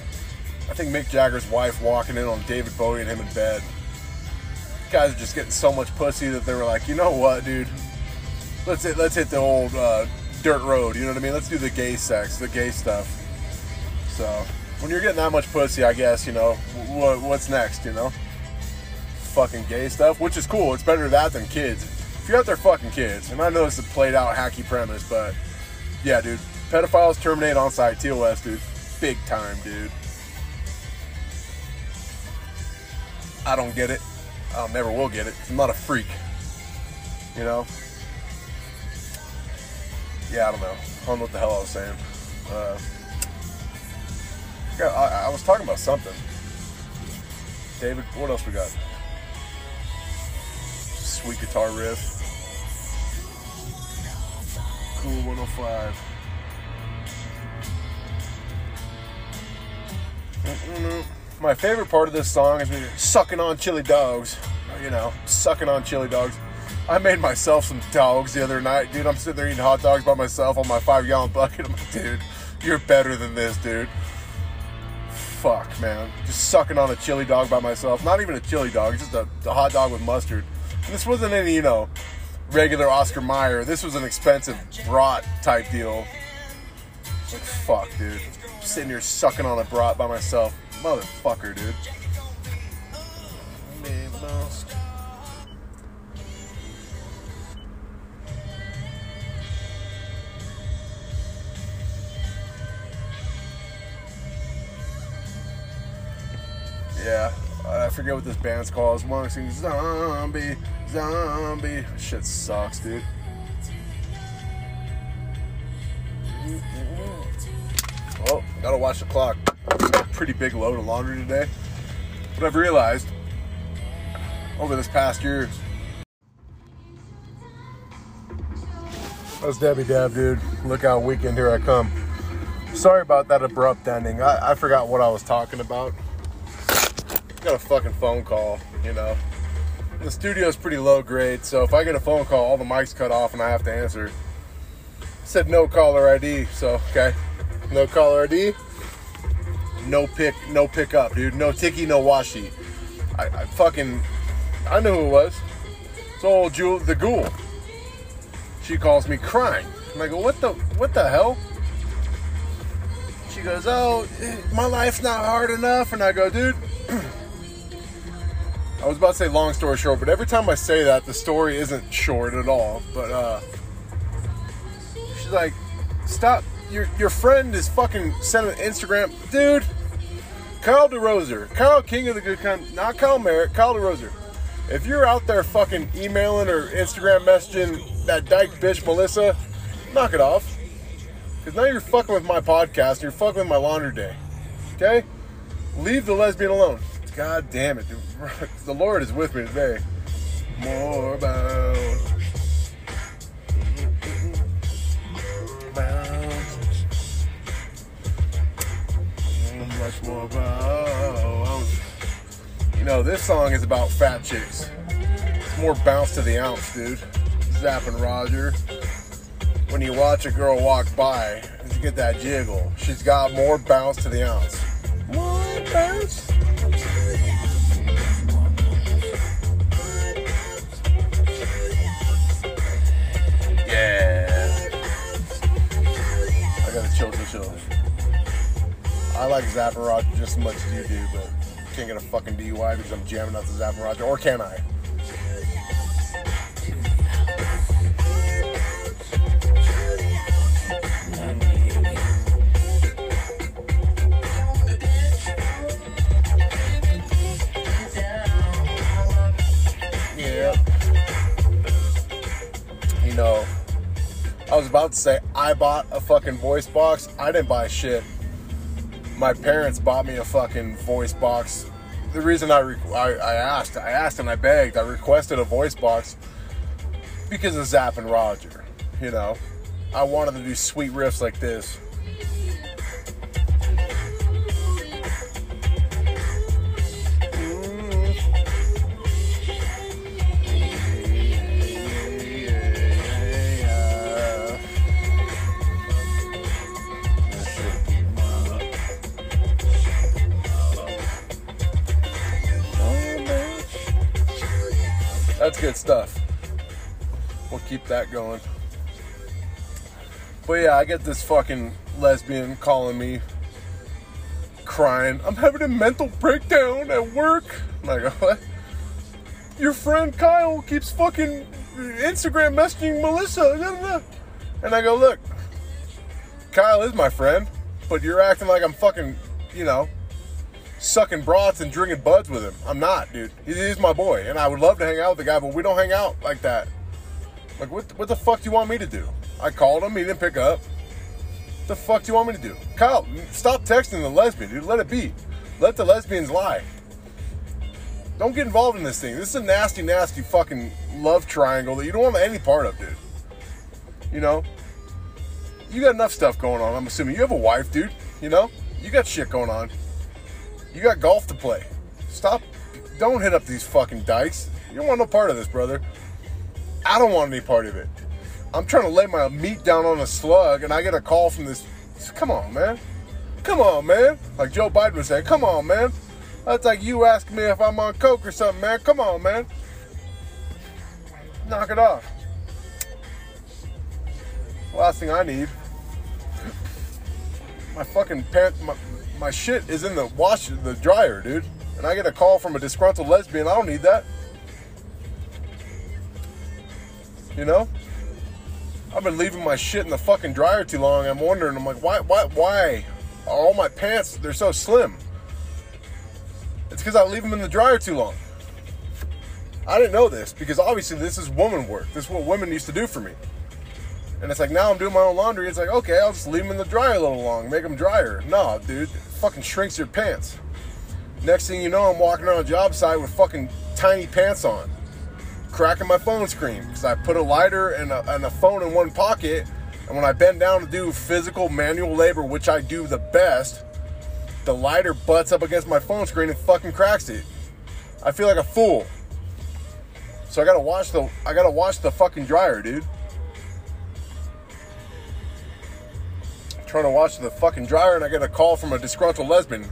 [0.68, 3.62] I think Mick Jagger's wife walking in on David Bowie and him in bed.
[4.90, 7.68] Guys are just getting so much pussy that they were like, you know what, dude?
[8.66, 10.06] Let's hit, let's hit the old uh,
[10.42, 10.96] dirt road.
[10.96, 11.34] You know what I mean?
[11.34, 13.06] Let's do the gay sex, the gay stuff.
[14.08, 14.44] So
[14.82, 16.54] when you're getting that much pussy, I guess you know
[16.88, 17.84] what, what's next.
[17.84, 20.74] You know, fucking gay stuff, which is cool.
[20.74, 21.84] It's better that than kids.
[21.84, 25.08] If you're out there fucking kids, and I know it's a played out hacky premise,
[25.08, 25.34] but
[26.04, 26.40] yeah, dude,
[26.70, 28.00] pedophiles terminate on site.
[28.00, 28.60] TOS, dude,
[29.00, 29.90] big time, dude.
[33.46, 34.00] I don't get it.
[34.56, 35.34] I never will get it.
[35.48, 36.06] I'm not a freak.
[37.36, 37.66] You know.
[40.32, 40.72] Yeah, I don't know.
[40.72, 41.96] I don't know what the hell I was saying.
[42.50, 42.78] Uh,
[44.80, 46.14] I, I was talking about something.
[47.80, 48.70] David, what else we got?
[50.62, 52.20] Sweet guitar riff.
[54.98, 56.12] Cool 105.
[60.44, 61.04] Mm-mm-mm.
[61.40, 64.38] My favorite part of this song is you're sucking on chili dogs.
[64.82, 66.36] You know, sucking on chili dogs.
[66.88, 69.06] I made myself some dogs the other night, dude.
[69.06, 71.66] I'm sitting there eating hot dogs by myself on my five gallon bucket.
[71.66, 72.20] I'm like, dude,
[72.62, 73.88] you're better than this, dude.
[75.42, 76.08] Fuck, man.
[76.24, 78.04] Just sucking on a chili dog by myself.
[78.04, 80.44] Not even a chili dog, just a, a hot dog with mustard.
[80.84, 81.88] And this wasn't any, you know,
[82.52, 83.64] regular Oscar Mayer.
[83.64, 84.56] This was an expensive
[84.86, 86.06] brat type deal.
[87.32, 88.20] Like, fuck, dude.
[88.60, 90.56] sitting here sucking on a brat by myself.
[90.80, 91.74] Motherfucker, dude.
[107.04, 107.32] Yeah,
[107.66, 109.00] uh, I forget what this band's called.
[109.00, 110.56] It's One sings zombie,
[110.88, 111.84] zombie.
[111.98, 113.02] Shit sucks, dude.
[118.28, 119.36] Oh, gotta watch the clock.
[120.12, 121.48] Pretty big load of laundry today.
[122.36, 123.08] But I've realized
[124.60, 125.48] over this past year.
[129.40, 130.38] That's Debbie Deb, dude.
[130.64, 131.90] Look how weekend here I come.
[132.74, 134.22] Sorry about that abrupt ending.
[134.22, 135.92] I, I forgot what I was talking about.
[137.44, 139.16] Got a fucking phone call, you know.
[140.00, 142.94] The studio's pretty low grade, so if I get a phone call, all the mics
[142.94, 144.06] cut off and I have to answer.
[144.06, 144.12] It
[145.24, 147.12] said no caller ID, so okay.
[147.72, 148.52] No caller ID.
[149.86, 151.34] No pick, no pick up, dude.
[151.34, 152.50] No ticky, no washi.
[153.18, 154.00] I, I fucking,
[154.70, 155.40] I know who it was.
[156.14, 157.28] It's old Jewel, the ghoul.
[158.62, 159.66] She calls me crying.
[159.94, 161.36] And I go, what the, what the hell?
[163.30, 164.06] She goes, oh,
[164.54, 165.92] my life's not hard enough.
[165.92, 166.54] And I go, dude.
[168.82, 171.14] I was about to say long story short, but every time I say that, the
[171.14, 172.82] story isn't short at all.
[172.92, 173.40] But uh,
[175.16, 175.54] she's like,
[176.06, 176.42] "Stop!
[176.70, 179.64] Your your friend is fucking sending Instagram, dude."
[180.62, 184.12] Kyle DeRoser, Kyle King of the Good Kind, not Kyle Merritt, Kyle DeRoser.
[184.70, 189.36] If you're out there fucking emailing or Instagram messaging that dyke bitch Melissa,
[189.92, 190.56] knock it off.
[191.38, 194.14] Because now you're fucking with my podcast and you're fucking with my laundry day.
[194.76, 195.04] Okay?
[195.78, 196.78] Leave the lesbian alone.
[197.16, 197.88] God damn it.
[197.88, 197.98] dude.
[198.66, 199.78] The Lord is with me today.
[200.60, 201.76] More about.
[205.72, 206.22] about
[209.78, 211.64] much more about.
[212.78, 214.70] You know, this song is about fat chicks.
[214.88, 217.00] It's more bounce to the ounce, dude.
[217.54, 218.52] Zapp and Roger.
[219.70, 222.72] When you watch a girl walk by, and you get that jiggle.
[222.76, 224.60] She's got more bounce to the ounce.
[225.08, 226.30] More bounce.
[237.34, 239.74] I like Zapp
[240.16, 241.30] just as much as you do, but
[241.74, 244.62] can't get a fucking DUI because I'm jamming out to Zapp or can I?
[265.42, 267.08] I bought a fucking voice box.
[267.18, 268.04] I didn't buy shit.
[269.16, 271.68] My parents bought me a fucking voice box.
[272.12, 275.44] The reason I, re- I I asked, I asked and I begged, I requested a
[275.44, 276.16] voice box
[277.28, 278.64] because of Zapp and Roger.
[279.00, 279.36] You know,
[279.92, 281.76] I wanted to do sweet riffs like this.
[307.92, 308.40] That going.
[310.46, 313.20] But yeah, I get this fucking lesbian calling me
[314.64, 315.20] crying.
[315.26, 317.44] I'm having a mental breakdown at work.
[317.82, 318.40] And I go, what?
[319.58, 321.46] Your friend Kyle keeps fucking
[321.76, 323.54] Instagram messaging Melissa.
[323.58, 324.00] blah, blah."
[324.62, 325.18] And I go, look,
[326.52, 327.46] Kyle is my friend,
[327.88, 329.16] but you're acting like I'm fucking,
[329.54, 329.88] you know,
[330.78, 332.54] sucking broths and drinking buds with him.
[332.66, 333.32] I'm not, dude.
[333.44, 335.54] He is my boy, and I would love to hang out with the guy, but
[335.54, 336.68] we don't hang out like that.
[337.62, 339.06] Like, what, what the fuck do you want me to do?
[339.40, 340.58] I called him, he didn't pick up.
[340.58, 342.56] What the fuck do you want me to do?
[342.74, 344.64] Kyle, stop texting the lesbian, dude.
[344.64, 345.12] Let it be.
[345.60, 346.64] Let the lesbians lie.
[348.18, 349.14] Don't get involved in this thing.
[349.14, 352.76] This is a nasty, nasty fucking love triangle that you don't want any part of,
[352.80, 352.96] dude.
[354.12, 354.42] You know?
[355.70, 357.14] You got enough stuff going on, I'm assuming.
[357.14, 357.92] You have a wife, dude.
[358.20, 358.50] You know?
[358.80, 359.70] You got shit going on.
[360.74, 361.62] You got golf to play.
[362.08, 362.42] Stop.
[362.98, 364.50] Don't hit up these fucking dykes.
[364.68, 365.80] You don't want no part of this, brother.
[366.84, 367.88] I don't want any part of it.
[368.54, 371.30] I'm trying to lay my meat down on a slug, and I get a call
[371.30, 371.64] from this.
[372.14, 372.78] Come on, man.
[373.42, 374.18] Come on, man.
[374.38, 375.92] Like Joe Biden was saying, come on, man.
[376.44, 378.80] That's like you asking me if I'm on coke or something, man.
[378.80, 379.46] Come on, man.
[381.48, 382.10] Knock it off.
[384.74, 385.48] Last thing I need.
[387.76, 388.74] My fucking pants, my,
[389.18, 391.44] my shit is in the wash, the dryer, dude.
[391.78, 393.48] And I get a call from a disgruntled lesbian.
[393.48, 394.04] I don't need that.
[397.36, 397.68] You know?
[398.94, 401.06] I've been leaving my shit in the fucking dryer too long.
[401.06, 402.84] I'm wondering, I'm like, why, why, why
[403.26, 404.96] all my pants, they're so slim?
[406.70, 408.14] It's because I leave them in the dryer too long.
[409.66, 411.86] I didn't know this because obviously this is woman work.
[411.94, 413.12] This is what women used to do for me.
[414.20, 415.48] And it's like now I'm doing my own laundry.
[415.48, 417.74] It's like, okay, I'll just leave them in the dryer a little long, make them
[417.74, 418.22] drier.
[418.28, 420.38] No, dude, fucking shrinks your pants.
[421.24, 424.70] Next thing you know, I'm walking around a job site with fucking tiny pants on,
[425.52, 428.72] cracking my phone screen because I put a lighter and a, and a phone in
[428.72, 429.46] one pocket.
[429.86, 433.64] And when I bend down to do physical manual labor, which I do the best,
[434.44, 437.24] the lighter butts up against my phone screen and fucking cracks it.
[438.04, 438.86] I feel like a fool.
[440.28, 442.84] So I gotta wash the I gotta wash the fucking dryer, dude.
[446.72, 449.68] trying to wash the fucking dryer and I get a call from a disgruntled lesbian.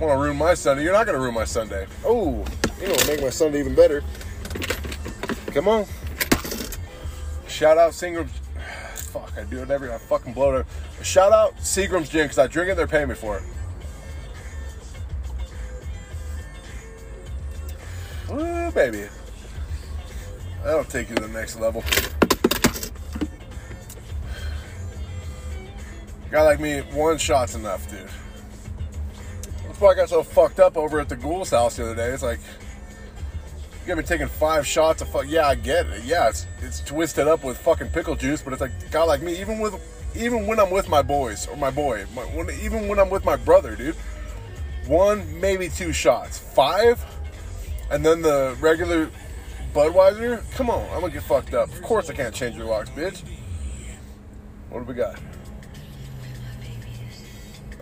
[0.00, 0.82] Want to ruin my Sunday?
[0.82, 1.86] You're not gonna ruin my Sunday.
[2.04, 2.44] Oh,
[2.80, 4.02] you know, make my Sunday even better.
[5.52, 5.86] Come on.
[7.46, 8.32] Shout out Seagram's.
[9.10, 9.90] Fuck, I do it every.
[9.90, 10.66] I fucking blow it.
[11.02, 12.76] Shout out Seagram's Gin because I drink it.
[12.76, 13.42] They're paying me for it.
[18.30, 19.08] Ooh, baby.
[20.62, 21.82] That'll take you to the next level.
[26.30, 28.06] Guy like me, one shot's enough, dude.
[29.66, 32.08] That's why I got so fucked up over at the ghoul's house the other day.
[32.08, 32.40] It's like,
[33.88, 35.24] got me taking five shots of fuck.
[35.26, 36.04] Yeah, I get it.
[36.04, 39.22] Yeah, it's it's twisted up with fucking pickle juice, but it's like a guy like
[39.22, 39.74] me, even with
[40.14, 43.24] even when I'm with my boys or my boy, my, when, even when I'm with
[43.24, 43.96] my brother, dude,
[44.86, 47.02] one maybe two shots, five,
[47.90, 49.10] and then the regular
[49.74, 50.42] Budweiser.
[50.52, 51.72] Come on, I'm gonna get fucked up.
[51.72, 53.22] Of course I can't change your locks, bitch.
[54.68, 55.18] What do we got?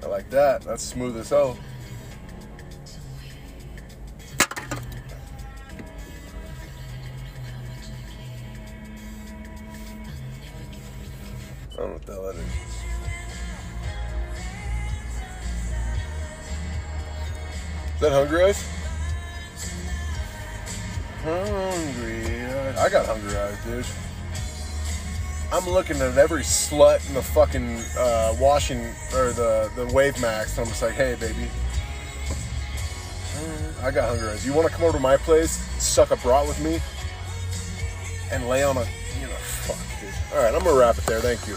[0.02, 0.62] I like that.
[0.62, 1.58] That's smooth as hell.
[11.76, 12.46] I don't know what that is.
[17.94, 18.66] Is that Hungry Eyes?
[21.22, 22.76] Hungry Eyes.
[22.78, 23.86] I got Hungry Eyes, dude.
[25.52, 28.80] I'm looking at every slut in the fucking uh, washing
[29.14, 30.58] or the the WaveMAX.
[30.58, 31.48] And I'm just like, hey, baby,
[33.82, 34.46] I got Hungry Eyes.
[34.46, 36.80] You want to come over to my place, suck a brat with me,
[38.32, 38.86] and lay on a,
[40.36, 41.18] All right, I'm gonna wrap it there.
[41.18, 41.56] Thank you.